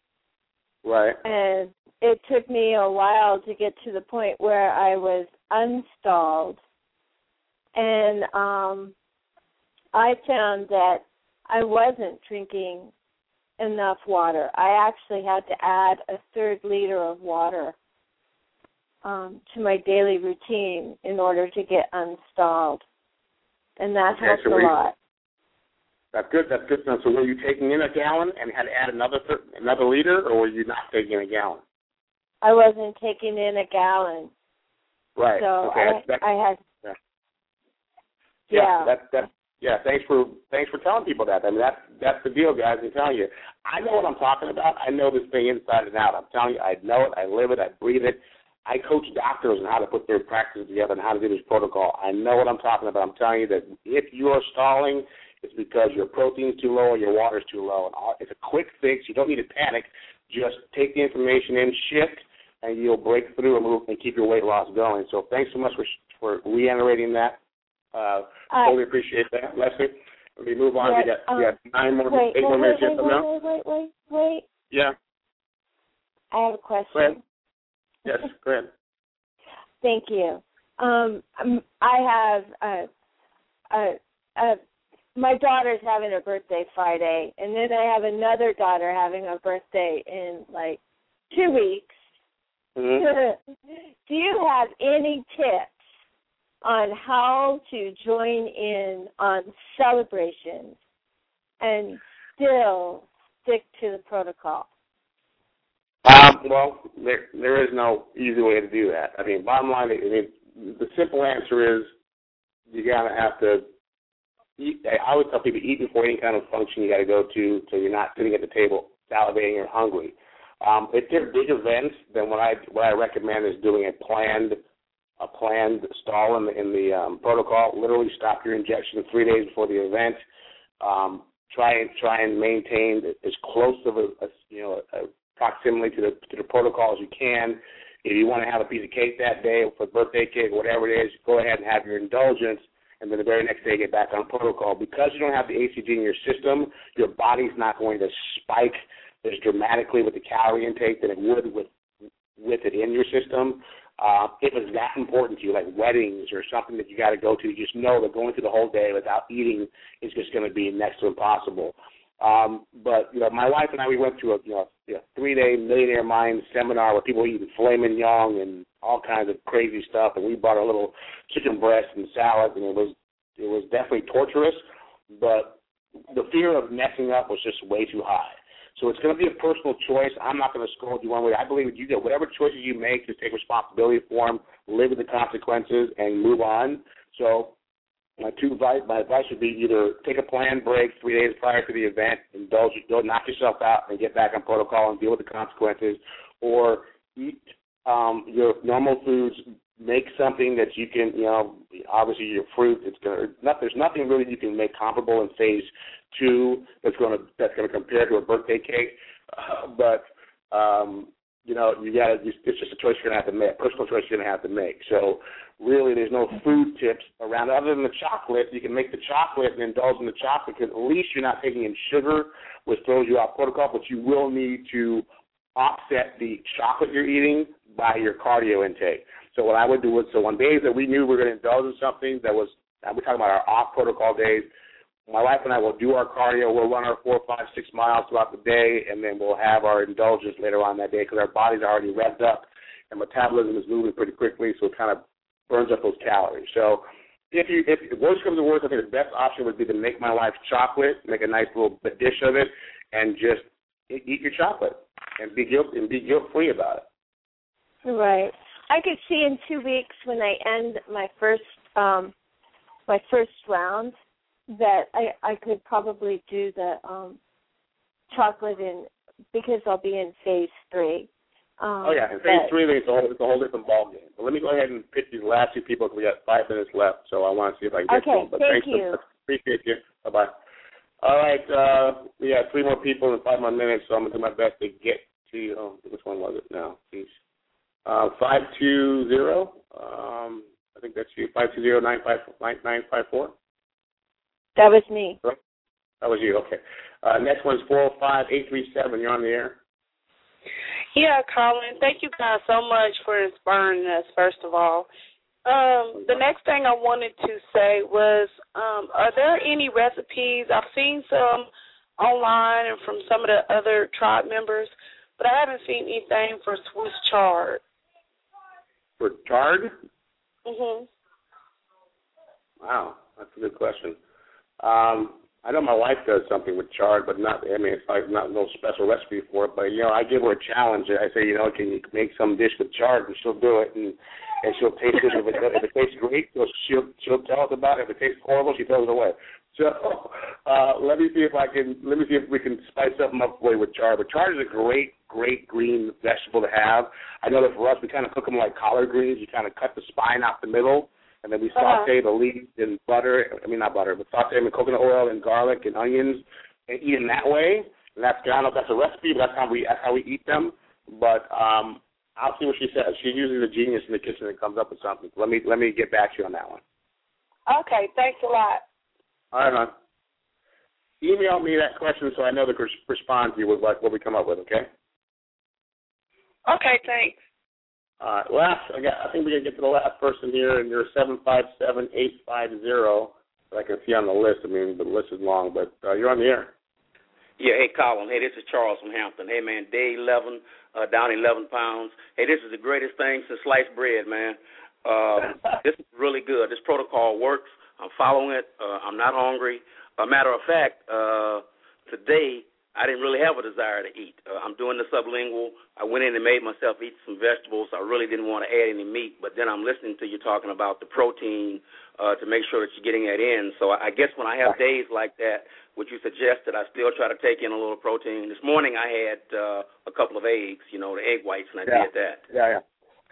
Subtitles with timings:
[0.85, 1.15] Right.
[1.25, 1.71] And
[2.03, 6.59] it took me a while to get to the point where I was unstalled.
[7.75, 8.95] And um
[9.93, 10.99] I found that
[11.47, 12.93] I wasn't drinking
[13.59, 14.51] enough water.
[14.55, 17.75] I actually had to add a third liter of water
[19.03, 22.81] um, to my daily routine in order to get unstalled,
[23.79, 24.95] and that Okay, helped so a lot.
[26.13, 26.47] That's good.
[26.51, 26.81] That's good.
[26.87, 30.29] So, were you taking in a gallon and had to add another thir- another liter,
[30.29, 31.61] or were you not taking in a gallon?
[32.43, 34.31] I wasn't taking in a gallon,
[35.17, 35.41] Right.
[35.41, 36.03] so okay.
[36.23, 36.59] I, I had
[38.51, 38.63] yeah.
[38.63, 38.85] yeah.
[38.87, 39.77] That's that's yeah.
[39.85, 41.45] Thanks for thanks for telling people that.
[41.45, 42.79] I mean, that's that's the deal, guys.
[42.83, 43.29] I'm telling you.
[43.65, 44.77] I know what I'm talking about.
[44.81, 46.15] I know this thing inside and out.
[46.15, 47.13] I'm telling you, I know it.
[47.17, 47.59] I live it.
[47.59, 48.21] I breathe it.
[48.67, 51.45] I coach doctors on how to put their practices together and how to do this
[51.47, 51.99] protocol.
[52.03, 53.09] I know what I'm talking about.
[53.09, 55.05] I'm telling you that if you are stalling,
[55.43, 57.87] it's because your protein's too low or your water's too low.
[57.87, 59.09] And all, it's a quick fix.
[59.09, 59.85] You don't need to panic.
[60.31, 62.21] Just take the information in, shift,
[62.63, 65.05] and you'll break through and move and keep your weight loss going.
[65.11, 65.85] So thanks so much for
[66.21, 67.39] for reiterating that.
[67.95, 69.89] Uh, I- totally appreciate that, Leslie.
[70.37, 70.93] Let me move on.
[70.93, 72.83] Yeah, we got we um, got nine more, wait, eight wait, more wait, minutes.
[72.83, 74.43] wait, wait, wait, wait, wait.
[74.71, 74.93] Yeah.
[76.33, 76.87] I have a Go ahead.
[76.93, 77.23] question.
[78.05, 78.19] Yes.
[78.45, 78.65] Go ahead.
[79.83, 80.43] Thank you.
[80.79, 83.93] Um, um, I have uh, uh,
[84.37, 84.57] uh,
[85.17, 90.03] my daughter's having a birthday Friday, and then I have another daughter having a birthday
[90.07, 90.81] in like
[91.35, 91.95] two weeks.
[92.79, 93.53] Mm-hmm.
[94.09, 95.80] Do you have any tips
[96.63, 99.43] on how to join in on
[99.77, 100.77] celebrations
[101.61, 101.99] and
[102.35, 103.05] still
[103.43, 104.67] stick to the protocol?
[106.05, 109.13] Um, well, there there is no easy way to do that.
[109.19, 110.29] I mean, bottom line, I mean,
[110.79, 111.85] the simple answer is
[112.71, 113.63] you gotta have to.
[114.59, 117.27] Eat, I always tell people eat before any kind of function you got to go
[117.33, 120.13] to, so you're not sitting at the table salivating or hungry.
[120.67, 124.53] Um, if they're big events, then what I what I recommend is doing a planned
[125.21, 127.73] a planned stall in the in the um, protocol.
[127.81, 130.17] Literally stop your injection three days before the event.
[130.81, 131.23] Um,
[131.55, 135.07] try and try and maintain as close of a, a you know a
[135.37, 137.61] proximity to the to the protocol as you can.
[138.03, 140.89] If you want to have a piece of cake that day for birthday cake, whatever
[140.89, 142.61] it is, go ahead and have your indulgence,
[143.01, 144.75] and then the very next day get back on protocol.
[144.75, 148.09] Because you don't have the hCG in your system, your body's not going to
[148.41, 148.75] spike
[149.27, 151.67] as dramatically with the calorie intake than it would with
[152.39, 153.63] with it in your system.
[154.01, 157.19] Uh, if it's that important to you, like weddings or something that you got to
[157.19, 159.67] go to, you just know that going through the whole day without eating
[160.01, 161.75] is just going to be next to impossible.
[162.25, 165.01] Um, but you know, my wife and I, we went to a you know a
[165.17, 169.85] three-day Millionaire Mind seminar where people were eating filet mignon and all kinds of crazy
[169.89, 170.93] stuff, and we bought a little
[171.33, 172.95] chicken breast and salad, and it was
[173.39, 174.55] it was definitely torturous,
[175.19, 175.61] but
[176.15, 178.33] the fear of messing up was just way too high.
[178.81, 180.11] So it's going to be a personal choice.
[180.23, 181.33] I'm not going to scold you one way.
[181.35, 184.99] I believe you get whatever choices you make, just take responsibility for them, live with
[184.99, 186.81] the consequences, and move on.
[187.19, 187.55] So
[188.19, 191.67] my two advice, my advice would be either take a planned break three days prior
[191.67, 195.11] to the event, indulge, go knock yourself out, and get back on protocol and deal
[195.11, 195.97] with the consequences,
[196.41, 196.83] or
[197.17, 197.41] eat
[197.87, 199.37] um, your normal foods.
[199.83, 201.57] Make something that you can, you know,
[201.91, 202.81] obviously your fruit.
[202.85, 203.29] It's gonna.
[203.43, 205.63] Not, there's nothing really you can make comparable in phase
[206.19, 208.91] two that's gonna that's gonna compare to a birthday cake.
[209.37, 210.05] Uh, but
[210.57, 211.09] um,
[211.45, 212.17] you know, you gotta.
[212.23, 213.59] It's just a choice you're gonna have to make.
[213.59, 214.81] Personal choice you're gonna have to make.
[214.91, 215.21] So
[215.59, 218.49] really, there's no food tips around other than the chocolate.
[218.53, 221.43] You can make the chocolate and indulge in the chocolate because at least you're not
[221.43, 222.25] taking in sugar,
[222.67, 223.71] which throws you off protocol.
[223.73, 225.03] But you will need to
[225.57, 229.05] offset the chocolate you're eating by your cardio intake.
[229.37, 231.29] So what I would do was, so on days that we knew we were going
[231.29, 232.49] to indulge in something that was,
[232.83, 234.43] we're talking about our off protocol days.
[235.11, 236.55] My wife and I will do our cardio.
[236.55, 239.83] We'll run our four, five, six miles throughout the day, and then we'll have our
[239.83, 242.43] indulgence later on that day because our bodies are already revved up
[242.91, 245.05] and metabolism is moving pretty quickly, so it kind of
[245.49, 246.47] burns up those calories.
[246.55, 246.83] So
[247.33, 249.75] if you if worst comes to worst, I think the best option would be to
[249.75, 252.49] make my wife chocolate, make a nice little dish of it,
[252.93, 253.43] and just
[253.91, 254.77] eat your chocolate
[255.21, 257.89] and be guilt and be guilt free about it.
[257.89, 258.33] Right.
[258.71, 261.43] I could see in two weeks when I end my first
[261.77, 262.15] um
[262.89, 263.93] my first round
[264.59, 267.19] that I I could probably do the um
[268.17, 268.87] chocolate in
[269.33, 271.09] because I'll be in phase three.
[271.61, 274.09] Um, oh yeah, in phase three it's a whole it's a whole different ball game.
[274.17, 276.49] But let me go ahead and pick these last two people because we got five
[276.49, 278.29] minutes left, so I want to see if I can get okay, to them.
[278.31, 278.95] But thank thanks you.
[278.95, 279.75] So Appreciate you.
[280.05, 280.27] Bye bye.
[281.03, 284.15] All right, uh, we have three more people in five more minutes, so I'm gonna
[284.15, 285.01] do my best to get
[285.33, 285.57] to you.
[285.59, 286.79] Oh, which one was it now?
[286.91, 287.07] Please.
[287.87, 289.55] Uh, five two zero.
[289.81, 290.45] Um,
[290.77, 291.29] I think that's you.
[291.35, 293.31] Five two zero nine five nine nine five four.
[294.57, 295.19] That was me.
[295.23, 296.37] That was you.
[296.39, 296.57] Okay.
[297.03, 299.01] Uh, next one's four zero five eight three seven.
[299.01, 299.57] You're on the air.
[300.97, 301.79] Yeah, Colin.
[301.81, 304.05] Thank you guys so much for inspiring us.
[304.17, 304.89] First of all,
[305.47, 310.47] um, the next thing I wanted to say was, um, are there any recipes?
[310.53, 311.47] I've seen some
[311.99, 314.69] online and from some of the other tribe members,
[315.17, 317.61] but I haven't seen anything for Swiss chard.
[319.01, 319.73] For chard?
[320.47, 320.87] Mhm.
[322.61, 323.97] Wow, that's a good question.
[324.63, 327.43] Um, I know my wife does something with chard, but not.
[327.49, 329.53] I mean, it's like not no special recipe for it.
[329.57, 330.91] But you know, I give her a challenge.
[330.91, 333.75] I say, you know, can you make some dish with chard, and she'll do it,
[333.75, 333.95] and
[334.43, 335.13] and she'll taste it.
[335.17, 336.29] If it, if it tastes great,
[336.69, 337.85] she'll she'll tell us about it.
[337.89, 339.13] If it tastes horrible, she throws it away.
[339.57, 340.11] So
[340.47, 341.77] uh, let me see if I can.
[341.85, 343.99] Let me see if we can spice something up for you with chard.
[343.99, 346.87] But chard is a great, great green vegetable to have.
[347.23, 349.19] I know that for us, we kind of cook them like collard greens.
[349.21, 350.89] You kind of cut the spine out the middle
[351.23, 351.85] and then we Uh-huh.
[351.85, 353.39] saute the leaves in butter.
[353.43, 356.25] I mean, not butter, but saute them in coconut oil and garlic and onions,
[356.69, 357.65] and eat them that way.
[357.95, 359.93] And that's I don't know if that's a recipe, but that's how we that's how
[359.93, 360.53] we eat them.
[360.99, 361.81] But um,
[362.17, 362.95] I'll see what she says.
[363.03, 365.11] She's usually the genius in the kitchen that comes up with something.
[365.17, 366.61] Let me let me get back to you on that one.
[367.61, 367.89] Okay.
[367.97, 368.70] Thanks a lot.
[369.33, 369.69] All right, man.
[371.03, 373.93] Email me that question so I know to res- respond to you with like what
[373.93, 374.39] we come up with.
[374.41, 374.69] Okay.
[376.49, 376.81] Okay.
[376.85, 377.23] Thanks.
[378.01, 378.33] All right.
[378.33, 378.95] Last, I got.
[379.09, 381.89] I think we can get to the last person here, and you're seven five seven
[381.95, 383.13] eight five zero.
[383.57, 384.41] I can see on the list.
[384.45, 386.55] I mean, the list is long, but uh, you're on the air.
[387.41, 388.13] Yeah, hey Colin.
[388.13, 389.27] Hey, this is Charles from Hampton.
[389.27, 390.45] Hey man, day eleven,
[390.77, 391.91] uh, down eleven pounds.
[392.17, 394.37] Hey, this is the greatest thing since sliced bread, man.
[394.85, 396.53] Um, this is really good.
[396.53, 397.49] This protocol works.
[397.81, 398.53] I'm following it.
[398.61, 399.61] Uh, I'm not hungry.
[399.99, 401.41] A matter of fact, uh,
[401.89, 402.45] today
[402.77, 404.15] I didn't really have a desire to eat.
[404.29, 405.57] Uh, I'm doing the sublingual.
[405.81, 407.69] I went in and made myself eat some vegetables.
[407.75, 410.53] I really didn't want to add any meat, but then I'm listening to you talking
[410.53, 411.61] about the protein
[411.99, 413.53] uh, to make sure that you're getting that in.
[413.59, 417.09] So I guess when I have days like that, what you suggested, I still try
[417.09, 418.29] to take in a little protein.
[418.29, 421.61] This morning I had uh, a couple of eggs, you know, the egg whites, and
[421.61, 421.85] I Yeah.
[421.85, 422.17] did that.
[422.33, 422.63] Yeah, yeah.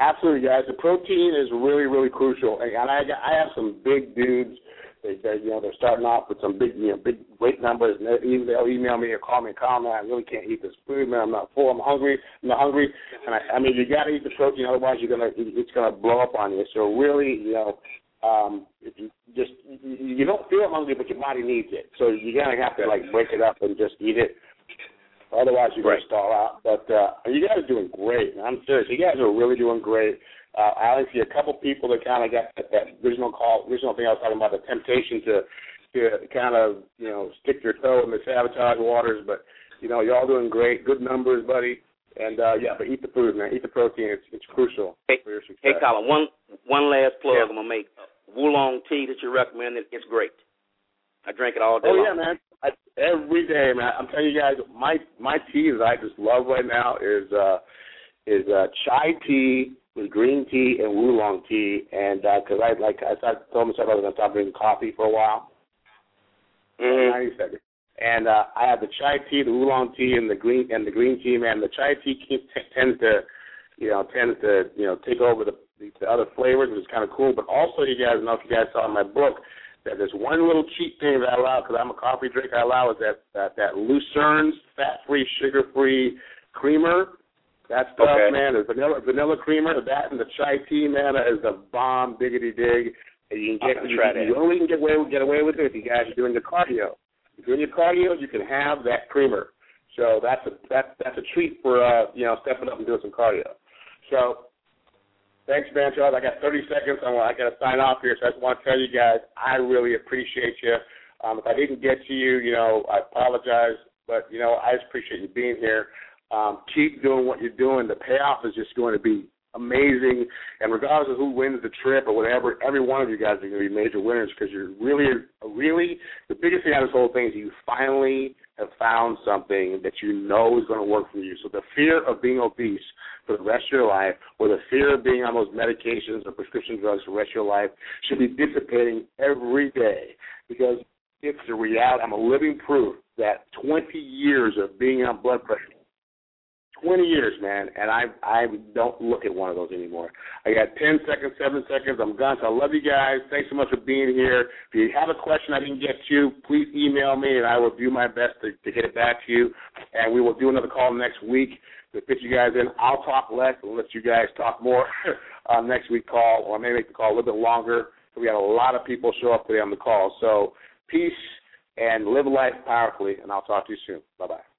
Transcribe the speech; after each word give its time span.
Absolutely, 0.00 0.46
guys. 0.46 0.62
The 0.66 0.74
protein 0.74 1.34
is 1.34 1.48
really, 1.52 1.84
really 1.84 2.08
crucial. 2.10 2.60
And 2.60 2.70
I, 2.90 3.00
I 3.02 3.34
have 3.34 3.48
some 3.54 3.80
big 3.84 4.14
dudes. 4.14 4.56
They, 5.02 5.14
they, 5.22 5.36
you 5.42 5.50
know, 5.50 5.60
they're 5.60 5.72
starting 5.76 6.04
off 6.04 6.28
with 6.28 6.40
some 6.40 6.58
big, 6.58 6.72
you 6.76 6.88
know, 6.88 6.96
big 6.96 7.18
weight 7.40 7.60
numbers, 7.62 7.96
and 8.00 8.24
even- 8.24 8.46
they'll 8.46 8.66
email 8.66 8.96
me 8.98 9.08
or 9.10 9.18
call 9.18 9.42
me 9.42 9.50
and 9.50 9.58
call 9.58 9.80
me. 9.80 9.90
I 9.90 10.00
really 10.00 10.24
can't 10.24 10.46
eat 10.50 10.60
this 10.62 10.74
food, 10.86 11.08
man. 11.08 11.20
I'm 11.20 11.30
not 11.30 11.50
full. 11.54 11.70
I'm 11.70 11.78
hungry. 11.78 12.18
I'm 12.42 12.48
not 12.48 12.58
hungry. 12.58 12.92
And 13.26 13.34
I, 13.34 13.38
I 13.54 13.58
mean, 13.58 13.74
you 13.76 13.86
got 13.88 14.04
to 14.04 14.10
eat 14.10 14.24
the 14.24 14.30
protein, 14.36 14.66
otherwise 14.66 14.96
you're 15.00 15.10
gonna, 15.10 15.30
it's 15.36 15.70
gonna 15.72 15.92
blow 15.96 16.20
up 16.20 16.34
on 16.36 16.52
you. 16.52 16.64
So 16.74 16.94
really, 16.96 17.34
you 17.34 17.52
know, 17.52 17.78
um, 18.22 18.66
if 18.82 18.94
you 18.96 19.10
just, 19.36 19.52
you 19.82 20.24
don't 20.24 20.48
feel 20.50 20.68
hungry, 20.68 20.94
but 20.94 21.08
your 21.08 21.20
body 21.20 21.42
needs 21.42 21.68
it. 21.70 21.90
So 21.98 22.08
you 22.08 22.34
gotta 22.34 22.56
have 22.60 22.76
to 22.78 22.86
like 22.86 23.10
break 23.12 23.28
it 23.32 23.40
up 23.40 23.56
and 23.62 23.76
just 23.78 23.94
eat 24.00 24.18
it. 24.18 24.34
Otherwise, 25.32 25.70
you're 25.76 25.84
Right. 25.84 25.98
gonna 26.00 26.06
stall 26.06 26.32
out. 26.32 26.62
But 26.62 26.88
uh, 26.90 27.12
you 27.26 27.46
guys 27.46 27.58
are 27.58 27.66
doing 27.66 27.88
great. 27.94 28.34
I'm 28.42 28.62
serious. 28.66 28.88
You 28.88 28.98
guys 28.98 29.16
are 29.20 29.30
really 29.30 29.56
doing 29.56 29.80
great. 29.80 30.18
Uh, 30.56 30.72
I 30.76 30.96
only 30.96 31.10
see 31.12 31.20
a 31.20 31.26
couple 31.26 31.52
people 31.54 31.88
that 31.90 32.04
kind 32.04 32.24
of 32.24 32.30
got 32.32 32.50
that, 32.56 32.70
that 32.72 32.86
original 33.04 33.30
call, 33.30 33.66
original 33.70 33.94
thing 33.94 34.06
I 34.06 34.10
was 34.16 34.18
talking 34.22 34.36
about, 34.36 34.52
the 34.52 34.58
temptation 34.66 35.22
to 35.24 35.42
to 35.94 36.26
kind 36.32 36.54
of 36.56 36.82
you 36.98 37.08
know 37.08 37.30
stick 37.42 37.62
your 37.62 37.74
toe 37.74 38.02
in 38.04 38.10
the 38.10 38.18
sabotage 38.24 38.78
waters. 38.78 39.22
But 39.26 39.44
you 39.80 39.88
know, 39.88 40.00
you're 40.00 40.16
all 40.16 40.26
doing 40.26 40.48
great. 40.48 40.84
Good 40.84 41.00
numbers, 41.00 41.46
buddy. 41.46 41.80
And 42.16 42.40
uh, 42.40 42.54
yeah, 42.60 42.74
but 42.76 42.88
eat 42.88 43.00
the 43.02 43.08
food, 43.08 43.36
man. 43.36 43.52
Eat 43.54 43.62
the 43.62 43.68
protein. 43.68 44.08
It's 44.10 44.24
it's 44.32 44.44
crucial 44.46 44.96
Hey, 45.06 45.18
for 45.22 45.30
your 45.30 45.42
success. 45.42 45.58
Hey, 45.62 45.72
Colin, 45.80 46.08
one 46.08 46.26
one 46.66 46.90
last 46.90 47.14
plug 47.22 47.36
Yeah. 47.36 47.42
I'm 47.42 47.54
gonna 47.54 47.68
make. 47.68 47.86
Oolong 48.36 48.80
tea 48.90 49.06
that 49.08 49.22
you 49.22 49.32
recommended, 49.32 49.84
it's 49.90 50.04
great. 50.10 50.32
I 51.28 51.32
drink 51.32 51.56
it 51.56 51.62
all 51.62 51.78
day 51.78 51.88
Oh 51.88 51.92
long. 51.92 52.06
yeah, 52.06 52.14
man. 52.14 52.38
I, 52.62 52.70
every 52.96 53.46
day, 53.46 53.72
man. 53.76 53.92
I'm 53.98 54.08
telling 54.08 54.26
you 54.26 54.40
guys, 54.40 54.54
my 54.74 54.96
my 55.20 55.36
tea 55.52 55.70
that 55.70 55.84
I 55.84 55.96
just 55.96 56.18
love 56.18 56.46
right 56.46 56.64
now 56.66 56.96
is 56.96 57.30
uh 57.32 57.58
is 58.26 58.48
uh 58.48 58.66
chai 58.84 59.12
tea 59.26 59.74
with 59.94 60.10
green 60.10 60.46
tea 60.50 60.78
and 60.82 60.96
oolong 60.96 61.42
tea, 61.48 61.82
and 61.92 62.22
because 62.22 62.60
I 62.64 62.80
like 62.80 63.00
I 63.02 63.16
started, 63.18 63.42
told 63.52 63.68
myself 63.68 63.88
I 63.90 63.94
was 63.94 64.02
gonna 64.02 64.14
stop 64.14 64.32
drinking 64.32 64.54
coffee 64.54 64.92
for 64.96 65.06
a 65.06 65.10
while. 65.10 65.52
Mhm. 66.80 67.10
Ninety 67.10 67.36
seconds. 67.36 67.60
And 68.00 68.28
uh, 68.28 68.44
I 68.54 68.66
have 68.66 68.80
the 68.80 68.86
chai 68.98 69.18
tea, 69.28 69.42
the 69.42 69.50
oolong 69.50 69.92
tea, 69.96 70.14
and 70.16 70.30
the 70.30 70.36
green 70.36 70.70
and 70.72 70.86
the 70.86 70.90
green 70.90 71.20
tea. 71.22 71.36
Man, 71.36 71.60
the 71.60 71.68
chai 71.68 71.94
tea 72.04 72.14
t- 72.28 72.48
tends 72.74 72.98
to, 73.00 73.22
you 73.76 73.90
know, 73.90 74.06
tends 74.14 74.40
to 74.40 74.70
you 74.76 74.86
know 74.86 74.96
take 75.04 75.20
over 75.20 75.44
the 75.44 75.56
the, 75.78 75.90
the 76.00 76.06
other 76.06 76.26
flavors, 76.36 76.70
which 76.70 76.80
is 76.80 76.86
kind 76.90 77.04
of 77.04 77.10
cool. 77.10 77.32
But 77.34 77.46
also, 77.48 77.82
you 77.82 77.98
guys 77.98 78.22
know 78.22 78.34
if 78.34 78.40
you 78.48 78.56
guys 78.56 78.66
saw 78.72 78.86
in 78.86 78.94
my 78.94 79.02
book 79.02 79.42
that 79.88 79.98
there's 79.98 80.12
one 80.14 80.46
little 80.46 80.64
cheat 80.76 80.94
thing 81.00 81.20
that 81.20 81.30
I 81.32 81.40
allow 81.40 81.60
because 81.62 81.76
I'm 81.80 81.90
a 81.90 81.94
coffee 81.94 82.28
drinker. 82.28 82.56
I 82.56 82.62
allow 82.62 82.90
is 82.90 82.96
that 83.00 83.24
that 83.34 83.56
that 83.56 83.74
Lucerne's 83.74 84.54
fat-free, 84.76 85.26
sugar-free 85.40 86.18
creamer. 86.52 87.18
That 87.68 87.92
stuff, 87.94 88.08
Okay. 88.08 88.30
man, 88.30 88.54
the 88.54 88.62
vanilla 88.64 89.00
vanilla 89.04 89.36
creamer, 89.36 89.74
that 89.80 90.10
and 90.10 90.18
the 90.18 90.24
chai 90.36 90.58
tea, 90.68 90.88
man, 90.88 91.16
is 91.16 91.40
the 91.42 91.62
bomb, 91.72 92.16
diggity 92.18 92.52
dig. 92.52 92.94
And 93.30 93.42
you 93.42 93.58
can 93.58 93.68
get 93.74 93.84
you, 93.84 93.90
you 93.90 94.32
that. 94.32 94.40
only 94.40 94.56
can 94.58 94.66
get 94.66 94.78
away 94.78 94.96
with 94.96 95.10
get 95.10 95.20
away 95.20 95.42
with 95.42 95.56
it 95.58 95.66
if 95.66 95.74
you 95.74 95.82
guys 95.82 96.08
are 96.08 96.14
doing 96.14 96.32
your 96.32 96.42
cardio. 96.42 96.96
If 97.36 97.46
you're 97.46 97.56
doing 97.56 97.68
your 97.68 97.76
cardio, 97.76 98.18
you 98.18 98.26
can 98.26 98.40
have 98.40 98.84
that 98.84 99.10
creamer. 99.10 99.50
So 99.96 100.18
that's 100.22 100.40
a 100.46 100.52
that's 100.70 100.88
that's 101.04 101.18
a 101.18 101.22
treat 101.34 101.58
for 101.62 101.84
uh 101.84 102.06
you 102.14 102.24
know 102.24 102.36
stepping 102.42 102.68
up 102.68 102.78
and 102.78 102.86
doing 102.86 103.00
some 103.02 103.10
cardio. 103.12 103.44
So 104.10 104.47
thanks, 105.48 105.68
man, 105.74 105.90
Charles. 105.96 106.14
I 106.14 106.20
got 106.20 106.40
30 106.40 106.68
seconds. 106.68 107.00
I 107.04 107.10
want 107.10 107.34
I 107.34 107.36
got 107.36 107.50
to 107.50 107.56
sign 107.58 107.80
off 107.80 107.98
here. 108.02 108.16
So 108.20 108.28
I 108.28 108.30
just 108.30 108.42
want 108.42 108.60
to 108.60 108.64
tell 108.64 108.78
you 108.78 108.92
guys 108.92 109.18
I 109.34 109.56
really 109.56 109.96
appreciate 109.96 110.54
you. 110.62 110.76
Um, 111.24 111.40
if 111.40 111.46
I 111.46 111.54
didn't 111.56 111.82
get 111.82 111.98
to 112.06 112.12
you, 112.14 112.38
you 112.38 112.52
know 112.52 112.84
I 112.92 113.00
apologize, 113.00 113.80
but 114.06 114.28
you 114.30 114.38
know 114.38 114.60
I 114.62 114.74
just 114.76 114.86
appreciate 114.86 115.20
you 115.20 115.28
being 115.28 115.56
here. 115.58 115.88
Um, 116.30 116.60
keep 116.74 117.02
doing 117.02 117.26
what 117.26 117.40
you're 117.40 117.56
doing. 117.56 117.88
The 117.88 117.96
payoff 117.96 118.44
is 118.44 118.54
just 118.54 118.74
going 118.76 118.94
to 118.94 119.00
be 119.00 119.26
amazing. 119.54 120.26
And 120.60 120.72
regardless 120.72 121.12
of 121.12 121.16
who 121.16 121.30
wins 121.30 121.60
the 121.62 121.70
trip 121.82 122.04
or 122.06 122.14
whatever, 122.14 122.58
every 122.62 122.80
one 122.80 123.02
of 123.02 123.08
you 123.08 123.18
guys 123.18 123.36
are 123.36 123.48
going 123.48 123.62
to 123.62 123.68
be 123.68 123.74
major 123.74 124.00
winners 124.00 124.30
because 124.36 124.52
you're 124.52 124.72
really, 124.80 125.06
really, 125.42 125.98
the 126.28 126.34
biggest 126.34 126.64
thing 126.64 126.74
out 126.74 126.82
of 126.82 126.90
this 126.90 126.92
whole 126.92 127.12
thing 127.12 127.26
is 127.28 127.32
you 127.34 127.50
finally 127.64 128.36
have 128.58 128.68
found 128.78 129.18
something 129.24 129.80
that 129.82 129.94
you 130.02 130.12
know 130.12 130.58
is 130.58 130.64
going 130.66 130.80
to 130.80 130.86
work 130.86 131.10
for 131.12 131.18
you. 131.18 131.36
So 131.42 131.48
the 131.50 131.62
fear 131.74 132.04
of 132.04 132.20
being 132.20 132.40
obese 132.40 132.80
for 133.26 133.36
the 133.36 133.42
rest 133.42 133.64
of 133.66 133.72
your 133.72 133.88
life, 133.88 134.14
or 134.38 134.48
the 134.48 134.58
fear 134.70 134.94
of 134.94 135.04
being 135.04 135.22
on 135.22 135.34
those 135.34 135.48
medications 135.48 136.26
or 136.26 136.32
prescription 136.32 136.80
drugs 136.80 137.02
for 137.04 137.12
the 137.12 137.16
rest 137.18 137.30
of 137.30 137.34
your 137.36 137.44
life, 137.44 137.70
should 138.08 138.18
be 138.18 138.28
dissipating 138.28 139.04
every 139.18 139.70
day 139.70 140.16
because 140.48 140.78
it's 141.22 141.38
the 141.46 141.54
reality. 141.54 142.02
I'm 142.02 142.12
a 142.12 142.16
living 142.16 142.58
proof 142.64 142.96
that 143.16 143.44
20 143.62 143.98
years 143.98 144.54
of 144.62 144.78
being 144.78 145.02
on 145.02 145.22
blood 145.22 145.44
pressure 145.44 145.77
20 146.82 147.02
years, 147.02 147.34
man, 147.40 147.68
and 147.76 147.90
I 147.90 148.04
I 148.22 148.46
don't 148.74 149.00
look 149.00 149.24
at 149.24 149.34
one 149.34 149.50
of 149.50 149.56
those 149.56 149.70
anymore. 149.72 150.10
I 150.44 150.54
got 150.54 150.76
10 150.76 151.00
seconds, 151.06 151.32
7 151.38 151.64
seconds. 151.68 151.98
I'm 152.00 152.16
gone. 152.16 152.36
So 152.40 152.46
I 152.46 152.50
love 152.50 152.72
you 152.72 152.82
guys. 152.82 153.18
Thanks 153.30 153.48
so 153.50 153.56
much 153.56 153.68
for 153.70 153.76
being 153.76 154.08
here. 154.14 154.50
If 154.70 154.74
you 154.74 154.90
have 154.98 155.08
a 155.08 155.20
question 155.20 155.54
I 155.54 155.60
didn't 155.60 155.80
get 155.80 155.96
to, 156.08 156.30
please 156.46 156.68
email 156.74 157.16
me, 157.16 157.38
and 157.38 157.46
I 157.46 157.58
will 157.58 157.76
do 157.76 157.90
my 157.90 158.06
best 158.06 158.34
to, 158.42 158.52
to 158.52 158.72
get 158.72 158.84
it 158.84 158.94
back 158.94 159.26
to 159.26 159.32
you. 159.32 159.50
And 159.94 160.12
we 160.14 160.20
will 160.20 160.34
do 160.34 160.48
another 160.48 160.68
call 160.68 160.92
next 160.92 161.22
week 161.22 161.50
to 161.92 162.00
fit 162.02 162.18
you 162.20 162.30
guys 162.30 162.52
in. 162.54 162.68
I'll 162.78 163.02
talk 163.02 163.28
less 163.32 163.54
and 163.62 163.76
let 163.76 163.94
you 163.94 164.02
guys 164.02 164.26
talk 164.36 164.62
more 164.62 164.86
on 165.46 165.68
next 165.68 165.90
week 165.90 166.06
call, 166.06 166.44
or 166.46 166.56
I 166.56 166.60
may 166.60 166.72
make 166.72 166.88
the 166.88 166.94
call 166.94 167.08
a 167.08 167.14
little 167.16 167.32
bit 167.32 167.40
longer. 167.40 167.88
We 168.16 168.26
got 168.26 168.38
a 168.38 168.52
lot 168.54 168.74
of 168.74 168.84
people 168.84 169.12
show 169.20 169.32
up 169.32 169.46
today 169.46 169.60
on 169.60 169.70
the 169.70 169.76
call. 169.76 170.16
So 170.20 170.54
peace 170.88 171.12
and 171.76 172.06
live 172.08 172.26
life 172.26 172.54
powerfully, 172.66 173.16
and 173.22 173.30
I'll 173.30 173.42
talk 173.42 173.66
to 173.66 173.72
you 173.72 173.78
soon. 173.86 174.00
Bye 174.18 174.26
bye 174.26 174.57